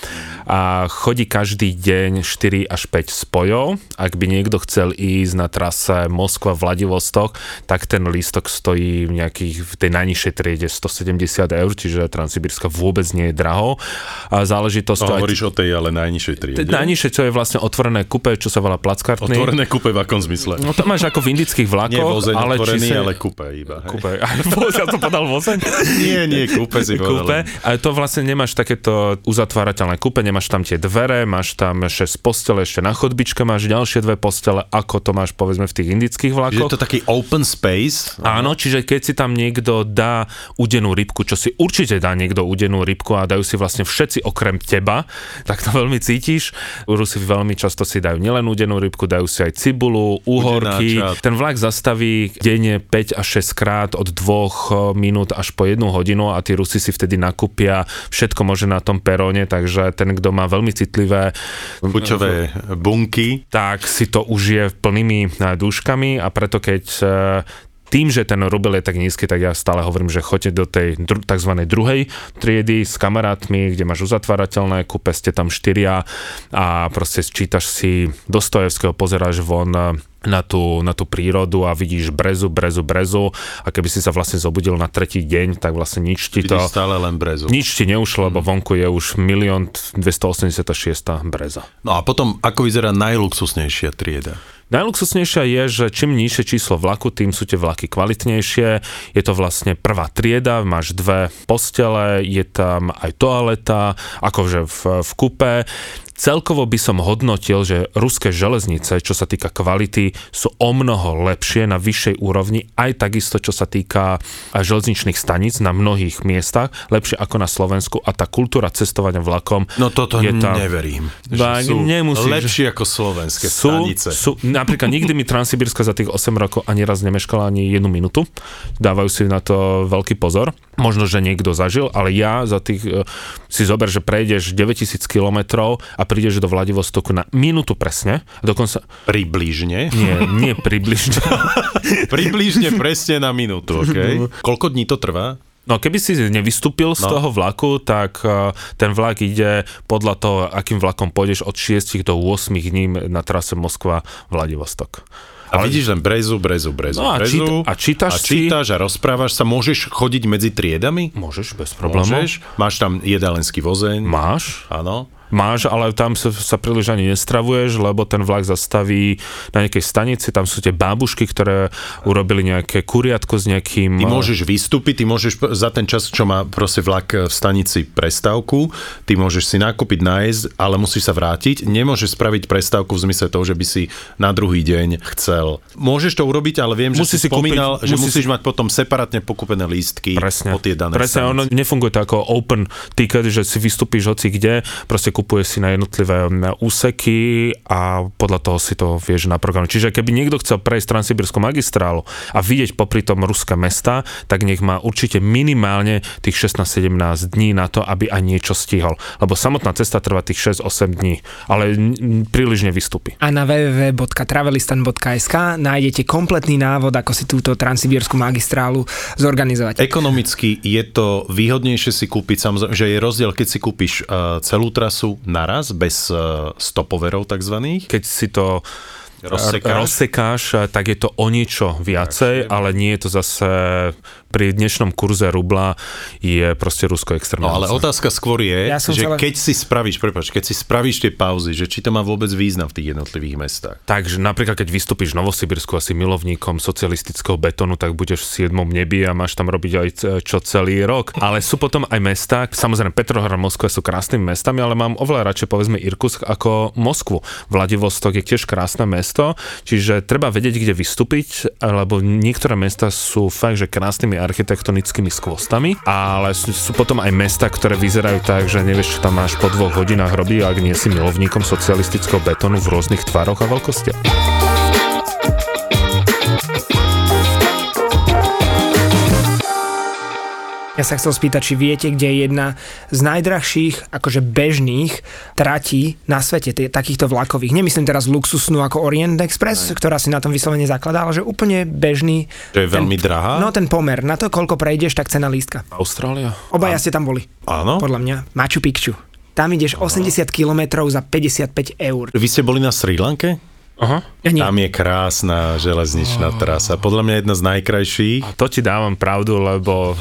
A 0.47 0.87
chodí 0.87 1.27
každý 1.27 1.75
deň 1.75 2.23
4 2.23 2.63
až 2.71 2.87
5 2.87 3.11
spojov. 3.11 3.83
Ak 3.99 4.15
by 4.15 4.31
niekto 4.31 4.63
chcel 4.63 4.95
ísť 4.95 5.35
na 5.35 5.51
trase 5.51 6.07
Moskva-Vladivostok, 6.07 7.35
tak 7.67 7.91
ten 7.91 8.07
lístok 8.07 8.47
stojí 8.47 9.11
v 9.11 9.19
nejakých 9.19 9.67
v 9.67 9.73
tej 9.75 9.91
najnižšej 9.91 10.33
triede 10.39 10.69
170 10.71 11.51
eur, 11.51 11.73
čiže 11.75 12.07
Transsibírska 12.07 12.71
vôbec 12.71 13.16
nie 13.17 13.33
je 13.33 13.35
draho. 13.35 13.81
A 14.29 14.45
záležitosť... 14.45 15.01
No, 15.09 15.17
hovoríš 15.17 15.49
o 15.49 15.53
tej 15.55 15.73
ale 15.73 15.89
najnižšej 15.97 16.37
triede. 16.37 16.69
Najnižšie, 16.69 17.09
čo 17.09 17.23
je 17.25 17.31
vlastne 17.33 17.59
otvorené 17.65 18.05
kupe, 18.05 18.37
čo 18.37 18.53
sa 18.53 18.61
volá 18.61 18.77
plackartný. 18.77 19.33
Otvorené 19.33 19.65
kupe 19.65 19.97
v 19.97 19.99
akom 20.05 20.21
zmysle? 20.21 20.61
No 20.61 20.77
to 20.77 20.85
máš 20.85 21.09
ako 21.09 21.25
v 21.25 21.33
indických 21.33 21.69
vlakoch. 21.71 21.97
Nie 21.97 22.05
vozeň 22.05 22.35
ale 22.37 22.55
otvorený, 22.61 22.89
sa... 22.93 23.01
ale 23.01 23.13
kupe 23.17 23.47
iba. 23.57 23.77
Hej. 23.81 23.91
Kupe. 23.97 24.11
ja 24.83 24.85
som 24.85 25.01
podal 25.01 25.25
vozeň? 25.25 25.59
nie, 26.05 26.21
nie, 26.29 26.45
kupe 26.51 26.85
si 26.85 27.01
povedal. 27.01 27.25
Kupe. 27.25 27.39
Ale 27.65 27.77
to 27.81 27.91
vlastne 27.97 28.23
nemáš 28.27 28.53
takéto 28.53 29.17
uzatvárateľné 29.25 29.97
kupe, 29.97 30.21
nemáš 30.21 30.51
tam 30.53 30.67
tie 30.67 30.77
dvere, 30.77 31.25
máš 31.25 31.55
tam 31.55 31.87
6 31.87 32.21
postele, 32.21 32.67
ešte 32.67 32.83
na 32.83 32.93
chodbičke 32.93 33.47
máš 33.47 33.71
ďalšie 33.71 34.03
dve 34.03 34.19
postele, 34.19 34.67
ako 34.69 34.99
to 34.99 35.11
máš 35.15 35.31
povedzme 35.33 35.71
v 35.71 35.75
tých 35.75 35.89
indických 35.95 36.33
vlakoch. 36.35 36.69
Je 36.69 36.75
to 36.75 36.81
taký 36.81 36.99
open 37.07 37.47
space? 37.47 38.19
Áno, 38.27 38.59
čiže 38.59 38.83
keď 38.83 39.01
si 39.07 39.13
tam 39.15 39.33
niekto 39.33 39.87
dá 39.87 40.27
udenú 40.59 40.93
rybku, 40.97 41.23
čo 41.23 41.39
si 41.39 41.55
určite 41.55 42.03
dá 42.03 42.17
niekto 42.19 42.43
udenú 42.43 42.83
rybku 42.83 43.06
a 43.15 43.29
dajú 43.29 43.47
si 43.47 43.55
vlastne 43.55 43.87
všetci 43.87 44.27
okrem 44.27 44.59
teba, 44.59 45.07
tak 45.47 45.63
to 45.63 45.71
veľmi 45.71 46.03
cítiš. 46.03 46.51
Rusi 46.91 47.23
veľmi 47.23 47.55
často 47.55 47.87
si 47.87 48.03
dajú 48.03 48.19
nielen 48.19 48.49
udenú 48.49 48.83
rybku, 48.83 49.07
dajú 49.07 49.31
si 49.31 49.47
aj 49.47 49.53
cibulu, 49.55 50.19
uhorky. 50.27 50.99
Ten 51.23 51.39
vlak 51.39 51.61
zastaví 51.61 52.33
denne 52.41 52.81
5 52.81 53.15
až 53.15 53.27
6 53.45 53.53
krát 53.53 53.91
od 53.93 54.11
2 54.11 54.17
eh, 54.17 54.49
minút 54.97 55.31
až 55.37 55.53
po 55.53 55.69
1 55.69 55.79
hodinu 55.79 56.33
a 56.33 56.41
tí 56.41 56.57
Rusi 56.57 56.81
si 56.83 56.91
vtedy 56.91 57.21
nakúpia 57.21 57.85
všetko 58.11 58.43
možné 58.43 58.79
na 58.79 58.81
tom 58.81 58.99
peróne, 58.99 59.45
takže 59.45 59.93
ten, 59.93 60.17
kto 60.17 60.33
má 60.33 60.49
veľmi 60.49 60.73
citlivé 60.73 61.37
bučové 61.85 62.51
bunky, 62.75 63.45
tak 63.53 63.85
si 63.85 64.09
to 64.09 64.25
užije 64.25 64.73
plnými 64.81 65.29
eh, 65.29 65.55
dúškami 65.59 66.19
a 66.23 66.33
preto 66.33 66.63
keď 66.63 66.85
eh, 67.03 67.09
tým, 67.89 68.11
že 68.11 68.27
ten 68.27 68.43
rubel 68.47 68.79
je 68.79 68.85
tak 68.85 68.99
nízky, 68.99 69.31
tak 69.31 69.41
ja 69.43 69.53
stále 69.55 69.83
hovorím, 69.83 70.11
že 70.11 70.25
choďte 70.25 70.51
do 70.53 70.65
tej 70.67 70.99
dru- 70.99 71.23
tzv. 71.23 71.53
druhej 71.67 72.11
triedy 72.39 72.83
s 72.83 72.99
kamarátmi, 72.99 73.73
kde 73.73 73.85
máš 73.87 74.11
uzatvárateľné, 74.11 74.87
kúpe 74.87 75.15
ste 75.15 75.31
tam 75.31 75.49
štyria 75.49 76.03
a 76.51 76.91
proste 76.91 77.23
čítaš 77.23 77.71
si 77.71 78.11
Dostojevského, 78.27 78.95
pozeráš 78.95 79.43
von 79.43 80.03
na 80.27 80.43
tú, 80.43 80.83
na 80.83 80.93
tú 80.93 81.07
prírodu 81.07 81.65
a 81.65 81.73
vidíš 81.73 82.11
brezu, 82.11 82.51
brezu, 82.51 82.83
brezu 82.83 83.31
a 83.63 83.69
keby 83.71 83.87
si 83.87 84.03
sa 84.03 84.11
vlastne 84.11 84.43
zobudil 84.43 84.75
na 84.75 84.91
tretí 84.91 85.23
deň, 85.23 85.63
tak 85.63 85.73
vlastne 85.73 86.03
nič 86.03 86.29
ti 86.35 86.43
to... 86.43 86.59
stále 86.67 86.99
len 86.99 87.17
brezu. 87.17 87.47
Nič 87.47 87.79
ti 87.79 87.87
neušlo, 87.87 88.27
mm. 88.27 88.29
lebo 88.35 88.39
vonku 88.43 88.75
je 88.75 88.91
už 88.91 89.23
1 89.23 89.97
286 89.97 91.31
breza. 91.31 91.63
No 91.87 91.97
a 91.97 92.03
potom, 92.03 92.43
ako 92.43 92.67
vyzerá 92.67 92.91
najluxusnejšia 92.91 93.95
trieda? 93.95 94.37
Najluxusnejšia 94.67 95.47
je, 95.47 95.63
že 95.71 95.85
čím 95.95 96.19
nižšie 96.19 96.43
číslo 96.43 96.75
vlaku, 96.75 97.15
tým 97.15 97.31
sú 97.31 97.47
tie 97.47 97.55
vlaky 97.55 97.87
kvalitnejšie. 97.87 98.83
Je 99.15 99.23
to 99.23 99.31
vlastne 99.31 99.79
prvá 99.79 100.11
trieda, 100.11 100.67
máš 100.67 100.91
dve 100.91 101.31
postele, 101.47 102.27
je 102.27 102.43
tam 102.43 102.91
aj 102.91 103.15
toaleta, 103.15 103.95
akože 104.19 104.67
v, 104.67 104.79
v 105.07 105.11
kupe. 105.15 105.55
Celkovo 106.17 106.65
by 106.65 106.81
som 106.81 106.97
hodnotil, 106.97 107.61
že 107.61 107.93
ruské 107.93 108.33
železnice, 108.33 109.05
čo 109.05 109.13
sa 109.13 109.29
týka 109.29 109.53
kvality, 109.53 110.17
sú 110.33 110.49
o 110.57 110.73
mnoho 110.73 111.29
lepšie 111.29 111.69
na 111.69 111.77
vyššej 111.77 112.25
úrovni, 112.25 112.73
aj 112.81 113.05
takisto, 113.05 113.37
čo 113.37 113.53
sa 113.53 113.69
týka 113.69 114.17
železničných 114.57 115.13
staníc 115.13 115.61
na 115.61 115.77
mnohých 115.77 116.25
miestach, 116.25 116.73
lepšie 116.89 117.21
ako 117.21 117.37
na 117.37 117.45
Slovensku 117.45 118.01
a 118.01 118.17
tá 118.17 118.25
kultúra 118.25 118.73
cestovania 118.73 119.21
vlakom 119.21 119.69
No 119.77 119.93
toto 119.93 120.25
je 120.25 120.33
tam... 120.41 120.57
neverím. 120.57 121.13
Že 121.29 121.69
sú 121.69 121.77
nemusíš. 121.85 122.33
lepšie 122.33 122.65
ako 122.73 122.85
slovenské 122.89 123.47
sú, 123.53 123.69
stanice. 123.69 124.09
sú, 124.17 124.41
napríklad 124.57 124.89
nikdy 124.89 125.13
mi 125.13 125.29
Transsibírska 125.29 125.85
za 125.85 125.93
tých 125.93 126.09
8 126.09 126.33
rokov 126.41 126.65
ani 126.65 126.89
raz 126.89 127.05
nemeškala 127.05 127.53
ani 127.53 127.69
jednu 127.69 127.93
minútu. 127.93 128.25
Dávajú 128.81 129.09
si 129.13 129.23
na 129.29 129.45
to 129.45 129.85
veľký 129.85 130.17
pozor. 130.17 130.57
Možno, 130.81 131.05
že 131.05 131.25
niekto 131.25 131.53
zažil, 131.57 131.89
ale 131.93 132.13
ja 132.13 132.45
za 132.45 132.61
tých, 132.61 132.85
e, 132.85 133.05
si 133.49 133.63
zober, 133.65 133.89
že 133.89 134.05
prejdeš 134.05 134.53
9000 134.53 135.05
km 135.09 135.73
a 135.77 136.03
prídeš 136.05 136.41
do 136.41 136.49
Vladivostoku 136.49 137.17
na 137.17 137.25
minútu 137.33 137.77
presne. 137.77 138.25
Dokonca, 138.45 138.85
Približne. 139.09 139.89
nie, 139.93 140.15
nie 140.37 140.53
približne. 140.53 141.21
Približne 142.15 142.77
presne 142.77 143.21
na 143.21 143.33
minútu, 143.33 143.85
OK? 143.85 143.97
Koľko 144.47 144.73
dní 144.73 144.85
to 144.85 145.01
trvá? 145.01 145.41
No 145.67 145.77
keby 145.77 145.99
si 145.99 146.15
nevystúpil 146.25 146.93
z 146.93 147.03
No. 147.03 147.11
toho 147.13 147.29
vlaku, 147.29 147.79
tak 147.79 148.23
eh, 148.23 148.51
ten 148.77 148.91
vlak 148.91 149.19
ide 149.19 149.63
podľa 149.85 150.15
toho, 150.15 150.39
akým 150.49 150.79
vlakom 150.79 151.11
pôjdeš 151.11 151.43
od 151.43 151.53
6 151.53 152.01
do 152.01 152.15
8 152.15 152.31
dní 152.55 152.87
na 153.05 153.21
trase 153.21 153.55
Moskva-Vladivostok. 153.55 155.03
A 155.47 155.63
vidíš 155.63 155.89
len 155.89 156.01
brezu, 156.01 156.37
brezu, 156.37 156.71
brezu, 156.71 156.99
No 156.99 157.09
a 157.09 157.19
brezu. 157.19 157.39
číta- 157.39 157.63
a 157.63 157.73
čítaš 157.75 158.13
a 158.13 158.19
si- 158.19 158.27
čítaš 158.45 158.67
a 158.69 158.77
rozprávaš 158.77 159.31
sa. 159.33 159.43
Môžeš 159.43 159.89
chodiť 159.89 160.23
medzi 160.25 160.51
triedami? 160.51 161.15
Môžeš, 161.15 161.55
bez 161.55 161.71
problémov. 161.73 162.11
Môžeš. 162.19 162.43
Máš 162.57 162.75
tam 162.77 162.99
jedalenský 162.99 163.59
vozeň. 163.61 164.03
Máš, 164.03 164.67
Áno. 164.69 165.07
Máš, 165.31 165.67
ale 165.67 165.91
tam 165.93 166.15
sa, 166.15 166.31
sa 166.31 166.57
príliš 166.57 166.91
ani 166.91 167.11
nestravuješ, 167.11 167.79
lebo 167.79 168.05
ten 168.05 168.23
vlak 168.23 168.47
zastaví 168.47 169.19
na 169.51 169.67
nejakej 169.67 169.83
stanici, 169.83 170.31
tam 170.31 170.45
sú 170.45 170.61
tie 170.61 170.71
bábušky, 170.71 171.27
ktoré 171.27 171.69
urobili 172.05 172.47
nejaké 172.47 172.83
kuriatko 172.83 173.35
s 173.37 173.45
nejakým... 173.47 173.99
Ty 173.99 174.07
môžeš 174.07 174.39
vystúpiť, 174.43 175.03
ty 175.03 175.05
môžeš 175.05 175.33
za 175.53 175.71
ten 175.71 175.85
čas, 175.85 176.09
čo 176.09 176.25
má 176.25 176.47
proste 176.47 176.81
vlak 176.81 177.27
v 177.27 177.33
stanici 177.33 177.83
prestávku, 177.87 178.71
ty 179.05 179.19
môžeš 179.19 179.45
si 179.45 179.57
nakúpiť, 179.59 180.01
nájsť, 180.03 180.43
ale 180.57 180.77
musíš 180.79 181.09
sa 181.09 181.15
vrátiť. 181.17 181.67
Nemôžeš 181.67 182.15
spraviť 182.15 182.47
prestávku 182.47 182.95
v 182.95 183.11
zmysle 183.11 183.27
toho, 183.27 183.43
že 183.43 183.55
by 183.59 183.65
si 183.67 183.83
na 184.17 184.31
druhý 184.31 184.63
deň 184.63 185.03
chcel. 185.17 185.59
Môžeš 185.75 186.15
to 186.15 186.25
urobiť, 186.25 186.63
ale 186.63 186.75
viem, 186.79 186.93
že 186.95 187.03
Musí 187.03 187.19
si 187.19 187.27
si 187.27 187.29
kúpiť- 187.29 187.35
spomínal, 187.37 187.73
že 187.83 187.95
musí 187.95 188.05
musíš 188.07 188.25
si- 188.27 188.31
mať 188.31 188.41
potom 188.43 188.67
separátne 188.69 189.21
pokúpené 189.21 189.67
lístky 189.67 190.15
Presne. 190.15 190.55
po 190.55 190.61
tie 190.63 190.79
dané 190.79 190.95
Presne, 190.95 191.27
ono 191.27 191.43
nefunguje 191.49 191.91
to 191.91 192.01
ako 192.03 192.17
open 192.31 192.67
ticket, 192.95 193.27
že 193.27 193.43
si 193.43 193.59
vystúpiš 193.59 194.07
hoci 194.07 194.31
kde, 194.31 194.61
proste 194.87 195.11
kupuješ 195.17 195.57
si 195.57 195.59
na 195.65 195.73
jednotlivé 195.73 196.29
mm, 196.29 196.61
úseky 196.61 197.53
a 197.65 198.05
podľa 198.21 198.41
toho 198.45 198.59
si 198.61 198.77
to 198.77 199.01
vieš 199.01 199.33
na 199.33 199.41
program. 199.41 199.65
Čiže 199.65 199.89
keby 199.89 200.13
niekto 200.13 200.37
chcel 200.45 200.61
prejsť 200.61 200.93
Transsibírskou 200.93 201.41
magistrálu 201.41 202.05
a 202.37 202.45
vidieť 202.45 202.77
popri 202.77 203.01
tom 203.01 203.25
ruské 203.25 203.57
mesta, 203.57 204.05
tak 204.29 204.45
nech 204.45 204.61
má 204.61 204.77
určite 204.77 205.25
minimálne 205.25 206.05
tých 206.21 206.53
16-17 206.53 207.33
dní 207.33 207.57
na 207.57 207.73
to, 207.73 207.81
aby 207.81 208.13
aj 208.13 208.21
niečo 208.21 208.53
stihol. 208.53 209.01
Lebo 209.17 209.33
samotná 209.33 209.73
cesta 209.73 210.05
trvá 210.05 210.21
tých 210.21 210.61
6-8 210.61 210.93
dní, 210.93 211.25
ale 211.49 211.73
príliš 212.29 212.69
nevystúpi. 212.69 213.17
A 213.23 213.33
na 213.33 213.49
www.travelistan.sk 213.49 215.35
nájdete 215.57 216.03
kompletný 216.05 216.61
návod, 216.61 216.93
ako 216.93 217.13
si 217.17 217.25
túto 217.25 217.57
transsibírskú 217.57 218.19
magistrálu 218.21 218.85
zorganizovať. 219.17 219.81
Ekonomicky 219.81 220.59
je 220.61 220.83
to 220.85 221.25
výhodnejšie 221.31 221.93
si 221.95 222.07
kúpiť, 222.11 222.39
samozrejme, 222.43 222.75
že 222.75 222.87
je 222.91 222.99
rozdiel, 222.99 223.31
keď 223.31 223.47
si 223.47 223.59
kúpiš 223.63 223.93
uh, 224.05 224.43
celú 224.43 224.69
trasu 224.75 225.06
naraz, 225.23 225.71
bez 225.71 226.11
uh, 226.11 226.51
stopoverov 226.59 227.31
takzvaných. 227.31 227.87
Keď 227.87 228.03
si 228.03 228.27
to 228.29 228.67
Rozsekáš. 229.25 229.77
rozsekáš, 229.77 230.43
tak 230.69 230.93
je 230.93 230.97
to 231.01 231.09
o 231.17 231.27
niečo 231.33 231.79
viacej, 231.81 232.53
ale 232.53 232.77
nie 232.77 232.93
je 232.95 233.01
to 233.01 233.09
zase 233.09 233.49
pri 234.37 234.53
dnešnom 234.53 234.93
kurze 234.93 235.33
rubla 235.33 235.81
je 236.21 236.53
proste 236.61 236.85
Rusko 236.85 237.17
extrémne. 237.17 237.49
No 237.49 237.57
ale 237.57 237.73
otázka 237.73 238.13
skôr 238.13 238.45
je, 238.45 238.69
Ja 238.69 238.77
že 238.77 238.93
chcela- 238.93 239.17
keď 239.17 239.33
si 239.33 239.57
spravíš, 239.57 239.97
prepáč, 239.97 240.29
keď 240.29 240.45
si 240.45 240.53
spravíš 240.53 241.01
tie 241.01 241.09
pauzy, 241.09 241.57
že 241.57 241.65
či 241.65 241.81
to 241.81 241.89
má 241.89 242.05
vôbec 242.05 242.29
význam 242.29 242.69
v 242.69 242.77
tých 242.77 242.87
jednotlivých 242.93 243.37
mestách. 243.41 243.77
Takže 243.89 244.21
napríklad, 244.21 244.61
keď 244.61 244.69
vystúpiš 244.69 245.17
v 245.17 245.25
Novosibirsku 245.25 245.81
asi 245.81 245.97
milovníkom 245.97 246.61
socialistického 246.61 247.41
betónu, 247.41 247.81
tak 247.81 247.97
budeš 247.97 248.29
v 248.29 248.53
7. 248.53 248.69
nebi 248.69 249.09
a 249.09 249.17
máš 249.17 249.41
tam 249.41 249.49
robiť 249.49 249.73
aj 249.73 249.89
čo 250.21 250.37
celý 250.45 250.85
rok. 250.85 251.17
Ale 251.17 251.41
sú 251.41 251.57
potom 251.57 251.89
aj 251.89 252.01
mesta, 252.05 252.45
samozrejme 252.45 252.93
Petrohrad 252.93 253.33
a 253.33 253.41
Moskva 253.41 253.73
sú 253.73 253.81
krásnymi 253.81 254.37
mestami, 254.37 254.61
ale 254.61 254.77
mám 254.77 255.01
oveľa 255.01 255.33
radšej 255.33 255.49
povedzme 255.49 255.81
Irkutsk 255.81 256.29
ako 256.29 256.77
Moskvu. 256.77 257.25
Vladivostok 257.49 258.21
je 258.21 258.37
tiež 258.37 258.45
krásne 258.45 258.85
mesto, 258.85 259.33
čiže 259.65 260.05
treba 260.05 260.29
vedieť, 260.29 260.61
kde 260.61 260.75
vystúpiť, 260.77 261.57
lebo 261.65 262.05
niektoré 262.05 262.53
mesta 262.53 262.93
sú 262.93 263.33
fakt, 263.33 263.57
že 263.57 263.71
krásnymi 263.71 264.26
architektonickými 264.27 265.09
skvostami, 265.09 265.79
ale 265.87 266.35
sú, 266.35 266.51
sú 266.51 266.75
potom 266.75 266.99
aj 266.99 267.13
mesta, 267.15 267.47
ktoré 267.47 267.79
vyzerajú 267.79 268.19
tak, 268.27 268.51
že 268.51 268.67
nevieš, 268.67 268.99
čo 268.99 269.05
tam 269.07 269.23
máš 269.23 269.39
po 269.39 269.47
dvoch 269.47 269.79
hodinách 269.79 270.13
robí, 270.19 270.43
ak 270.43 270.59
nie 270.59 270.75
si 270.75 270.91
milovníkom 270.91 271.47
socialistického 271.47 272.19
betónu 272.19 272.59
v 272.59 272.71
rôznych 272.75 273.07
tvaroch 273.07 273.41
a 273.43 273.47
veľkostiach. 273.47 274.46
Ja 280.77 280.85
sa 280.85 281.01
chcel 281.01 281.11
spýtať, 281.11 281.41
či 281.41 281.55
viete, 281.57 281.89
kde 281.89 282.05
je 282.05 282.17
jedna 282.23 282.53
z 282.93 283.01
najdrahších, 283.01 283.89
akože 283.89 284.21
bežných 284.21 284.93
tratí 285.33 285.97
na 286.05 286.21
svete, 286.21 286.53
t- 286.53 286.69
takýchto 286.69 287.09
vlakových. 287.09 287.57
Nemyslím 287.57 287.89
teraz 287.89 288.05
luxusnú 288.05 288.61
ako 288.61 288.85
Orient 288.85 289.17
Express, 289.19 289.73
ktorá 289.73 289.97
si 289.97 290.13
na 290.13 290.21
tom 290.21 290.37
vyslovene 290.37 290.69
zakladá, 290.69 291.09
ale 291.09 291.17
že 291.17 291.25
úplne 291.25 291.65
bežný. 291.65 292.29
To 292.53 292.61
je 292.61 292.69
veľmi 292.69 293.01
drahá? 293.01 293.41
No 293.41 293.49
ten 293.49 293.67
pomer, 293.67 294.05
na 294.05 294.21
to, 294.21 294.29
koľko 294.29 294.61
prejdeš, 294.61 294.93
tak 294.93 295.09
cena 295.09 295.33
lístka. 295.33 295.65
Austrália? 295.73 296.37
Obaja 296.53 296.77
ste 296.77 296.93
tam 296.93 297.09
boli, 297.09 297.25
Áno. 297.45 297.81
podľa 297.81 297.97
mňa. 297.97 298.17
Machu 298.37 298.61
Picchu. 298.61 298.93
Tam 299.33 299.49
ideš 299.53 299.81
80 299.81 300.29
km 300.29 300.61
za 300.89 301.01
55 301.01 301.53
eur. 301.77 302.13
Vy 302.13 302.27
ste 302.29 302.41
boli 302.41 302.61
na 302.61 302.69
Sri 302.69 303.01
Lanke? 303.01 303.41
Aha. 303.77 304.01
Ja 304.25 304.31
nie. 304.33 304.41
Tam 304.41 304.57
je 304.57 304.69
krásna 304.69 305.57
železničná 305.57 306.33
trasa. 306.37 306.77
Podľa 306.77 307.01
mňa 307.01 307.15
jedna 307.17 307.35
z 307.37 307.43
najkrajších. 307.45 308.21
A 308.25 308.33
to 308.33 308.49
ti 308.49 308.61
dávam 308.61 308.93
pravdu, 308.93 309.37
lebo... 309.37 309.97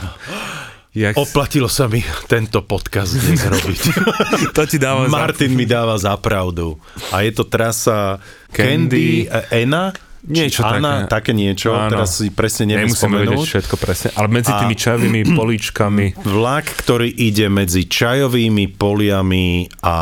Jak... 0.95 1.19
Oplatilo 1.19 1.67
sa 1.67 1.91
mi 1.91 1.99
tento 2.31 2.63
podcast 2.63 3.19
dnes 3.19 3.43
robiť. 3.43 3.81
to 4.55 4.63
ti 4.63 4.79
dávam 4.79 5.11
za... 5.11 5.11
Martin 5.11 5.51
mi 5.51 5.67
dáva 5.67 5.99
za 5.99 6.15
pravdu. 6.15 6.79
A 7.11 7.19
je 7.19 7.35
to 7.35 7.43
trasa 7.43 8.23
Candy. 8.47 9.27
Candy, 9.27 9.51
Ena? 9.51 9.91
Niečo 10.25 10.59
Či 10.59 10.65
také. 10.65 10.77
Anna, 10.81 10.93
také 11.05 11.31
niečo, 11.31 11.69
Áno. 11.71 11.93
teraz 11.93 12.17
si 12.17 12.33
presne 12.33 12.73
neviem 12.73 12.89
Nemusíme 12.89 13.17
vedieť 13.21 13.45
všetko 13.45 13.75
presne, 13.77 14.09
ale 14.13 14.27
medzi 14.27 14.49
A- 14.49 14.57
tými 14.59 14.73
čajovými 14.73 15.21
políčkami 15.39 16.05
Vlak, 16.25 16.65
ktorý 16.81 17.05
ide 17.07 17.45
medzi 17.45 17.85
čajovými 17.85 18.73
poliami 18.73 19.69
a 19.79 19.97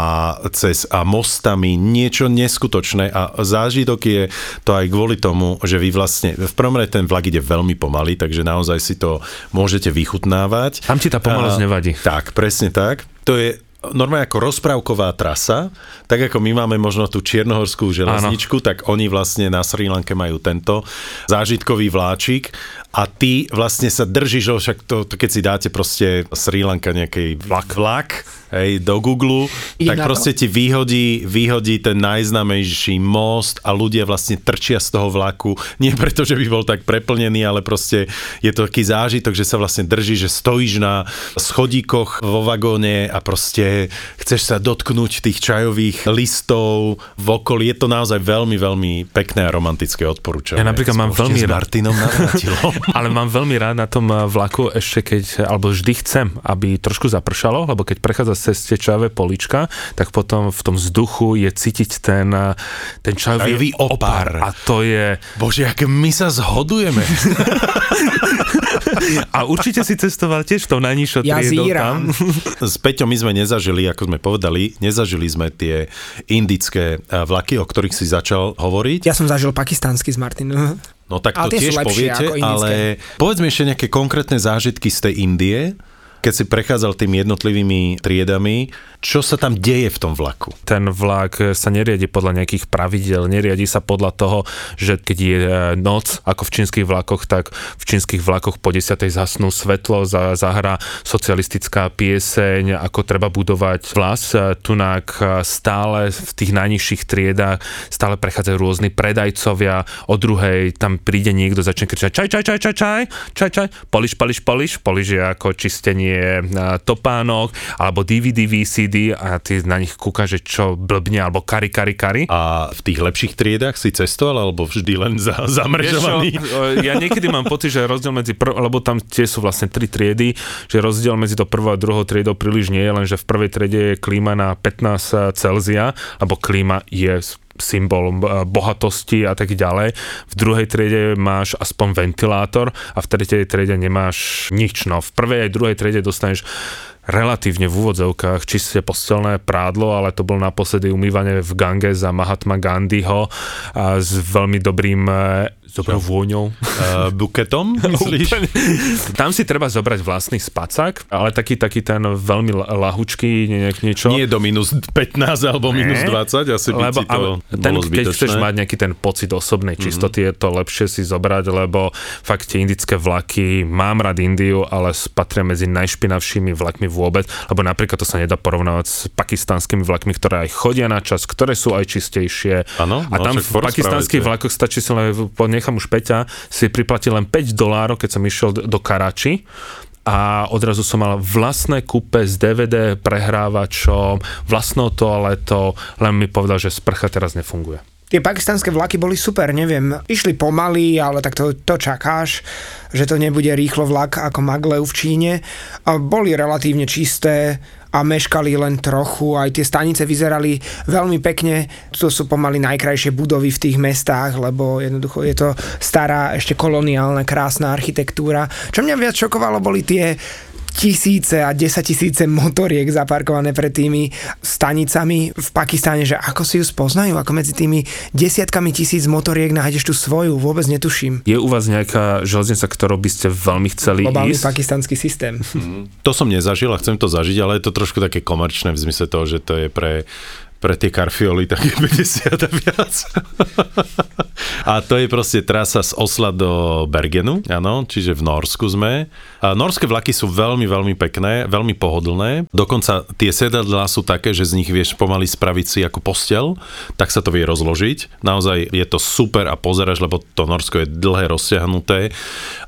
cez 0.50 0.88
a 0.88 1.04
mostami, 1.04 1.76
niečo 1.76 2.32
neskutočné 2.32 3.12
a 3.12 3.36
zážitok 3.36 4.00
je 4.00 4.22
to 4.62 4.72
aj 4.72 4.86
kvôli 4.88 5.20
tomu, 5.20 5.60
že 5.60 5.76
vy 5.76 5.92
vlastne, 5.92 6.34
v 6.34 6.54
prvom 6.56 6.80
rade 6.80 6.90
ten 6.90 7.04
vlak 7.04 7.28
ide 7.28 7.44
veľmi 7.44 7.76
pomaly, 7.76 8.16
takže 8.16 8.42
naozaj 8.42 8.80
si 8.80 8.96
to 8.96 9.20
môžete 9.52 9.92
vychutnávať. 9.92 10.88
Tam 10.88 10.98
ti 10.98 11.12
tá 11.12 11.20
pomalosť 11.20 11.60
A- 11.60 11.64
nevadí. 11.64 11.92
Tak, 12.00 12.32
presne 12.32 12.72
tak. 12.72 13.04
To 13.24 13.36
je 13.36 13.60
normálne 13.92 14.24
ako 14.24 14.40
rozprávková 14.40 15.12
trasa, 15.20 15.68
tak 16.08 16.32
ako 16.32 16.40
my 16.40 16.64
máme 16.64 16.80
možno 16.80 17.12
tú 17.12 17.20
čiernohorskú 17.20 17.92
železničku, 17.92 18.64
tak 18.64 18.88
oni 18.88 19.12
vlastne 19.12 19.52
na 19.52 19.60
Sri 19.60 19.92
Lanke 19.92 20.16
majú 20.16 20.40
tento 20.40 20.88
zážitkový 21.28 21.92
vláčik 21.92 22.56
a 22.96 23.04
ty 23.10 23.52
vlastne 23.52 23.92
sa 23.92 24.08
držíš, 24.08 24.56
však 24.56 24.78
to, 24.88 25.04
to 25.04 25.20
keď 25.20 25.30
si 25.30 25.42
dáte 25.44 25.68
proste 25.68 26.08
Sri 26.32 26.64
Lanka 26.64 26.96
nejaký 26.96 27.44
vlak, 27.44 27.70
vlak 27.76 28.10
hej, 28.54 28.80
do 28.80 29.02
Google, 29.02 29.50
tak 29.82 29.98
to? 29.98 30.06
proste 30.06 30.32
ti 30.38 30.46
vyhodí, 30.46 31.26
vyhodí 31.26 31.82
ten 31.82 31.98
najznamejší 31.98 33.02
most 33.02 33.58
a 33.66 33.74
ľudia 33.74 34.06
vlastne 34.06 34.38
trčia 34.38 34.78
z 34.78 34.94
toho 34.94 35.10
vlaku, 35.10 35.58
nie 35.84 35.92
preto, 35.98 36.22
že 36.22 36.38
by 36.38 36.46
bol 36.46 36.64
tak 36.64 36.86
preplnený, 36.86 37.42
ale 37.42 37.66
proste 37.66 38.06
je 38.46 38.52
to 38.54 38.70
taký 38.70 38.86
zážitok, 38.86 39.34
že 39.34 39.48
sa 39.48 39.58
vlastne 39.58 39.90
drží, 39.90 40.14
že 40.14 40.30
stojíš 40.30 40.78
na 40.78 41.10
schodíkoch 41.36 42.22
vo 42.22 42.46
vagóne 42.46 43.10
a 43.10 43.18
proste 43.20 43.90
chceš 44.22 44.54
sa 44.54 44.56
dotknúť 44.62 45.26
tých 45.26 45.42
čajových 45.42 46.06
listov 46.14 47.02
v 47.18 47.28
okolí. 47.28 47.74
Je 47.74 47.78
to 47.82 47.88
naozaj 47.90 48.22
veľmi, 48.22 48.56
veľmi 48.56 48.94
pekné 49.10 49.48
a 49.48 49.52
romantické 49.52 50.06
odporúčanie. 50.06 50.62
Ja 50.62 50.68
napríklad 50.70 50.94
mám 50.94 51.12
Spoločne 51.12 51.34
veľmi 51.34 51.42
rád- 51.50 51.64
Martinom. 51.64 51.96
Ale 52.98 53.08
mám 53.10 53.32
veľmi 53.32 53.56
rád 53.58 53.76
na 53.80 53.88
tom 53.88 54.12
vlaku 54.12 54.70
ešte 54.74 55.02
keď, 55.04 55.48
alebo 55.48 55.72
vždy 55.72 55.94
chcem, 56.04 56.28
aby 56.44 56.78
trošku 56.78 57.08
zapršalo, 57.10 57.66
lebo 57.70 57.88
keď 57.88 57.98
prechádza 58.04 58.36
ceste 58.44 58.76
čajové 58.76 59.08
polička, 59.08 59.72
tak 59.96 60.12
potom 60.12 60.52
v 60.52 60.62
tom 60.62 60.76
vzduchu 60.76 61.40
je 61.40 61.50
cítiť 61.50 61.92
ten, 62.04 62.28
ten 63.00 63.16
čajový, 63.16 63.56
Čajový 63.56 63.70
opar. 63.80 64.28
A 64.44 64.50
to 64.52 64.84
je... 64.84 65.16
Bože, 65.40 65.64
aké 65.64 65.88
my 65.88 66.12
sa 66.12 66.28
zhodujeme. 66.28 67.04
A 69.34 69.44
určite 69.48 69.82
si 69.84 69.96
cestoval 69.98 70.46
tiež 70.48 70.66
v 70.68 70.70
tom 70.70 70.82
najnižšou 70.84 71.22
Ja 71.26 71.40
triedou 71.40 71.66
zíram. 71.66 71.84
tam. 71.84 72.00
S 72.72 72.76
Peťom 72.80 73.08
my 73.10 73.18
sme 73.20 73.32
nezažili, 73.36 73.88
ako 73.90 74.08
sme 74.10 74.18
povedali, 74.20 74.78
nezažili 74.80 75.28
sme 75.28 75.50
tie 75.50 75.88
indické 76.30 76.98
eh, 76.98 77.26
vlaky, 77.26 77.60
o 77.60 77.66
ktorých 77.66 77.94
si 77.96 78.06
začal 78.08 78.56
hovoriť. 78.58 79.08
Ja 79.08 79.16
som 79.16 79.28
zažil 79.28 79.52
pakistánsky 79.52 80.14
z 80.14 80.20
Martinu. 80.20 80.78
No 81.10 81.20
tak 81.20 81.36
Ale 81.36 81.52
to 81.52 81.60
tie 81.60 81.62
tiež 81.70 81.76
poviete, 81.84 82.26
ale 82.40 82.98
povedzme 83.20 83.46
ešte 83.52 83.68
nejaké 83.70 83.88
konkrétne 83.92 84.40
zážitky 84.40 84.88
z 84.88 85.00
tej 85.10 85.14
Indie, 85.22 85.60
keď 86.24 86.34
si 86.34 86.44
prechádzal 86.48 86.96
tými 86.96 87.20
jednotlivými 87.20 88.00
triedami, 88.00 88.72
čo 89.04 89.20
sa 89.20 89.36
tam 89.36 89.60
deje 89.60 89.92
v 89.92 90.00
tom 90.00 90.16
vlaku? 90.16 90.56
ten 90.64 90.88
vlak 90.88 91.54
sa 91.54 91.68
neriadi 91.68 92.08
podľa 92.08 92.40
nejakých 92.42 92.72
pravidel, 92.72 93.28
neriadi 93.28 93.68
sa 93.68 93.84
podľa 93.84 94.16
toho, 94.16 94.40
že 94.80 94.96
keď 94.96 95.18
je 95.20 95.38
e, 95.38 95.50
noc, 95.76 96.24
ako 96.24 96.48
v 96.48 96.54
čínskych 96.56 96.86
vlakoch, 96.88 97.28
tak 97.28 97.52
v 97.52 97.84
čínskych 97.84 98.24
vlakoch 98.24 98.58
po 98.64 98.72
10. 98.72 98.96
zasnú 99.12 99.52
svetlo, 99.52 100.08
za, 100.08 100.40
zahra 100.40 100.80
socialistická 101.04 101.92
pieseň, 101.92 102.80
ako 102.80 103.04
treba 103.04 103.28
budovať 103.28 103.82
vlas. 103.92 104.32
E, 104.32 104.56
Tunak 104.64 105.20
e, 105.20 105.44
stále 105.44 106.10
v 106.10 106.32
tých 106.32 106.56
najnižších 106.56 107.04
triedách 107.04 107.60
stále 107.92 108.16
prechádzajú 108.16 108.56
rôzni 108.56 108.90
predajcovia, 108.90 109.84
o 110.08 110.16
druhej 110.16 110.74
tam 110.80 110.96
príde 110.96 111.36
niekto, 111.36 111.60
začne 111.60 111.92
kričať 111.92 112.24
čaj, 112.24 112.28
čaj, 112.32 112.44
čaj, 112.48 112.60
čaj, 112.64 112.76
čaj, 112.80 113.02
čaj, 113.36 113.50
čaj, 113.52 113.68
poliš, 113.92 114.16
poliš, 114.16 114.40
poliš, 114.48 114.72
poliš 114.80 115.08
je 115.20 115.22
ako 115.22 115.48
čistenie 115.54 116.13
e, 116.14 116.42
topánok, 116.84 117.52
alebo 117.82 118.06
DVD, 118.06 118.46
VCD 118.46 119.14
a 119.14 119.42
ty 119.42 119.60
na 119.66 119.82
nich 119.82 119.94
kúkaš, 119.98 120.38
že 120.38 120.40
čo 120.44 120.66
blbne, 120.78 121.26
alebo 121.26 121.42
kari, 121.42 121.70
kari, 121.74 121.96
kari. 121.98 122.24
A 122.30 122.70
v 122.72 122.82
tých 122.86 123.00
lepších 123.02 123.34
triedách 123.34 123.76
si 123.76 123.90
cestoval, 123.90 124.50
alebo 124.50 124.70
vždy 124.70 124.94
len 124.98 125.14
za, 125.18 125.46
zamrežovaný? 125.50 126.38
Vieš 126.38 126.50
čo, 126.50 126.60
e, 126.80 126.86
ja 126.86 126.94
niekedy 126.98 127.28
mám 127.30 127.46
pocit, 127.46 127.74
že 127.74 127.90
rozdiel 127.90 128.14
medzi 128.14 128.34
prv, 128.38 128.58
lebo 128.58 128.80
tam 128.80 129.02
tie 129.02 129.26
sú 129.26 129.42
vlastne 129.44 129.68
tri 129.68 129.90
triedy, 129.90 130.38
že 130.70 130.78
rozdiel 130.80 131.18
medzi 131.18 131.34
to 131.34 131.50
prvou 131.50 131.74
a 131.74 131.80
druhou 131.80 132.06
triedou 132.06 132.38
príliš 132.38 132.70
nie 132.70 132.82
je, 132.82 132.92
len 132.94 133.06
že 133.10 133.20
v 133.20 133.26
prvej 133.26 133.50
triede 133.50 133.80
je 133.94 134.00
klíma 134.00 134.38
na 134.38 134.56
15 134.58 135.34
Celzia, 135.34 135.98
alebo 136.20 136.38
klíma 136.40 136.86
je 136.90 137.20
symbol 137.58 138.10
e, 138.10 138.46
bohatosti 138.48 139.26
a 139.26 139.34
tak 139.38 139.54
ďalej. 139.54 139.94
V 140.30 140.34
druhej 140.34 140.66
triede 140.66 141.02
máš 141.20 141.54
aspoň 141.58 141.94
ventilátor 141.94 142.74
a 142.74 143.00
v 143.02 143.10
tretej 143.10 143.46
triede 143.46 143.78
nemáš 143.78 144.50
nič. 144.50 144.90
No, 144.90 145.02
v 145.02 145.10
prvej 145.14 145.40
aj 145.50 145.54
druhej 145.54 145.76
triede 145.78 146.02
dostaneš 146.02 146.46
relatívne 147.04 147.68
v 147.68 147.76
úvodzovkách 147.84 148.48
čisté 148.48 148.80
postelné 148.80 149.36
prádlo, 149.36 149.92
ale 149.92 150.16
to 150.16 150.24
bol 150.24 150.40
naposledy 150.40 150.88
umývanie 150.88 151.44
v 151.44 151.52
Gange 151.52 151.92
za 151.92 152.16
Mahatma 152.16 152.56
Gandhiho 152.56 153.28
a 153.76 154.00
s 154.00 154.16
veľmi 154.16 154.64
dobrým 154.64 155.04
s 155.74 155.82
dobrou 155.82 155.98
vôňou. 155.98 156.46
Uh, 156.54 157.10
buketom, 157.10 157.74
myslíš? 157.82 158.30
Tam 159.18 159.34
si 159.34 159.42
treba 159.42 159.66
zobrať 159.66 160.06
vlastný 160.06 160.38
spacák, 160.38 161.10
ale 161.10 161.34
taký, 161.34 161.58
taký 161.58 161.82
ten 161.82 162.06
veľmi 162.06 162.54
la- 162.54 162.70
lahučký, 162.78 163.50
nie, 163.50 163.74
niečo. 163.82 164.14
Nie 164.14 164.30
do 164.30 164.38
minus 164.38 164.70
15 164.94 165.50
alebo 165.50 165.74
minus 165.74 166.06
20, 166.06 166.54
asi 166.54 166.70
by 166.78 166.94
lebo, 166.94 167.02
ti 167.02 167.06
to 167.10 167.18
ale 167.18 167.28
ten, 167.58 167.74
bolo 167.74 167.90
keď 167.90 168.06
chceš 168.14 168.38
mať 168.38 168.54
nejaký 168.62 168.76
ten 168.78 168.94
pocit 168.94 169.34
osobnej 169.34 169.74
čistoty, 169.74 170.22
mm-hmm. 170.22 170.38
je 170.38 170.42
to 170.46 170.48
lepšie 170.54 170.86
si 170.86 171.02
zobrať, 171.02 171.50
lebo 171.50 171.90
fakt 172.22 172.54
tie 172.54 172.62
indické 172.62 172.94
vlaky, 172.94 173.66
mám 173.66 174.06
rád 174.06 174.22
Indiu, 174.22 174.70
ale 174.70 174.94
patria 175.18 175.42
medzi 175.42 175.66
najšpinavšími 175.66 176.54
vlakmi 176.54 176.86
vôbec, 176.86 177.26
lebo 177.50 177.66
napríklad 177.66 177.98
to 177.98 178.06
sa 178.06 178.22
nedá 178.22 178.38
porovnávať 178.38 178.86
s 178.86 178.98
pakistanskými 179.10 179.82
vlakmi, 179.82 180.14
ktoré 180.14 180.46
aj 180.46 180.50
chodia 180.54 180.86
na 180.86 181.02
čas, 181.02 181.26
ktoré 181.26 181.58
sú 181.58 181.74
aj 181.74 181.90
čistejšie. 181.90 182.70
Áno, 182.78 183.02
a 183.10 183.16
no 183.18 183.24
tam 183.26 183.42
v 183.42 183.50
pakistanských 183.58 184.22
vlakoch 184.22 184.54
stačí 184.54 184.78
si 184.78 184.94
len, 184.94 185.18
po- 185.34 185.50
nechám 185.64 185.80
už 185.80 185.88
Peťa, 185.88 186.28
si 186.52 186.68
priplatil 186.68 187.16
len 187.16 187.24
5 187.24 187.56
dolárov, 187.56 187.96
keď 187.96 188.20
som 188.20 188.28
išiel 188.28 188.52
do 188.52 188.80
Karači 188.84 189.48
a 190.04 190.52
odrazu 190.52 190.84
som 190.84 191.00
mal 191.00 191.16
vlastné 191.16 191.88
kúpe 191.88 192.28
s 192.28 192.36
DVD 192.36 193.00
prehrávačom, 193.00 194.20
vlastnou 194.44 194.92
toaletou, 194.92 195.80
len 196.04 196.20
mi 196.20 196.28
povedal, 196.28 196.60
že 196.60 196.68
sprcha 196.68 197.08
teraz 197.08 197.40
nefunguje. 197.40 197.80
Tie 198.12 198.22
pakistanské 198.22 198.70
vlaky 198.70 199.00
boli 199.02 199.18
super, 199.18 199.56
neviem, 199.56 199.96
išli 200.06 200.36
pomaly, 200.36 201.02
ale 201.02 201.24
tak 201.24 201.34
to, 201.34 201.56
to 201.66 201.80
čakáš, 201.80 202.46
že 202.94 203.10
to 203.10 203.18
nebude 203.18 203.50
rýchlo 203.56 203.90
vlak 203.90 204.22
ako 204.22 204.44
Maglev 204.44 204.86
v 204.86 204.94
Číne. 204.94 205.32
A 205.88 205.98
boli 205.98 206.36
relatívne 206.38 206.86
čisté 206.86 207.58
a 207.94 208.02
meškali 208.02 208.58
len 208.58 208.82
trochu, 208.82 209.38
aj 209.38 209.54
tie 209.54 209.66
stanice 209.66 210.04
vyzerali 210.10 210.58
veľmi 210.90 211.22
pekne. 211.22 211.70
To 211.94 212.10
sú 212.10 212.26
pomaly 212.26 212.58
najkrajšie 212.58 213.14
budovy 213.14 213.54
v 213.54 213.62
tých 213.70 213.78
mestách, 213.78 214.42
lebo 214.42 214.82
jednoducho 214.82 215.22
je 215.22 215.36
to 215.38 215.50
stará, 215.78 216.34
ešte 216.34 216.58
koloniálna, 216.58 217.22
krásna 217.22 217.70
architektúra. 217.70 218.50
Čo 218.74 218.82
mňa 218.82 218.96
viac 218.98 219.14
šokovalo, 219.14 219.62
boli 219.62 219.86
tie 219.86 220.18
tisíce 220.74 221.40
a 221.40 221.54
desatisíce 221.54 222.26
motoriek 222.26 222.90
zaparkované 222.90 223.54
pred 223.54 223.70
tými 223.70 224.10
stanicami 224.42 225.30
v 225.32 225.48
Pakistáne, 225.54 226.04
že 226.04 226.18
ako 226.18 226.42
si 226.42 226.60
ju 226.60 226.66
spoznajú, 226.66 227.14
ako 227.16 227.32
medzi 227.32 227.54
tými 227.54 227.86
desiatkami 228.12 228.74
tisíc 228.74 229.06
motoriek 229.06 229.54
nájdeš 229.54 229.90
tú 229.90 229.94
svoju, 229.94 230.36
vôbec 230.42 230.66
netuším. 230.66 231.22
Je 231.24 231.38
u 231.38 231.48
vás 231.48 231.70
nejaká 231.70 232.26
železnica, 232.26 232.66
ktorou 232.66 232.98
by 232.98 233.10
ste 233.10 233.28
veľmi 233.30 233.70
chceli 233.78 234.02
Globálny 234.10 234.34
ísť? 234.34 234.44
pakistanský 234.44 234.96
systém. 234.98 235.40
To 236.02 236.12
som 236.12 236.28
nezažil 236.28 236.74
a 236.74 236.82
chcem 236.82 236.98
to 236.98 237.06
zažiť, 237.06 237.38
ale 237.40 237.62
je 237.62 237.70
to 237.70 237.72
trošku 237.72 238.02
také 238.02 238.20
komerčné 238.20 238.74
v 238.74 238.80
zmysle 238.82 239.06
toho, 239.06 239.30
že 239.30 239.40
to 239.40 239.56
je 239.56 239.68
pre 239.70 240.04
pre 240.64 240.80
tie 240.80 240.88
karfioly 240.96 241.44
také 241.44 241.76
50 241.84 242.40
a 242.40 242.48
viac. 242.48 242.94
a 244.64 244.80
to 244.80 244.96
je 244.96 245.12
proste 245.12 245.44
trasa 245.44 245.84
z 245.84 245.92
Osla 246.00 246.32
do 246.32 246.84
Bergenu, 246.88 247.44
áno, 247.52 247.84
čiže 247.84 248.16
v 248.16 248.24
Norsku 248.24 248.72
sme. 248.72 249.12
Norské 249.44 249.92
vlaky 249.92 250.16
sú 250.16 250.32
veľmi, 250.32 250.64
veľmi 250.64 250.96
pekné, 250.96 251.52
veľmi 251.52 251.76
pohodlné. 251.76 252.48
Dokonca 252.56 253.04
tie 253.20 253.36
sedadlá 253.36 253.92
sú 253.92 254.00
také, 254.00 254.32
že 254.32 254.48
z 254.48 254.64
nich 254.64 254.72
vieš 254.72 254.96
pomaly 254.96 255.28
spraviť 255.28 255.66
si 255.68 255.80
ako 255.84 256.00
postel, 256.00 256.56
tak 256.96 257.12
sa 257.12 257.20
to 257.20 257.36
vie 257.36 257.44
rozložiť. 257.44 258.24
Naozaj 258.24 258.72
je 258.72 258.86
to 258.88 259.04
super 259.04 259.52
a 259.52 259.60
pozeráš, 259.60 260.00
lebo 260.00 260.24
to 260.24 260.48
Norsko 260.48 260.88
je 260.88 260.88
dlhé, 260.88 261.28
rozsiahnuté. 261.28 262.16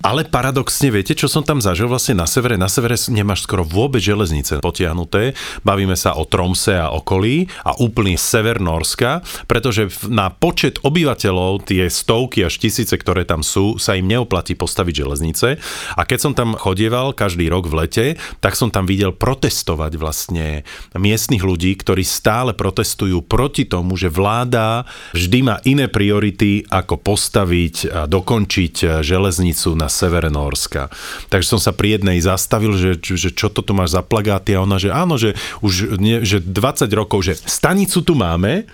Ale 0.04 0.28
paradoxne, 0.28 0.92
viete, 0.92 1.16
čo 1.16 1.32
som 1.32 1.48
tam 1.48 1.64
zažil 1.64 1.88
vlastne 1.88 2.20
na 2.20 2.28
severe? 2.28 2.60
Na 2.60 2.68
severe 2.68 3.00
nemáš 3.08 3.48
skoro 3.48 3.64
vôbec 3.64 4.04
železnice 4.04 4.60
potiahnuté. 4.60 5.32
Bavíme 5.64 5.96
sa 5.96 6.20
o 6.20 6.28
Tromse 6.28 6.76
a 6.76 6.92
okolí 6.92 7.48
a 7.64 7.80
úplný 7.80 8.20
sever 8.20 8.60
Norska, 8.60 9.24
pretože 9.48 9.88
na 10.12 10.28
počet 10.28 10.84
obyvateľov 10.84 11.72
tie 11.72 11.88
stovky 11.88 12.44
až 12.44 12.60
tisíce, 12.60 12.92
ktoré 13.00 13.24
tam 13.24 13.48
sú, 13.48 13.80
sa 13.80 13.96
im 13.96 14.12
neoplatí 14.12 14.60
postaviť 14.60 15.08
železnice. 15.08 15.56
A 15.96 16.02
keď 16.04 16.20
som 16.20 16.34
tam 16.36 16.60
chodieval 16.66 17.14
každý 17.14 17.46
rok 17.46 17.70
v 17.70 17.86
lete, 17.86 18.06
tak 18.42 18.58
som 18.58 18.74
tam 18.74 18.90
videl 18.90 19.14
protestovať 19.14 20.02
vlastne 20.02 20.66
miestnych 20.98 21.46
ľudí, 21.46 21.78
ktorí 21.78 22.02
stále 22.02 22.58
protestujú 22.58 23.22
proti 23.22 23.70
tomu, 23.70 23.94
že 23.94 24.10
vláda 24.10 24.90
vždy 25.14 25.40
má 25.46 25.62
iné 25.70 25.86
priority, 25.86 26.66
ako 26.66 26.98
postaviť 26.98 27.76
a 27.94 28.10
dokončiť 28.10 29.06
železnicu 29.06 29.78
na 29.78 29.86
severe 29.86 30.34
Norska. 30.34 30.90
Takže 31.30 31.48
som 31.54 31.62
sa 31.62 31.76
pri 31.76 32.02
jednej 32.02 32.18
zastavil, 32.24 32.74
že, 32.74 32.98
že 32.98 33.30
čo 33.30 33.54
to 33.54 33.62
tu 33.62 33.78
máš 33.78 33.94
za 33.94 34.02
plagáty 34.02 34.58
a 34.58 34.66
ona, 34.66 34.82
že 34.82 34.90
áno, 34.90 35.22
že 35.22 35.38
už 35.62 36.00
nie, 36.02 36.26
že 36.26 36.42
20 36.42 36.90
rokov, 36.96 37.28
že 37.28 37.34
stanicu 37.38 38.02
tu 38.02 38.18
máme, 38.18 38.66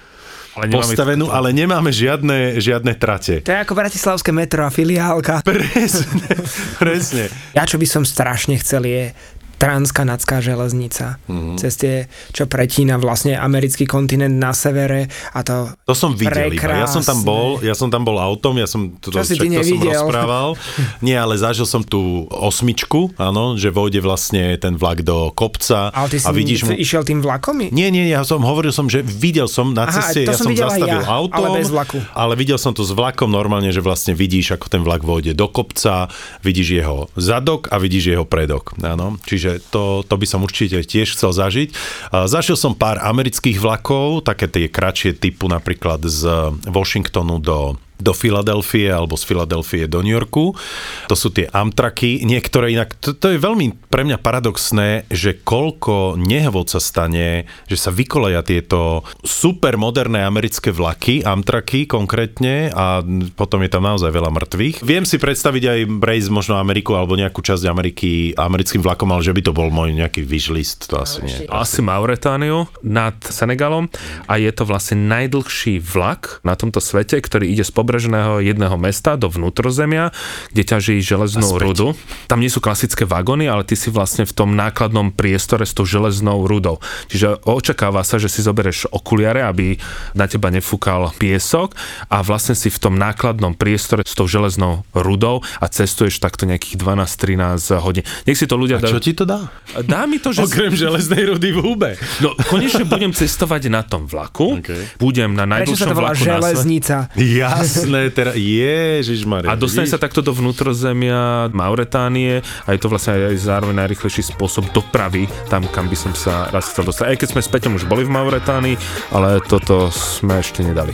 Ale 0.54 0.68
nemáme- 0.68 0.84
postavenú, 0.84 1.26
ale 1.28 1.50
nemáme 1.52 1.90
žiadne, 1.90 2.60
žiadne 2.60 2.92
trate. 2.96 3.40
To 3.40 3.52
je 3.52 3.60
ako 3.62 3.72
bratislavské 3.72 4.32
metro 4.32 4.64
a 4.64 4.70
filiálka. 4.70 5.40
Presne, 5.42 6.28
presne. 6.84 7.24
Ja 7.52 7.64
čo 7.64 7.80
by 7.80 7.88
som 7.88 8.04
strašne 8.04 8.60
chcel 8.60 8.84
je 8.84 9.04
transkanadská 9.62 10.42
železnica. 10.42 11.22
Mm-hmm. 11.30 11.56
Cez 11.62 11.74
tie, 11.78 11.96
čo 12.34 12.50
pretína 12.50 12.98
vlastne 12.98 13.38
americký 13.38 13.86
kontinent 13.86 14.42
na 14.42 14.58
severe 14.58 15.06
a 15.38 15.46
to 15.46 15.78
To 15.86 15.94
som 15.94 16.18
videl 16.18 16.50
iba. 16.50 16.82
Ja 16.82 16.90
som 16.90 17.06
tam 17.06 17.22
bol, 17.22 17.62
ja 17.62 17.78
som 17.78 17.94
tam 17.94 18.02
bol 18.02 18.18
autom, 18.18 18.58
ja 18.58 18.66
som 18.66 18.98
to, 18.98 19.14
Čo 19.14 19.22
si 19.22 19.38
však 19.38 19.46
ty 19.46 19.58
to 19.62 19.62
som 19.62 19.80
rozprával. 19.86 20.50
Nie, 21.06 21.22
ale 21.22 21.38
zažil 21.38 21.70
som 21.70 21.86
tú 21.86 22.26
osmičku, 22.34 23.14
áno, 23.22 23.54
že 23.54 23.70
vojde 23.70 24.02
vlastne 24.02 24.58
ten 24.58 24.74
vlak 24.74 25.06
do 25.06 25.30
kopca 25.38 25.94
Ale 25.94 26.10
ty 26.10 26.18
si 26.18 26.26
a 26.26 26.34
vidíš 26.34 26.60
mu... 26.66 26.74
išiel 26.74 27.06
tým 27.06 27.22
vlakom? 27.22 27.62
Nie, 27.62 27.94
nie, 27.94 28.10
ja 28.10 28.26
som 28.26 28.42
hovoril 28.42 28.74
som, 28.74 28.90
že 28.90 29.06
videl 29.06 29.46
som 29.46 29.78
na 29.78 29.86
Aha, 29.86 30.02
ceste, 30.02 30.26
ja 30.26 30.34
som 30.34 30.50
zastavil 30.58 31.04
ja, 31.04 31.06
autom, 31.06 31.38
ale 31.38 31.62
bez 31.62 31.70
vlaku. 31.70 32.02
ale 32.18 32.34
videl 32.34 32.58
som 32.58 32.74
to 32.74 32.82
s 32.82 32.96
vlakom 32.96 33.30
normálne, 33.30 33.70
že 33.70 33.84
vlastne 33.84 34.18
vidíš, 34.18 34.58
ako 34.58 34.72
ten 34.72 34.82
vlak 34.82 35.04
vojde 35.04 35.36
do 35.36 35.46
kopca, 35.52 36.08
vidíš 36.42 36.82
jeho 36.82 36.98
zadok 37.20 37.68
a 37.70 37.78
vidíš 37.78 38.16
jeho 38.16 38.26
predok. 38.26 38.74
Áno, 38.80 39.20
čiže 39.28 39.51
to, 39.60 40.08
to 40.08 40.16
by 40.16 40.28
som 40.30 40.46
určite 40.46 40.80
tiež 40.86 41.18
chcel 41.18 41.36
zažiť. 41.36 41.76
Zažil 42.30 42.56
som 42.56 42.78
pár 42.78 43.02
amerických 43.04 43.60
vlakov, 43.60 44.24
také 44.24 44.48
tie 44.48 44.72
kratšie 44.72 45.18
typu 45.18 45.52
napríklad 45.52 46.06
z 46.08 46.54
Washingtonu 46.70 47.42
do 47.44 47.76
do 48.02 48.12
Filadelfie 48.12 48.90
alebo 48.90 49.16
z 49.16 49.24
Filadelfie 49.30 49.86
do 49.86 50.02
New 50.02 50.12
Yorku. 50.12 50.58
To 51.08 51.16
sú 51.16 51.30
tie 51.30 51.48
Amtraky, 51.48 52.26
niektoré 52.26 52.74
inak, 52.74 52.98
to, 52.98 53.14
to 53.14 53.32
je 53.32 53.40
veľmi 53.40 53.88
pre 53.88 54.04
mňa 54.04 54.18
paradoxné, 54.20 55.06
že 55.08 55.38
koľko 55.46 56.18
nehôd 56.18 56.68
sa 56.68 56.82
stane, 56.82 57.46
že 57.70 57.78
sa 57.78 57.94
vykoleja 57.94 58.42
tieto 58.42 59.06
super 59.22 59.78
moderné 59.78 60.26
americké 60.26 60.74
vlaky, 60.74 61.22
Amtraky 61.22 61.86
konkrétne 61.86 62.74
a 62.74 63.06
potom 63.38 63.62
je 63.62 63.70
tam 63.70 63.86
naozaj 63.86 64.10
veľa 64.10 64.34
mŕtvych. 64.34 64.76
Viem 64.82 65.06
si 65.06 65.22
predstaviť 65.22 65.64
aj 65.68 65.80
prejsť 66.02 66.30
možno 66.34 66.58
Ameriku 66.58 66.98
alebo 66.98 67.14
nejakú 67.14 67.40
časť 67.44 67.64
Ameriky 67.70 68.34
americkým 68.34 68.82
vlakom, 68.82 69.12
ale 69.14 69.22
že 69.22 69.36
by 69.36 69.42
to 69.46 69.54
bol 69.54 69.70
môj 69.70 69.94
nejaký 69.94 70.26
wishlist, 70.26 70.90
to 70.90 70.98
asi 70.98 71.22
nie. 71.22 71.38
Asi 71.52 71.84
Mauretániu 71.84 72.66
nad 72.82 73.16
Senegalom 73.22 73.92
a 74.26 74.40
je 74.40 74.52
to 74.56 74.64
vlastne 74.66 75.06
najdlhší 75.06 75.84
vlak 75.84 76.42
na 76.42 76.56
tomto 76.56 76.80
svete, 76.80 77.20
ktorý 77.20 77.52
ide 77.52 77.68
z 77.68 77.72
pobrežného 77.92 78.40
jedného 78.40 78.80
mesta 78.80 79.20
do 79.20 79.28
vnútrozemia, 79.28 80.16
kde 80.56 80.64
ťaží 80.64 80.96
železnú 81.04 81.60
rudu. 81.60 81.92
Tam 82.32 82.40
nie 82.40 82.48
sú 82.48 82.64
klasické 82.64 83.04
vagóny, 83.04 83.52
ale 83.52 83.68
ty 83.68 83.76
si 83.76 83.92
vlastne 83.92 84.24
v 84.24 84.32
tom 84.32 84.56
nákladnom 84.56 85.12
priestore 85.12 85.68
s 85.68 85.76
tou 85.76 85.84
železnou 85.84 86.48
rudou. 86.48 86.80
Čiže 87.12 87.44
očakáva 87.44 88.08
sa, 88.08 88.16
že 88.16 88.32
si 88.32 88.48
zoberieš 88.48 88.88
okuliare, 88.96 89.44
aby 89.44 89.76
na 90.16 90.24
teba 90.32 90.48
nefúkal 90.48 91.12
piesok 91.20 91.76
a 92.08 92.24
vlastne 92.24 92.56
si 92.56 92.72
v 92.72 92.80
tom 92.80 92.96
nákladnom 92.96 93.60
priestore 93.60 94.08
s 94.08 94.16
tou 94.16 94.24
železnou 94.24 94.88
rudou 94.96 95.44
a 95.60 95.68
cestuješ 95.68 96.24
takto 96.24 96.48
nejakých 96.48 96.80
12-13 96.80 97.76
hodín. 97.84 98.08
Nech 98.24 98.40
si 98.40 98.48
to 98.48 98.56
ľudia... 98.56 98.80
A 98.80 98.88
čo 98.88 99.04
ti 99.04 99.12
to 99.12 99.28
dá? 99.28 99.52
Dá 99.84 100.08
mi 100.08 100.24
to, 100.24 100.32
že... 100.32 100.48
Okrem 100.48 100.72
železnej 100.80 101.28
rudy 101.28 101.52
v 101.52 101.60
hube. 101.60 102.00
No, 102.24 102.40
konečne 102.48 102.88
budem 102.88 103.12
cestovať 103.12 103.68
na 103.68 103.84
tom 103.84 104.08
vlaku, 104.08 104.64
Okay. 104.64 104.84
budem 105.02 105.34
na 105.34 105.48
Prečo 105.48 105.74
sa 105.74 105.90
najdlhšom 105.90 105.90
to 105.90 105.96
volá 105.98 106.12
vlaku 106.14 106.26
na 106.28 106.38
svete. 106.54 106.98
Jasné, 107.82 108.02
teraz, 108.14 108.34
ježišmarja. 108.38 109.50
A 109.50 109.58
dostane 109.58 109.90
sa 109.90 109.98
takto 109.98 110.22
do 110.22 110.32
vnútrozemia 110.32 111.50
Mauretánie 111.52 112.46
a 112.66 112.70
je 112.72 112.80
to 112.80 112.88
vlastne 112.88 113.34
aj 113.34 113.38
zároveň 113.42 113.76
najrychlejší 113.82 114.32
spôsob 114.34 114.70
dopravy 114.70 115.26
tam, 115.50 115.66
kam 115.68 115.90
by 115.90 115.98
som 115.98 116.14
sa 116.14 116.48
raz 116.54 116.70
chcel 116.70 116.86
dostať. 116.88 117.06
Aj 117.10 117.18
keď 117.18 117.28
sme 117.34 117.42
s 117.42 117.50
Peťom 117.50 117.74
už 117.76 117.90
boli 117.90 118.06
v 118.06 118.14
Mauretánii, 118.14 118.76
ale 119.12 119.42
toto 119.42 119.90
sme 119.90 120.40
ešte 120.40 120.62
nedali. 120.62 120.94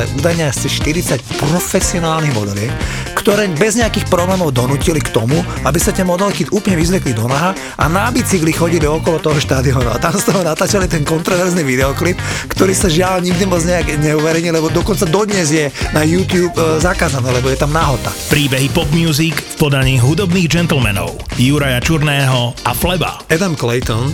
údajne 0.17 0.49
asi 0.49 0.67
40 0.69 1.19
profesionálnych 1.41 2.33
modeliek, 2.33 2.71
ktoré 3.17 3.45
bez 3.53 3.77
nejakých 3.77 4.09
problémov 4.09 4.49
donútili 4.49 4.97
k 4.97 5.13
tomu, 5.13 5.37
aby 5.61 5.77
sa 5.77 5.93
tie 5.93 6.01
modelky 6.01 6.49
úplne 6.49 6.79
vyzvekli 6.79 7.13
do 7.13 7.29
naha 7.29 7.53
a 7.77 7.85
na 7.85 8.09
bicykli 8.09 8.49
chodili 8.49 8.89
okolo 8.89 9.21
toho 9.21 9.37
štádionu. 9.37 9.93
A 9.93 10.01
tam 10.01 10.17
z 10.17 10.33
toho 10.33 10.41
natáčali 10.41 10.89
ten 10.89 11.05
kontroverzný 11.05 11.61
videoklip, 11.61 12.17
ktorý 12.49 12.73
sa 12.73 12.89
žiaľ 12.89 13.21
nikdy 13.21 13.45
moc 13.45 13.61
nejak 13.61 14.01
neuverejnil, 14.01 14.57
lebo 14.57 14.73
dokonca 14.73 15.05
dodnes 15.05 15.53
je 15.53 15.69
na 15.93 16.01
YouTube 16.01 16.53
e, 16.57 16.81
zakázané, 16.81 17.29
lebo 17.29 17.53
je 17.53 17.61
tam 17.61 17.69
nahota. 17.69 18.09
Príbehy 18.33 18.73
pop 18.73 18.89
music 18.89 19.37
v 19.37 19.55
podaní 19.69 20.01
hudobných 20.01 20.49
gentlemanov 20.49 21.13
Juraja 21.37 21.77
Čurného 21.77 22.57
a 22.65 22.71
Fleba. 22.73 23.21
Adam 23.29 23.53
Clayton, 23.53 24.13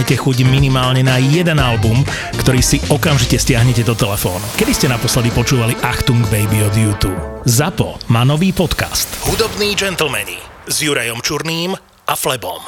chuť 0.00 0.48
minimálne 0.48 1.04
na 1.04 1.20
jeden 1.20 1.60
album, 1.60 2.00
ktorý 2.40 2.64
si 2.64 2.80
okamžite 2.88 3.36
stiahnete 3.36 3.84
do 3.84 3.92
telefónu. 3.92 4.44
Kedy 4.56 4.72
ste 4.72 4.86
naposledy 4.88 5.28
počúvali 5.32 5.76
Achtung 5.84 6.24
Baby 6.32 6.64
od 6.64 6.74
YouTube? 6.76 7.20
ZAPO 7.44 8.08
má 8.08 8.24
nový 8.24 8.56
podcast. 8.56 9.08
Hudobní 9.28 9.76
gentlemani 9.76 10.40
s 10.64 10.80
Jurajom 10.80 11.20
Čurným 11.20 11.76
a 12.08 12.14
Flebom. 12.16 12.60